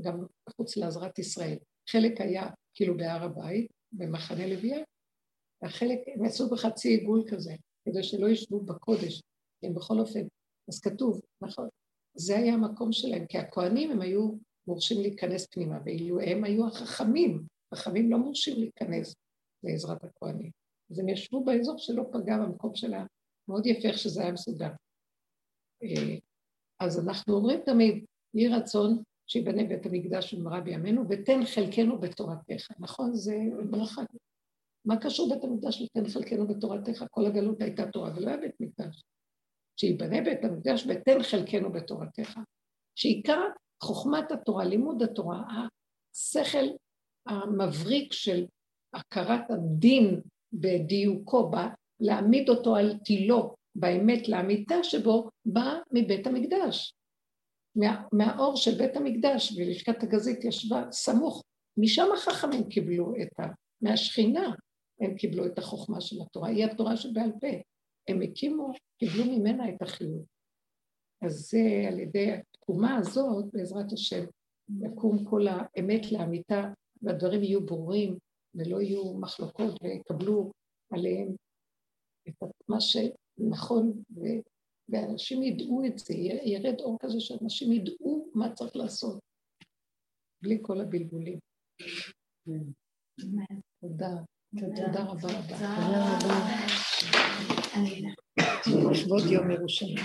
גם 0.00 0.26
מחוץ 0.48 0.76
לעזרת 0.76 1.18
ישראל. 1.18 1.58
חלק 1.90 2.20
היה 2.20 2.46
כאילו 2.74 2.96
בהר 2.96 3.22
הבית, 3.22 3.70
במחנה 3.92 4.46
לוויה, 4.46 4.78
והחלק, 5.62 5.98
הם 6.14 6.24
עשו 6.24 6.50
בחצי 6.50 6.88
עיגול 6.88 7.24
כזה, 7.30 7.54
כדי 7.84 8.02
שלא 8.02 8.28
ישבו 8.28 8.60
בקודש, 8.60 9.22
הם 9.66 9.74
בכל 9.74 9.98
אופן, 9.98 10.26
אז 10.68 10.80
כתוב, 10.80 11.20
נכון, 11.42 11.68
זה 12.14 12.36
היה 12.36 12.54
המקום 12.54 12.92
שלהם, 12.92 13.26
כי 13.26 13.38
הכוהנים 13.38 13.90
הם 13.90 14.00
היו 14.00 14.32
מורשים 14.66 15.00
להיכנס 15.00 15.46
פנימה, 15.46 15.78
ואילו 15.84 16.20
הם 16.20 16.44
היו 16.44 16.66
החכמים, 16.66 17.42
החכמים 17.72 18.10
לא 18.10 18.18
מורשים 18.18 18.56
להיכנס 18.58 19.14
לעזרת 19.62 20.04
הכוהנים. 20.04 20.50
אז 20.90 20.98
הם 20.98 21.08
ישבו 21.08 21.44
באזור 21.44 21.78
שלא 21.78 22.04
פגע 22.12 22.38
במקום 22.38 22.74
שלה, 22.74 23.04
מאוד 23.48 23.66
יפה 23.66 23.88
איך 23.88 23.98
שזה 23.98 24.22
היה 24.22 24.32
מסודר. 24.32 24.70
אה, 25.82 26.16
אז 26.80 27.06
אנחנו 27.06 27.34
אומרים 27.34 27.60
תמיד, 27.64 28.04
יהי 28.34 28.48
רצון 28.48 29.02
שיבנה 29.26 29.64
בית 29.64 29.86
המקדש 29.86 30.34
במהרה 30.34 30.60
בימינו, 30.60 31.04
ותן 31.08 31.40
חלקנו 31.54 31.98
בתורתך. 31.98 32.70
נכון? 32.78 33.14
זה 33.14 33.36
ברכה. 33.70 34.02
מה 34.84 35.00
קשור 35.00 35.34
בית 35.34 35.44
המקדש 35.44 35.82
לתן 35.82 36.08
חלקנו 36.08 36.46
בתורתך? 36.46 37.04
כל 37.10 37.26
הגלות 37.26 37.62
הייתה 37.62 37.90
תורה 37.90 38.12
ולא 38.16 38.28
היה 38.28 38.36
בית 38.36 38.60
מקדש. 38.60 39.02
שיבנה 39.76 40.20
בית 40.20 40.44
המקדש 40.44 40.86
ותן 40.88 41.22
חלקנו 41.22 41.72
בתורתך. 41.72 42.38
שעיקר 42.94 43.40
חוכמת 43.82 44.32
התורה, 44.32 44.64
לימוד 44.64 45.02
התורה, 45.02 45.42
השכל 45.50 46.66
המבריק 47.26 48.12
של 48.12 48.46
הכרת 48.94 49.50
הדין 49.50 50.20
בדיוקו, 50.52 51.50
בא 51.50 51.68
להעמיד 52.00 52.48
אותו 52.48 52.76
על 52.76 52.98
תילו, 53.04 53.54
באמת 53.74 54.28
לאמיתה 54.28 54.82
שבו, 54.82 55.30
בא 55.44 55.78
מבית 55.92 56.26
המקדש. 56.26 56.94
מה, 57.76 58.02
מהאור 58.12 58.56
של 58.56 58.78
בית 58.78 58.96
המקדש, 58.96 59.52
ולשכת 59.56 60.02
הגזית 60.02 60.44
ישבה 60.44 60.84
סמוך. 60.92 61.42
משם 61.78 62.06
החכמים 62.14 62.68
קיבלו 62.68 63.12
את 63.22 63.40
ה... 63.40 63.42
מהשכינה 63.82 64.50
הם 65.00 65.14
קיבלו 65.14 65.46
את 65.46 65.58
החוכמה 65.58 66.00
של 66.00 66.16
התורה, 66.22 66.48
היא 66.48 66.64
התורה 66.64 66.96
שבעל 66.96 67.30
פה. 67.40 67.46
הם 68.08 68.22
הקימו, 68.22 68.72
קיבלו 68.98 69.24
ממנה 69.24 69.68
את 69.68 69.82
החיוב. 69.82 70.26
אז 71.22 71.32
זה 71.32 71.88
על 71.88 71.98
ידי 71.98 72.32
התקומה 72.32 72.96
הזאת, 72.96 73.44
בעזרת 73.52 73.92
השם, 73.92 74.24
יקום 74.82 75.24
כל 75.24 75.46
האמת 75.48 76.12
לאמיתה, 76.12 76.62
והדברים 77.02 77.42
יהיו 77.42 77.66
ברורים, 77.66 78.18
ולא 78.54 78.80
יהיו 78.80 79.14
מחלוקות, 79.14 79.82
ויקבלו 79.82 80.52
עליהם 80.92 81.34
את 82.28 82.34
מה 82.68 82.80
שנכון, 82.80 84.02
ו... 84.16 84.20
ואנשים 84.88 85.42
ידעו 85.42 85.84
את 85.86 85.98
זה, 85.98 86.14
ירד 86.44 86.80
אור 86.80 86.98
כזה 87.00 87.20
שאנשים 87.20 87.72
ידעו 87.72 88.30
מה 88.34 88.52
צריך 88.54 88.76
לעשות, 88.76 89.18
בלי 90.42 90.58
כל 90.62 90.80
הבלבולים. 90.80 91.38
תודה. 93.80 94.10
תודה 94.58 95.04
רבה 95.04 95.28
רבה. 95.28 95.42
תודה 95.48 96.16
רבה. 96.16 97.55
לכבוד 98.66 99.26
יום 99.30 99.50
ירושלים. 99.50 100.04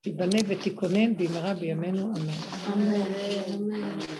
תיבנה 0.00 0.38
ותיכונן 0.48 1.16
במהרה 1.16 1.54
בימינו 1.54 2.12
אמן. 2.16 2.32